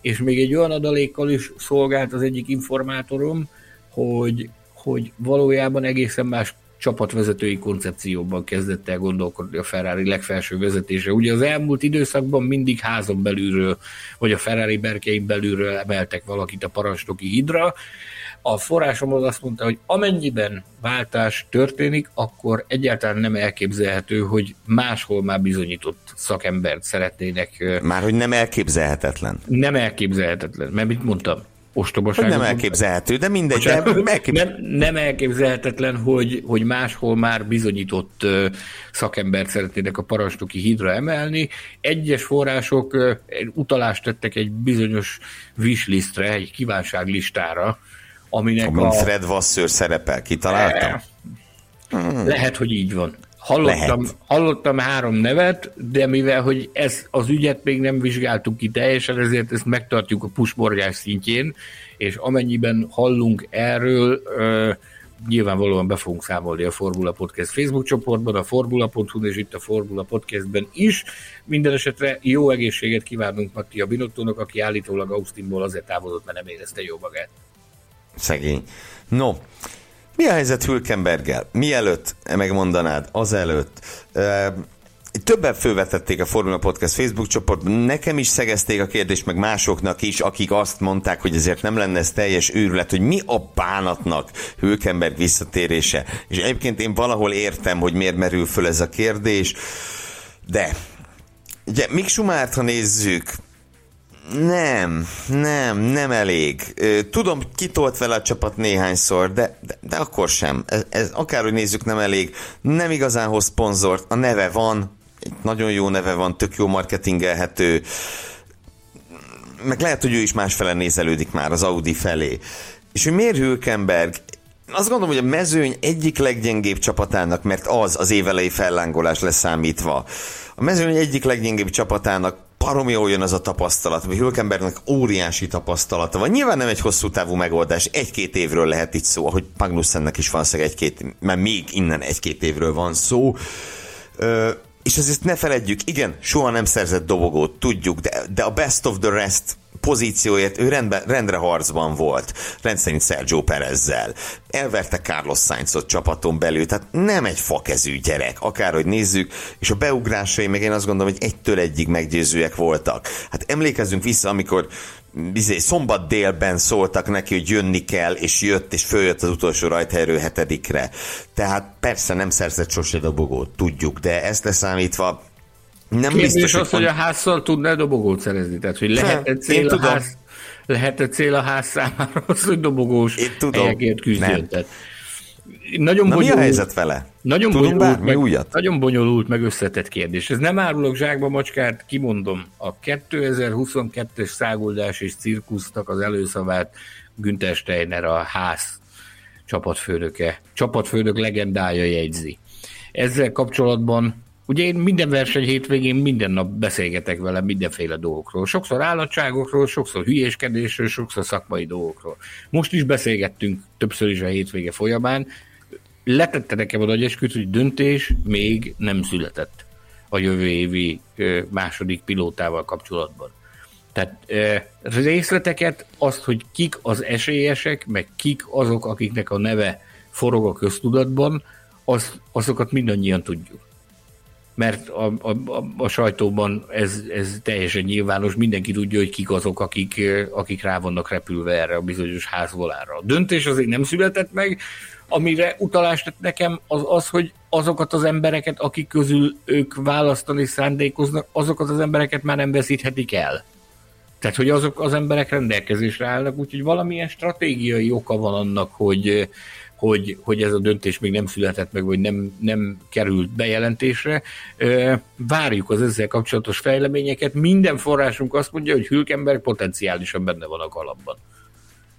[0.00, 3.48] és még egy olyan adalékkal is szolgált az egyik informátorom,
[3.90, 6.54] hogy, hogy valójában egészen más
[6.84, 11.12] csapatvezetői koncepcióban kezdett el gondolkodni a Ferrari legfelső vezetése.
[11.12, 13.78] Ugye az elmúlt időszakban mindig házon belülről,
[14.18, 17.74] vagy a Ferrari berkein belülről emeltek valakit a parancsnoki hidra.
[18.42, 25.22] A forrásom az azt mondta, hogy amennyiben váltás történik, akkor egyáltalán nem elképzelhető, hogy máshol
[25.22, 27.80] már bizonyított szakembert szeretnének.
[27.82, 29.38] Már hogy nem elképzelhetetlen.
[29.46, 31.38] Nem elképzelhetetlen, mert mit mondtam?
[31.74, 32.28] Ostobaság.
[32.28, 33.62] Nem elképzelhető, de mindegy.
[33.62, 34.34] De elkép...
[34.34, 38.26] nem, nem elképzelhetetlen, hogy, hogy máshol már bizonyított
[38.92, 41.48] szakembert szeretnének a parancsnoki hídra emelni.
[41.80, 42.96] Egyes források
[43.52, 45.18] utalást tettek egy bizonyos
[45.58, 47.78] wishlistre, egy kívánságlistára,
[48.30, 48.92] aminek Amin a...
[48.92, 51.00] Fred Vasseur szerepel, kitaláltam?
[52.24, 53.16] Lehet, hogy így van.
[53.44, 59.18] Hallottam, hallottam három nevet, de mivel, hogy ez az ügyet még nem vizsgáltuk ki teljesen,
[59.18, 61.54] ezért ezt megtartjuk a pusmorgás szintjén,
[61.96, 64.76] és amennyiben hallunk erről, uh,
[65.28, 70.02] nyilvánvalóan be fogunk számolni a Formula Podcast Facebook csoportban, a formula.hu és itt a Formula
[70.02, 71.04] Podcastben is.
[71.44, 76.82] Minden esetre jó egészséget kívánunk Mattia Binottónak, aki állítólag Austinból azért távozott, mert nem érezte
[76.82, 77.28] jó magát.
[78.14, 78.62] Szegény.
[79.08, 79.32] No,
[80.16, 81.48] mi a helyzet Hülkenberggel?
[81.52, 83.80] Mielőtt megmondanád, azelőtt.
[85.24, 90.20] Többen fölvetették a Formula Podcast Facebook csoport, nekem is szegezték a kérdést, meg másoknak is,
[90.20, 95.16] akik azt mondták, hogy ezért nem lenne ez teljes őrület, hogy mi a bánatnak Hülkenberg
[95.16, 96.04] visszatérése.
[96.28, 99.54] És egyébként én valahol értem, hogy miért merül föl ez a kérdés,
[100.50, 100.76] de
[101.64, 103.34] ugye Mick Schumacher, ha nézzük,
[104.32, 106.74] nem, nem, nem elég.
[107.10, 110.64] Tudom, kitolt vele a csapat néhányszor, de, de, de akkor sem.
[110.66, 112.34] Ez, ez akárhogy nézzük, nem elég.
[112.60, 114.04] Nem igazán hoz szponzort.
[114.08, 117.82] A neve van, egy nagyon jó neve van, tök jó marketingelhető.
[119.62, 122.38] Meg lehet, hogy ő is másfele nézelődik már az Audi felé.
[122.92, 124.14] És hogy miért Hülkenberg?
[124.72, 130.04] Azt gondolom, hogy a mezőny egyik leggyengébb csapatának, mert az az évelei fellángolás leszámítva.
[130.54, 136.18] A mezőny egyik leggyengébb csapatának baromi jól jön az a tapasztalat, vagy Hülkenbergnek óriási tapasztalata
[136.18, 136.28] van.
[136.28, 140.44] Nyilván nem egy hosszú távú megoldás, egy-két évről lehet itt szó, ahogy Magnussennek is van
[140.52, 143.36] egy-két, mert még innen egy-két évről van szó.
[144.16, 144.50] Ö,
[144.82, 148.98] és ezért ne feledjük, igen, soha nem szerzett dobogót, tudjuk, de, de a best of
[149.00, 152.32] the rest pozícióért ő rendben, rendre harcban volt,
[152.62, 154.14] rendszerint Sergio Perezzel.
[154.50, 160.46] Elverte Carlos Sainzot csapaton belül, tehát nem egy fakezű gyerek, akárhogy nézzük, és a beugrásai
[160.46, 163.08] meg én azt gondolom, hogy egytől egyig meggyőzőek voltak.
[163.30, 164.66] Hát emlékezzünk vissza, amikor
[165.32, 170.18] bizony, szombat délben szóltak neki, hogy jönni kell, és jött, és följött az utolsó rajthelyről
[170.18, 170.90] hetedikre.
[171.34, 175.22] Tehát persze nem szerzett sose dobogót, tudjuk, de ezt leszámítva
[175.88, 179.68] nem Kérdés biztos, az, hogy, a házszal tudná dobogót szerezni, tehát hogy lehet egy cél
[179.68, 180.16] a ház,
[180.66, 183.62] lehet egy cél a ház számára az, hogy dobogós Én tudom.
[183.62, 184.48] helyekért küzdjön.
[184.48, 184.66] Tehát
[185.76, 187.06] nagyon Na, bonyolult, mi a helyzet vele?
[187.20, 188.52] Nagyon Tudunk bonyolult, meg, újat?
[188.52, 190.30] Nagyon bonyolult, meg összetett kérdés.
[190.30, 192.44] Ez nem árulok zsákba macskát, kimondom.
[192.56, 196.74] A 2022-es száguldás és cirkusznak az előszavát
[197.14, 198.80] Günther Steiner a ház
[199.44, 202.38] csapatfőnöke, csapatfőnök legendája jegyzi.
[202.92, 208.46] Ezzel kapcsolatban Ugye én minden verseny hétvégén minden nap beszélgetek vele mindenféle dolgokról.
[208.46, 212.16] Sokszor állatságokról, sokszor hülyéskedésről, sokszor szakmai dolgokról.
[212.50, 215.26] Most is beszélgettünk többször is a hétvége folyamán.
[216.04, 219.64] Letette nekem a nagy esküt, hogy döntés még nem született
[220.08, 221.00] a jövő évi
[221.48, 223.30] második pilótával kapcsolatban.
[223.92, 224.26] Tehát
[224.82, 229.80] részleteket, azt, hogy kik az esélyesek, meg kik azok, akiknek a neve
[230.10, 231.42] forog a köztudatban,
[231.84, 233.60] az, azokat mindannyian tudjuk
[234.54, 239.60] mert a, a, a, a sajtóban ez, ez teljesen nyilvános, mindenki tudja, hogy kik azok,
[239.60, 240.00] akik,
[240.30, 242.96] akik rá vannak repülve erre a bizonyos házvolára.
[242.96, 244.58] A döntés azért nem született meg,
[245.08, 251.26] amire utalást tett nekem, az az, hogy azokat az embereket, akik közül ők választani szándékoznak,
[251.32, 253.44] azokat az embereket már nem veszíthetik el.
[254.18, 259.28] Tehát, hogy azok az emberek rendelkezésre állnak, úgyhogy valamilyen stratégiai oka van annak, hogy,
[259.76, 264.22] hogy, hogy ez a döntés még nem született meg, vagy nem, nem került bejelentésre.
[265.16, 267.34] Várjuk az ezzel kapcsolatos fejleményeket.
[267.34, 271.16] Minden forrásunk azt mondja, hogy Hülkenberg potenciálisan benne van a kalapban.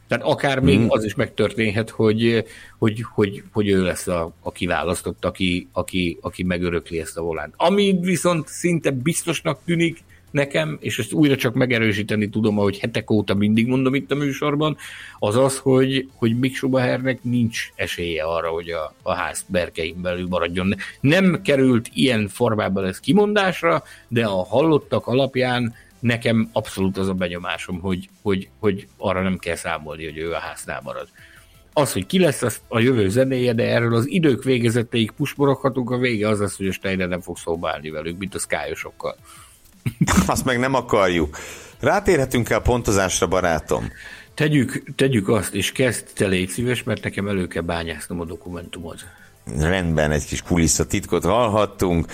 [0.07, 0.85] Tehát akár még mm.
[0.87, 2.45] az is megtörténhet, hogy,
[2.77, 7.53] hogy, hogy, hogy ő lesz a, a kiválasztott, aki, aki, aki megörökli ezt a volánt.
[7.57, 10.03] Ami viszont szinte biztosnak tűnik,
[10.35, 14.77] nekem, és ezt újra csak megerősíteni tudom, ahogy hetek óta mindig mondom itt a műsorban,
[15.19, 20.27] az az, hogy, hogy Mick Schumachernek nincs esélye arra, hogy a, a ház berkeim belül
[20.27, 20.75] maradjon.
[21.01, 27.79] Nem került ilyen formában ez kimondásra, de a hallottak alapján nekem abszolút az a benyomásom,
[27.79, 31.07] hogy, hogy, hogy arra nem kell számolni, hogy ő a háznál marad.
[31.73, 35.97] Az, hogy ki lesz az a jövő zenéje, de erről az idők végezeteig pusboroghatunk, a
[35.97, 39.15] vége az lesz, hogy a Steiner nem fog szóba állni velük, mint a skályosokkal.
[40.25, 41.37] Azt meg nem akarjuk.
[41.79, 43.91] Rátérhetünk el pontozásra, barátom.
[44.33, 49.05] Tegyük, tegyük azt, és kezd te légy szíves, mert nekem elő kell bányásznom a dokumentumot.
[49.59, 52.05] Rendben, egy kis kulisszatitkot hallhattunk.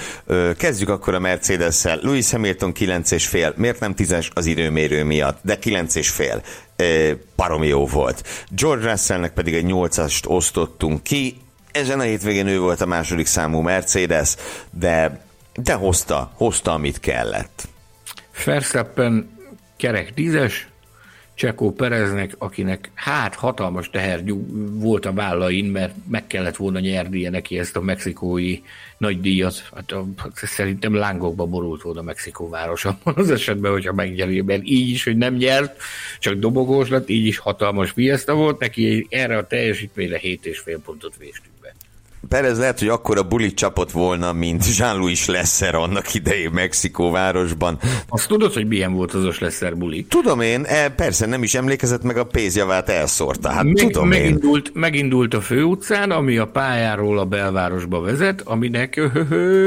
[0.57, 1.99] Kezdjük akkor a Mercedes-szel.
[2.01, 3.55] Louis Hamilton 9,5.
[3.55, 5.39] Miért nem 10-es az időmérő miatt?
[5.41, 7.17] De 9,5.
[7.35, 8.45] Baromi jó volt.
[8.49, 11.37] George Russellnek pedig egy 8-ast osztottunk ki.
[11.71, 14.35] Ezen a hétvégén ő volt a második számú Mercedes,
[14.71, 15.25] de,
[15.55, 17.67] de hozta, hozta, amit kellett.
[18.45, 19.39] Verstappen
[19.77, 20.53] kerek 10-es,
[21.33, 24.23] Csekó Pereznek, akinek hát hatalmas teher
[24.71, 28.59] volt a vállain, mert meg kellett volna nyernie neki ezt a mexikói
[28.97, 29.69] nagydíjat.
[29.75, 34.89] Hát a, szerintem lángokba borult volna Mexikó város abban az esetben, hogyha megnyeri, mert így
[34.89, 35.81] is, hogy nem nyert,
[36.19, 41.51] csak dobogós lett, így is hatalmas fiesta volt, neki erre a teljesítményre 7,5 pontot véstünk.
[42.29, 47.79] Perez lehet, hogy akkor a bulit csapott volna, mint Jean-Louis Lesser annak idején Mexikó városban.
[48.07, 50.05] Azt tudod, hogy milyen volt az a Lesser buli?
[50.09, 53.49] Tudom én, e, persze nem is emlékezett, meg a pénzjavát elszórta.
[53.49, 54.73] Hát Meg, tudom megindult, én.
[54.75, 59.01] megindult a főutcán, ami a pályáról a belvárosba vezet, aminek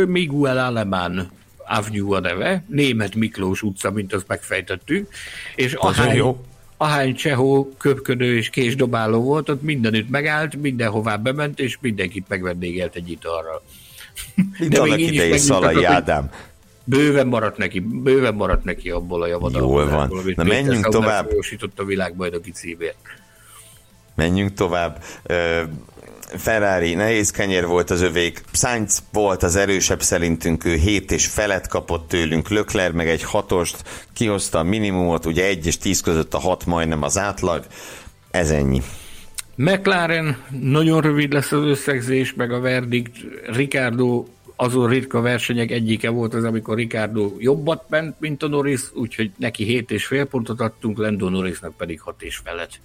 [0.06, 1.30] Miguel Alemán
[1.68, 5.08] Avenue a neve, német Miklós utca, mint azt megfejtettük,
[5.54, 6.40] és ahány, jó
[6.84, 13.10] ahány csehó köpködő és késdobáló volt, ott mindenütt megállt, mindenhová bement, és mindenkit megvendégelt egy
[13.10, 13.62] italral.
[14.58, 16.30] Mint annak idején Szalai Ádám.
[16.84, 19.70] Bőven maradt neki, bőven maradt neki abból a javadalmat.
[19.70, 20.34] Jól van.
[20.34, 21.30] Na menjünk tovább.
[21.76, 22.96] a világbajnoki címért.
[24.14, 25.02] Menjünk tovább.
[26.36, 31.68] Ferrari nehéz kenyér volt az övék, Sainz volt az erősebb szerintünk, ő 7 és felet
[31.68, 33.82] kapott tőlünk, Lökler meg egy hatost,
[34.12, 37.66] kihozta a minimumot, ugye 1 és 10 között a 6 majdnem az átlag,
[38.30, 38.82] ez ennyi.
[39.54, 43.16] McLaren, nagyon rövid lesz az összegzés, meg a verdikt,
[43.46, 44.24] Ricardo
[44.56, 49.64] azon ritka versenyek egyike volt az, amikor Ricardo jobbat ment, mint a Norris, úgyhogy neki
[49.64, 52.80] 7 és fél pontot adtunk, Lando Norrisnak pedig 6 és felet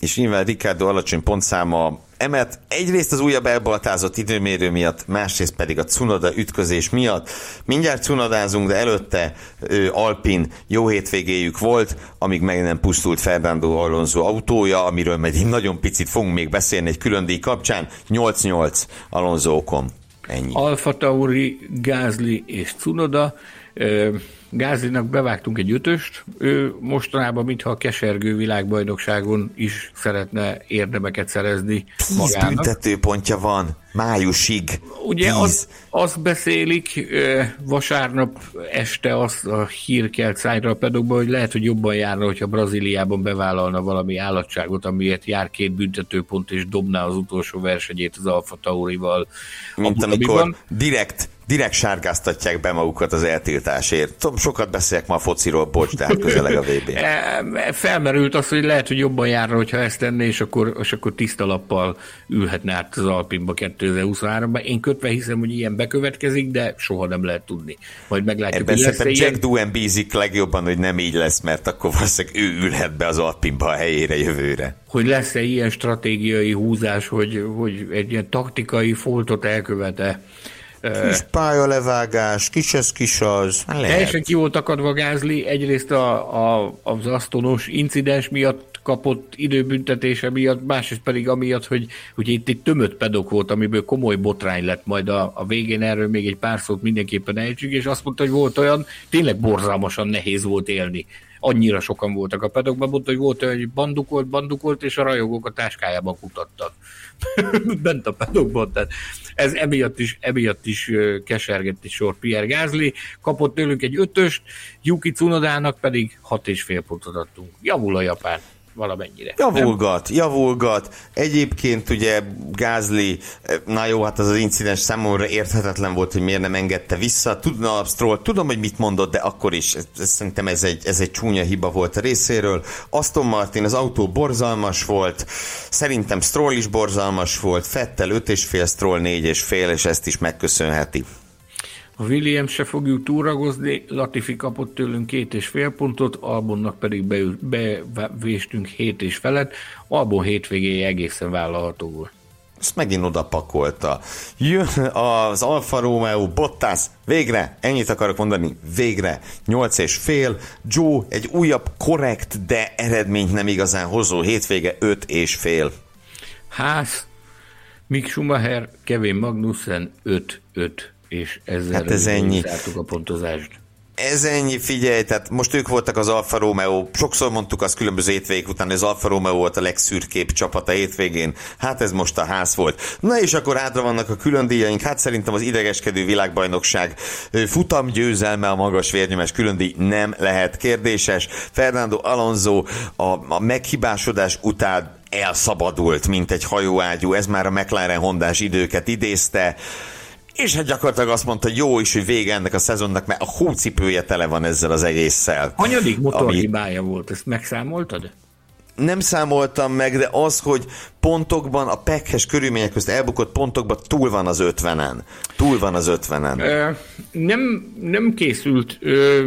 [0.00, 5.84] és nyilván Ricardo alacsony pontszáma emet egyrészt az újabb elbaltázott időmérő miatt, másrészt pedig a
[5.84, 7.30] Cunoda ütközés miatt.
[7.64, 9.34] Mindjárt Cunodázunk, de előtte
[9.68, 15.80] ő, Alpin jó hétvégéjük volt, amíg meg nem pusztult Fernando Alonso autója, amiről meg nagyon
[15.80, 17.88] picit fogunk még beszélni egy külön díj kapcsán.
[18.08, 19.90] 8-8 Alonso okon.
[20.28, 20.50] Ennyi.
[20.52, 23.34] Alfa Tauri, Gázli és Cunoda.
[24.56, 32.16] Gázinak bevágtunk egy ötöst, ő mostanában, mintha a kesergő világbajnokságon is szeretne érdemeket szerezni Tíz
[32.16, 32.54] magának.
[32.54, 34.80] büntetőpontja van májusig.
[35.06, 37.06] Ugye az, azt beszélik
[37.64, 38.38] vasárnap
[38.72, 43.22] este azt a hír kelt szájra a pedokba, hogy lehet, hogy jobban járna, hogyha Brazíliában
[43.22, 49.28] bevállalna valami állatságot, amiért jár két büntetőpont, és dobná az utolsó versenyét az Alfa Taurival.
[49.76, 54.26] Mint amikor direkt direkt sárgáztatják be magukat az eltiltásért.
[54.36, 56.90] Sokat beszélek ma a fociról, bocs, de hát közeleg a VB.
[57.56, 61.14] E, felmerült az, hogy lehet, hogy jobban járna, hogyha ezt tenné, és akkor, és akkor
[61.14, 61.96] tiszta lappal
[62.28, 64.62] ülhetne át az Alpinba 2023-ban.
[64.62, 67.76] Én kötve hiszem, hogy ilyen bekövetkezik, de soha nem lehet tudni.
[68.08, 71.92] Majd meglátjuk, Ebben hogy lesz Jack Duen bízik legjobban, hogy nem így lesz, mert akkor
[71.92, 74.76] valószínűleg ő ülhet be az Alpinba a helyére jövőre.
[74.88, 80.20] Hogy lesz-e ilyen stratégiai húzás, hogy, hogy egy ilyen taktikai foltot elkövete
[80.80, 83.64] Kis pályalevágás, kis ez, kis az.
[83.66, 83.86] Lehet.
[83.86, 86.34] Teljesen ki volt akadva Gázli, egyrészt a,
[86.64, 92.60] a, az asztonos incidens miatt kapott időbüntetése miatt, másrészt pedig amiatt, hogy hogy itt egy
[92.62, 96.60] tömött pedok volt, amiből komoly botrány lett majd a, a végén, erről még egy pár
[96.60, 101.06] szót mindenképpen ejtsük, és azt mondta, hogy volt olyan, tényleg borzalmasan nehéz volt élni
[101.40, 105.46] annyira sokan voltak a pedokban, mondta, hogy volt olyan, hogy bandukolt, bandukolt, és a rajogók
[105.46, 106.72] a táskájában kutattak.
[107.82, 108.90] Bent a pedokban, tehát
[109.34, 110.90] ez emiatt is, emiatt is
[111.24, 114.42] kesergett egy sor Pierre Gázli, kapott tőlünk egy ötöst,
[114.82, 117.50] Yuki Cunodának pedig hat és fél pontot adtunk.
[117.62, 118.40] Javul a japán
[118.76, 119.34] valamennyire.
[119.36, 120.18] Javulgat, nem?
[120.18, 120.94] javulgat.
[121.14, 122.20] Egyébként ugye
[122.52, 123.18] Gázli,
[123.66, 127.38] na jó, hát az az incidens számomra érthetetlen volt, hogy miért nem engedte vissza.
[127.38, 131.00] Tudna Stroll, tudom, hogy mit mondott, de akkor is ez, ez, szerintem ez egy, ez
[131.00, 132.64] egy csúnya hiba volt a részéről.
[132.90, 135.26] Aston Martin, az autó borzalmas volt,
[135.70, 141.04] szerintem Stroll is borzalmas volt, Fettel 5,5, Stroll 4,5, és ezt is megköszönheti.
[141.98, 147.04] A Williams se fogjuk túragozni, Latifi kapott tőlünk két és fél pontot, Albonnak pedig
[147.84, 149.52] bevéstünk hét és felett,
[149.88, 152.10] Albon hétvégéig egészen vállalható volt.
[152.60, 154.00] Ezt megint oda pakolta.
[154.38, 161.28] Jön az Alfa Romeo, Bottas, végre, ennyit akarok mondani, végre, 8 és fél, Joe egy
[161.32, 165.72] újabb korrekt, de eredményt nem igazán hozó hétvége, 5 és fél.
[166.48, 167.06] Ház,
[167.86, 170.30] Mick Schumacher, Kevin Magnussen 5-5,
[171.08, 172.42] és ezzel hát ez ennyi.
[172.74, 173.50] a pontozást.
[173.96, 178.48] Ez ennyi, figyelj, tehát most ők voltak az Alfa Romeo, sokszor mondtuk az különböző hétvégék
[178.48, 182.24] után, hogy az Alfa Romeo volt a legszürkébb csapat a hétvégén, hát ez most a
[182.24, 182.98] ház volt.
[183.00, 186.98] Na és akkor hátra vannak a külön díjaink, hát szerintem az idegeskedő világbajnokság
[187.46, 191.28] futam győzelme a magas vérnyomás különdíj nem lehet kérdéses.
[191.52, 192.64] Fernando Alonso
[192.96, 199.56] a, a meghibásodás után elszabadult, mint egy hajóágyú, ez már a McLaren Hondás időket idézte.
[200.36, 203.26] És hát gyakorlatilag azt mondta, hogy jó is, hogy vége ennek a szezonnak, mert a
[203.36, 205.52] hócipője tele van ezzel az egésszel.
[205.56, 206.88] Hanyadik motorhibája ami...
[206.88, 208.10] volt, ezt megszámoltad?
[208.76, 210.64] nem számoltam meg, de az, hogy
[211.00, 215.04] pontokban, a pekhes körülmények közt elbukott pontokban túl van az ötvenen.
[215.36, 216.40] Túl van az ötvenen.
[217.10, 219.26] Nem, nem készült ö,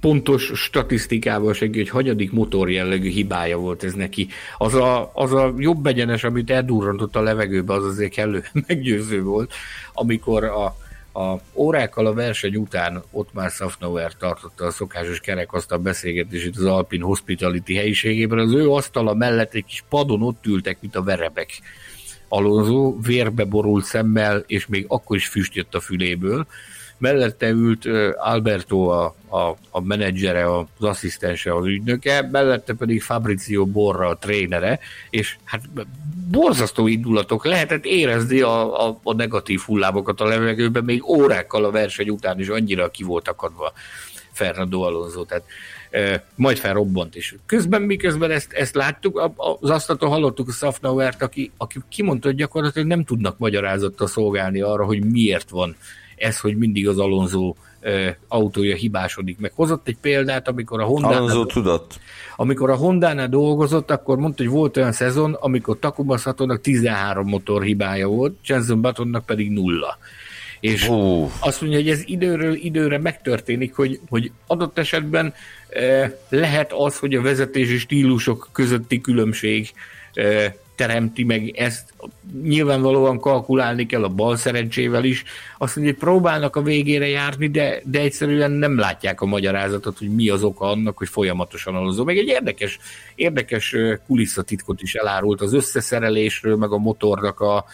[0.00, 4.28] pontos statisztikával segít, hogy hagyadik motor jellegű hibája volt ez neki.
[4.58, 9.52] Az a, az a jobb egyenes, amit eldurrantott a levegőbe, az azért kellő meggyőző volt,
[9.92, 10.64] amikor a,
[11.20, 17.00] a órákkal a verseny után ott már Safnauer tartotta a szokásos kerekasztal beszélgetését az Alpin
[17.00, 18.38] Hospitality helyiségében.
[18.38, 21.50] Az ő asztala mellett egy kis padon ott ültek, mint a verebek.
[22.28, 26.46] Alonso vérbe borult szemmel, és még akkor is füst jött a füléből
[26.98, 27.86] mellette ült
[28.16, 34.78] Alberto a, a, a menedzsere, az asszisztense, az ügynöke, mellette pedig Fabrizio Borra a trénere,
[35.10, 35.62] és hát
[36.30, 42.08] borzasztó indulatok, lehetett érezni a, a, a negatív hullámokat a levegőben, még órákkal a verseny
[42.08, 43.72] után is annyira ki volt akadva
[44.32, 45.44] Fernando Alonso, tehát
[46.34, 47.34] majd felrobbant is.
[47.46, 52.88] Közben, miközben ezt, ezt láttuk, az asztalton hallottuk a Safnauert, aki, aki kimondta, hogy gyakorlatilag
[52.88, 55.76] nem tudnak magyarázattal szolgálni arra, hogy miért van
[56.16, 57.54] ez, hogy mindig az Alonso
[58.28, 59.52] autója hibásodik meg.
[59.54, 62.00] Hozott egy példát, amikor a Honda Alonso tudott.
[62.36, 67.62] Amikor a Honda-nál dolgozott, akkor mondta, hogy volt olyan szezon, amikor Takuma Satonak 13 motor
[67.62, 69.98] hibája volt, Jenson Buttonnak pedig nulla.
[70.60, 71.30] És uh.
[71.40, 75.34] azt mondja, hogy ez időről időre megtörténik, hogy, hogy adott esetben
[75.68, 79.72] eh, lehet az, hogy a vezetési stílusok közötti különbség
[80.12, 81.94] eh, teremti meg ezt,
[82.42, 85.24] nyilvánvalóan kalkulálni kell a bal szerencsével is,
[85.58, 90.14] azt mondja, hogy próbálnak a végére járni, de, de egyszerűen nem látják a magyarázatot, hogy
[90.14, 92.04] mi az oka annak, hogy folyamatosan alozó.
[92.04, 92.78] Meg egy érdekes,
[93.14, 93.76] érdekes
[94.06, 97.64] kulisszatitkot is elárult az összeszerelésről, meg a motornak a,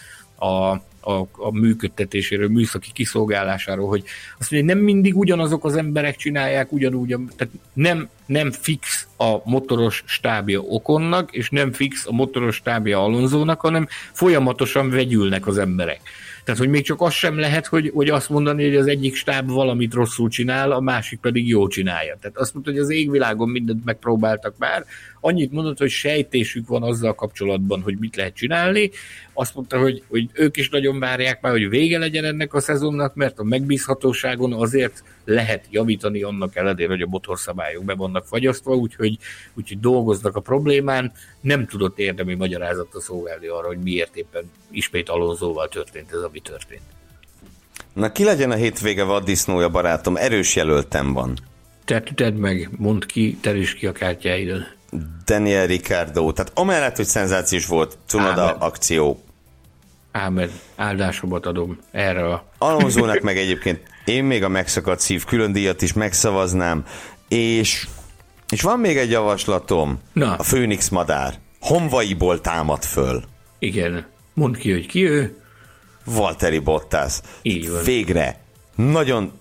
[0.46, 4.04] a a, a működtetéséről, műszaki kiszolgálásáról, hogy
[4.38, 9.50] azt mondja, hogy nem mindig ugyanazok az emberek csinálják ugyanúgy, tehát nem, nem fix a
[9.50, 16.00] motoros stábja Okonnak, és nem fix a motoros stábja Alonzónak, hanem folyamatosan vegyülnek az emberek.
[16.44, 19.50] Tehát, hogy még csak az sem lehet, hogy, hogy azt mondani, hogy az egyik stáb
[19.50, 22.16] valamit rosszul csinál, a másik pedig jól csinálja.
[22.20, 24.84] Tehát azt mondta, hogy az égvilágon mindent megpróbáltak már,
[25.24, 28.90] annyit mondott, hogy sejtésük van azzal kapcsolatban, hogy mit lehet csinálni.
[29.32, 33.14] Azt mondta, hogy, hogy ők is nagyon várják már, hogy vége legyen ennek a szezonnak,
[33.14, 39.18] mert a megbízhatóságon azért lehet javítani annak ellenére, hogy a motorszabályok be vannak fagyasztva, úgyhogy,
[39.54, 41.12] úgyhogy dolgoznak a problémán.
[41.40, 46.82] Nem tudott érdemi magyarázatra szolgálni arra, hogy miért éppen ismét Alonzóval történt ez, ami történt.
[47.92, 50.16] Na ki legyen a hétvége vaddisznója, barátom?
[50.16, 51.38] Erős jelöltem van.
[51.84, 54.64] Tedd, tedd meg, mondd ki, is ki a kártyáidon.
[55.24, 56.32] Daniel Ricardo.
[56.32, 58.56] Tehát amellett, hogy szenzációs volt, Cunoda Ámen.
[58.58, 59.22] akció.
[60.12, 62.44] Ámen, áldásomat adom erre a...
[62.58, 66.84] Alonzónak meg egyébként én még a megszakadt szív külön díjat is megszavaznám,
[67.28, 67.86] és,
[68.48, 70.00] és van még egy javaslatom.
[70.12, 70.34] Na.
[70.34, 71.34] A Főnix madár.
[71.60, 73.22] Honvaiból támad föl.
[73.58, 74.06] Igen.
[74.34, 75.36] Mondd ki, hogy ki ő.
[76.04, 77.20] Valtteri Bottas.
[77.42, 77.82] Így van.
[77.84, 78.40] Végre.
[78.74, 79.32] Nagyon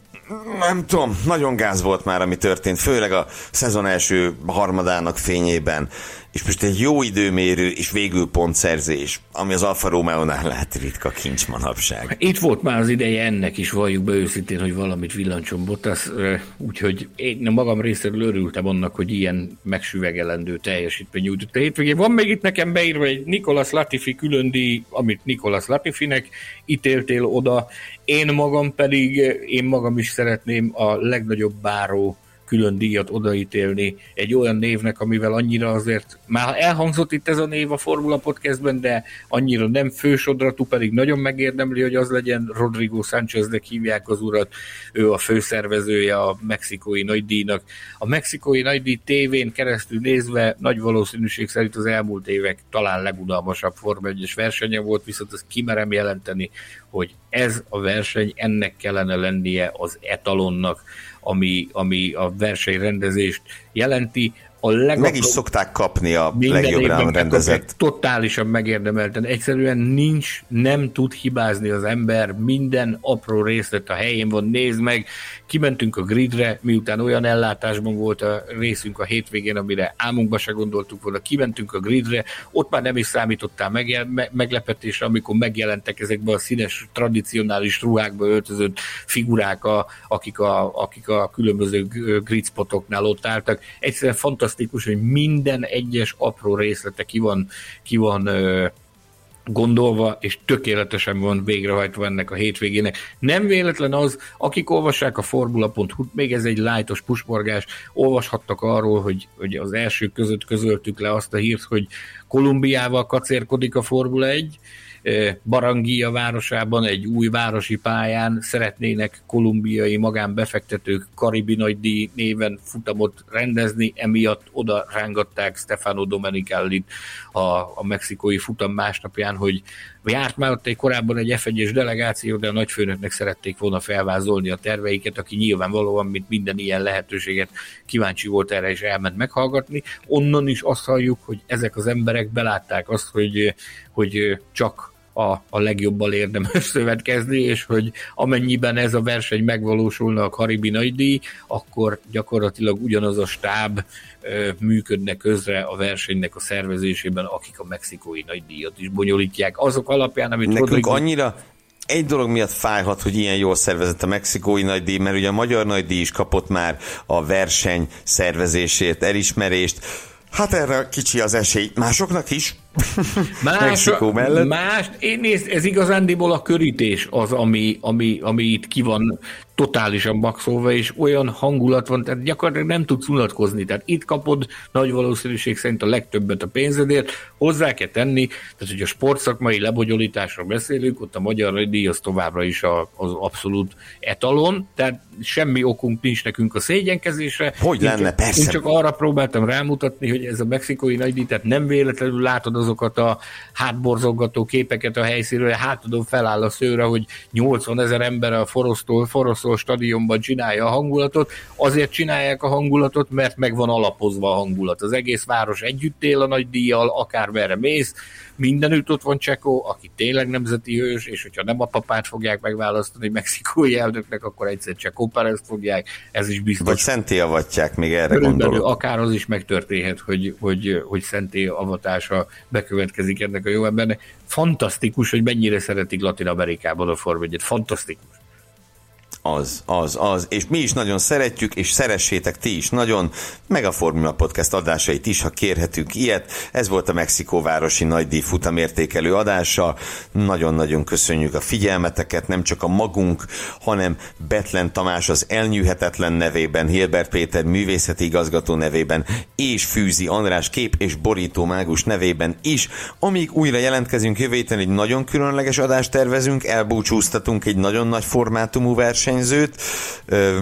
[0.59, 5.89] nem tudom, nagyon gáz volt már, ami történt, főleg a szezon első harmadának fényében
[6.33, 11.47] és most egy jó időmérő és végül pontszerzés, ami az Alfa Romeo-nál lehet ritka kincs
[11.47, 12.15] manapság.
[12.19, 16.09] Itt volt már az ideje ennek is, valljuk be őszintén, hogy valamit villancson Bottas,
[16.57, 21.97] úgyhogy én magam részéről örültem annak, hogy ilyen megsüvegelendő teljesítmény nyújtott a hétvégén.
[21.97, 26.29] Van még itt nekem beírva egy Nikolas Latifi különdi, amit Nikolas Latifinek
[26.65, 27.67] ítéltél oda,
[28.05, 29.15] én magam pedig,
[29.47, 32.17] én magam is szeretném a legnagyobb báró
[32.51, 37.71] külön díjat odaítélni egy olyan névnek, amivel annyira azért, már elhangzott itt ez a név
[37.71, 42.51] a Formula Podcastben, de annyira nem fősodratú, pedig nagyon megérdemli, hogy az legyen.
[42.53, 44.53] Rodrigo Sáncheznek hívják az urat,
[44.93, 47.63] ő a főszervezője a mexikói nagydíjnak.
[47.97, 54.07] A mexikói nagydíj tévén keresztül nézve nagy valószínűség szerint az elmúlt évek talán legunalmasabb Forma
[54.07, 56.49] 1 versenye volt, viszont azt kimerem jelenteni,
[56.89, 60.83] hogy ez a verseny, ennek kellene lennie az etalonnak,
[61.21, 63.41] ami, ami a versenyrendezést
[63.71, 64.33] jelenti.
[64.63, 67.73] A legapróbb, meg is szokták kapni a legjobb rendezett.
[67.77, 69.25] Totálisan megérdemelten.
[69.25, 75.05] Egyszerűen nincs, nem tud hibázni az ember, minden apró részlet a helyén van, nézd meg,
[75.45, 81.03] kimentünk a gridre, miután olyan ellátásban volt a részünk a hétvégén, amire álmunkba se gondoltuk
[81.03, 86.35] volna, kimentünk a gridre, ott már nem is számítottál megjel, me, meglepetésre, amikor megjelentek ezekben
[86.35, 91.87] a színes, tradicionális ruhákba öltözött figurák, a, akik, a, akik a különböző
[92.23, 93.59] gridspotoknál ott álltak.
[93.79, 94.49] Egyszerűen fantasztikus,
[94.83, 97.47] hogy minden egyes apró részlete ki van,
[97.83, 98.29] ki van
[99.45, 102.97] gondolva, és tökéletesen van végrehajtva ennek a hétvégének.
[103.19, 109.27] Nem véletlen az, akik olvassák a formula.hu, még ez egy lájtos pusporgás, olvashattak arról, hogy,
[109.37, 111.87] hogy az első között közöltük le azt a hírt, hogy
[112.27, 114.59] Kolumbiával kacérkodik a Formula 1,
[115.43, 124.47] Barangia városában egy új városi pályán szeretnének kolumbiai magánbefektetők Karibi nagydíj néven futamot rendezni, emiatt
[124.51, 126.91] oda rángatták Stefano Domenicallit
[127.31, 129.61] a, a mexikói futam másnapján, hogy
[130.05, 134.55] járt már ott egy korábban egy f delegáció, de a nagyfőnöknek szerették volna felvázolni a
[134.55, 137.49] terveiket, aki nyilvánvalóan, mint minden ilyen lehetőséget
[137.85, 139.83] kíváncsi volt erre, és elment meghallgatni.
[140.07, 143.55] Onnan is azt halljuk, hogy ezek az emberek belátták azt, hogy,
[143.91, 150.29] hogy csak a, a legjobbal érdemes szövetkezni, és hogy amennyiben ez a verseny megvalósulna a
[150.29, 153.83] Karibi nagydíj, akkor gyakorlatilag ugyanaz a stáb
[154.21, 159.57] ö, működne közre a versenynek a szervezésében, akik a mexikói nagydíjat is bonyolítják.
[159.57, 160.89] Azok alapján, amit Nekünk Rodrigo...
[160.89, 161.35] annyira
[161.85, 165.65] egy dolog miatt fájhat, hogy ilyen jól szervezett a mexikói nagydíj, mert ugye a magyar
[165.65, 169.85] nagydíj is kapott már a verseny szervezését, elismerést.
[170.31, 172.55] Hát erre kicsi az esély másoknak is,
[173.43, 174.47] Más, Mexikó mellett.
[174.47, 179.19] Más, én nézd, ez igazándiból a körítés az, ami, ami, ami itt ki van
[179.55, 183.65] totálisan maxolva, és olyan hangulat van, tehát gyakorlatilag nem tudsz unatkozni.
[183.65, 188.81] Tehát itt kapod nagy valószínűség szerint a legtöbbet a pénzedért, hozzá kell tenni, tehát hogy
[188.81, 194.67] a sportszakmai lebonyolításról beszélünk, ott a magyar díj az továbbra is a, az abszolút etalon,
[194.75, 197.53] tehát semmi okunk nincs nekünk a szégyenkezésre.
[197.59, 198.41] Hogy én lenne, csak, persze.
[198.41, 202.97] Én csak arra próbáltam rámutatni, hogy ez a mexikói nagydíj, tehát nem véletlenül látod azokat
[202.97, 203.17] a
[203.53, 209.57] hátborzongató képeket a helyszínről, hátadon feláll a szőre, hogy 80 ezer ember a Forosztól, Forosztól
[209.57, 211.31] stadionban csinálja a hangulatot.
[211.55, 214.81] Azért csinálják a hangulatot, mert meg van alapozva a hangulat.
[214.81, 217.93] Az egész város együtt él a nagy díjjal, akár merre mész,
[218.41, 223.09] mindenütt ott van Csekó, aki tényleg nemzeti hős, és hogyha nem a papát fogják megválasztani
[223.09, 226.67] mexikói elnöknek, akkor egyszer Csekó Perez fogják, ez is biztos.
[226.67, 228.65] Vagy szenté avatják, még erre gondolok.
[228.65, 234.15] Akár az is megtörténhet, hogy, hogy, hogy szenté avatása bekövetkezik ennek a jó embernek.
[234.25, 238.20] Fantasztikus, hogy mennyire szeretik Latin Amerikában a Form Fantasztikus.
[239.23, 240.25] Az, az, az.
[240.29, 243.11] És mi is nagyon szeretjük, és szeressétek ti is nagyon,
[243.47, 246.31] meg a Formula Podcast adásait is, ha kérhetünk ilyet.
[246.51, 249.75] Ez volt a Mexikóvárosi Nagydíj futamértékelő adása.
[250.11, 253.25] Nagyon-nagyon köszönjük a figyelmeteket, nem csak a magunk,
[253.59, 260.75] hanem Betlen Tamás az elnyűhetetlen nevében, Hilbert Péter művészeti igazgató nevében, és Fűzi András kép
[260.77, 262.69] és borító mágus nevében is.
[262.99, 268.75] Amíg újra jelentkezünk jövő héten, egy nagyon különleges adást tervezünk, elbúcsúztatunk egy nagyon nagy formátumú
[268.75, 269.61] verseny versenyzőt,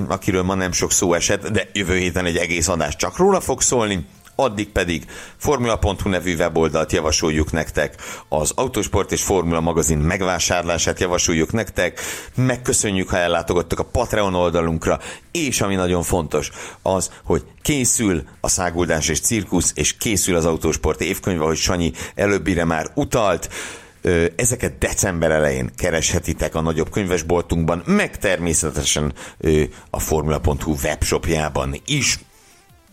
[0.08, 3.62] akiről ma nem sok szó esett, de jövő héten egy egész adás csak róla fog
[3.62, 4.06] szólni.
[4.36, 5.06] Addig pedig
[5.38, 7.96] Formula.hu nevű weboldalt javasoljuk nektek,
[8.30, 12.00] az Autosport és Formula magazin megvásárlását javasoljuk nektek,
[12.36, 15.00] megköszönjük, ha ellátogattok a Patreon oldalunkra,
[15.32, 16.50] és ami nagyon fontos,
[16.82, 22.66] az, hogy készül a száguldás és cirkusz, és készül az Autosport évkönyve, hogy Sanyi előbbire
[22.66, 23.50] már utalt,
[24.36, 29.14] Ezeket december elején kereshetitek a nagyobb könyvesboltunkban, meg természetesen
[29.90, 32.20] a Formula.hu webshopjában is.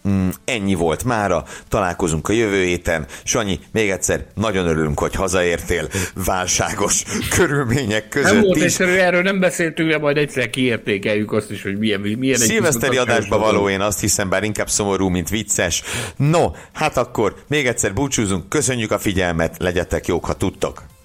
[0.09, 3.07] Mm, ennyi volt mára, találkozunk a jövő héten.
[3.25, 5.89] Sanyi, még egyszer nagyon örülünk, hogy hazaértél
[6.27, 7.03] válságos
[7.37, 8.79] körülmények között nem volt is.
[8.79, 13.39] erről nem beszéltünk, de majd egyszer kiértékeljük azt is, hogy milyen, milyen egy Szilveszteri adásba
[13.39, 15.83] való, én azt hiszem, bár inkább szomorú, mint vicces.
[16.17, 20.83] No, hát akkor még egyszer búcsúzunk, köszönjük a figyelmet, legyetek jók, ha tudtok.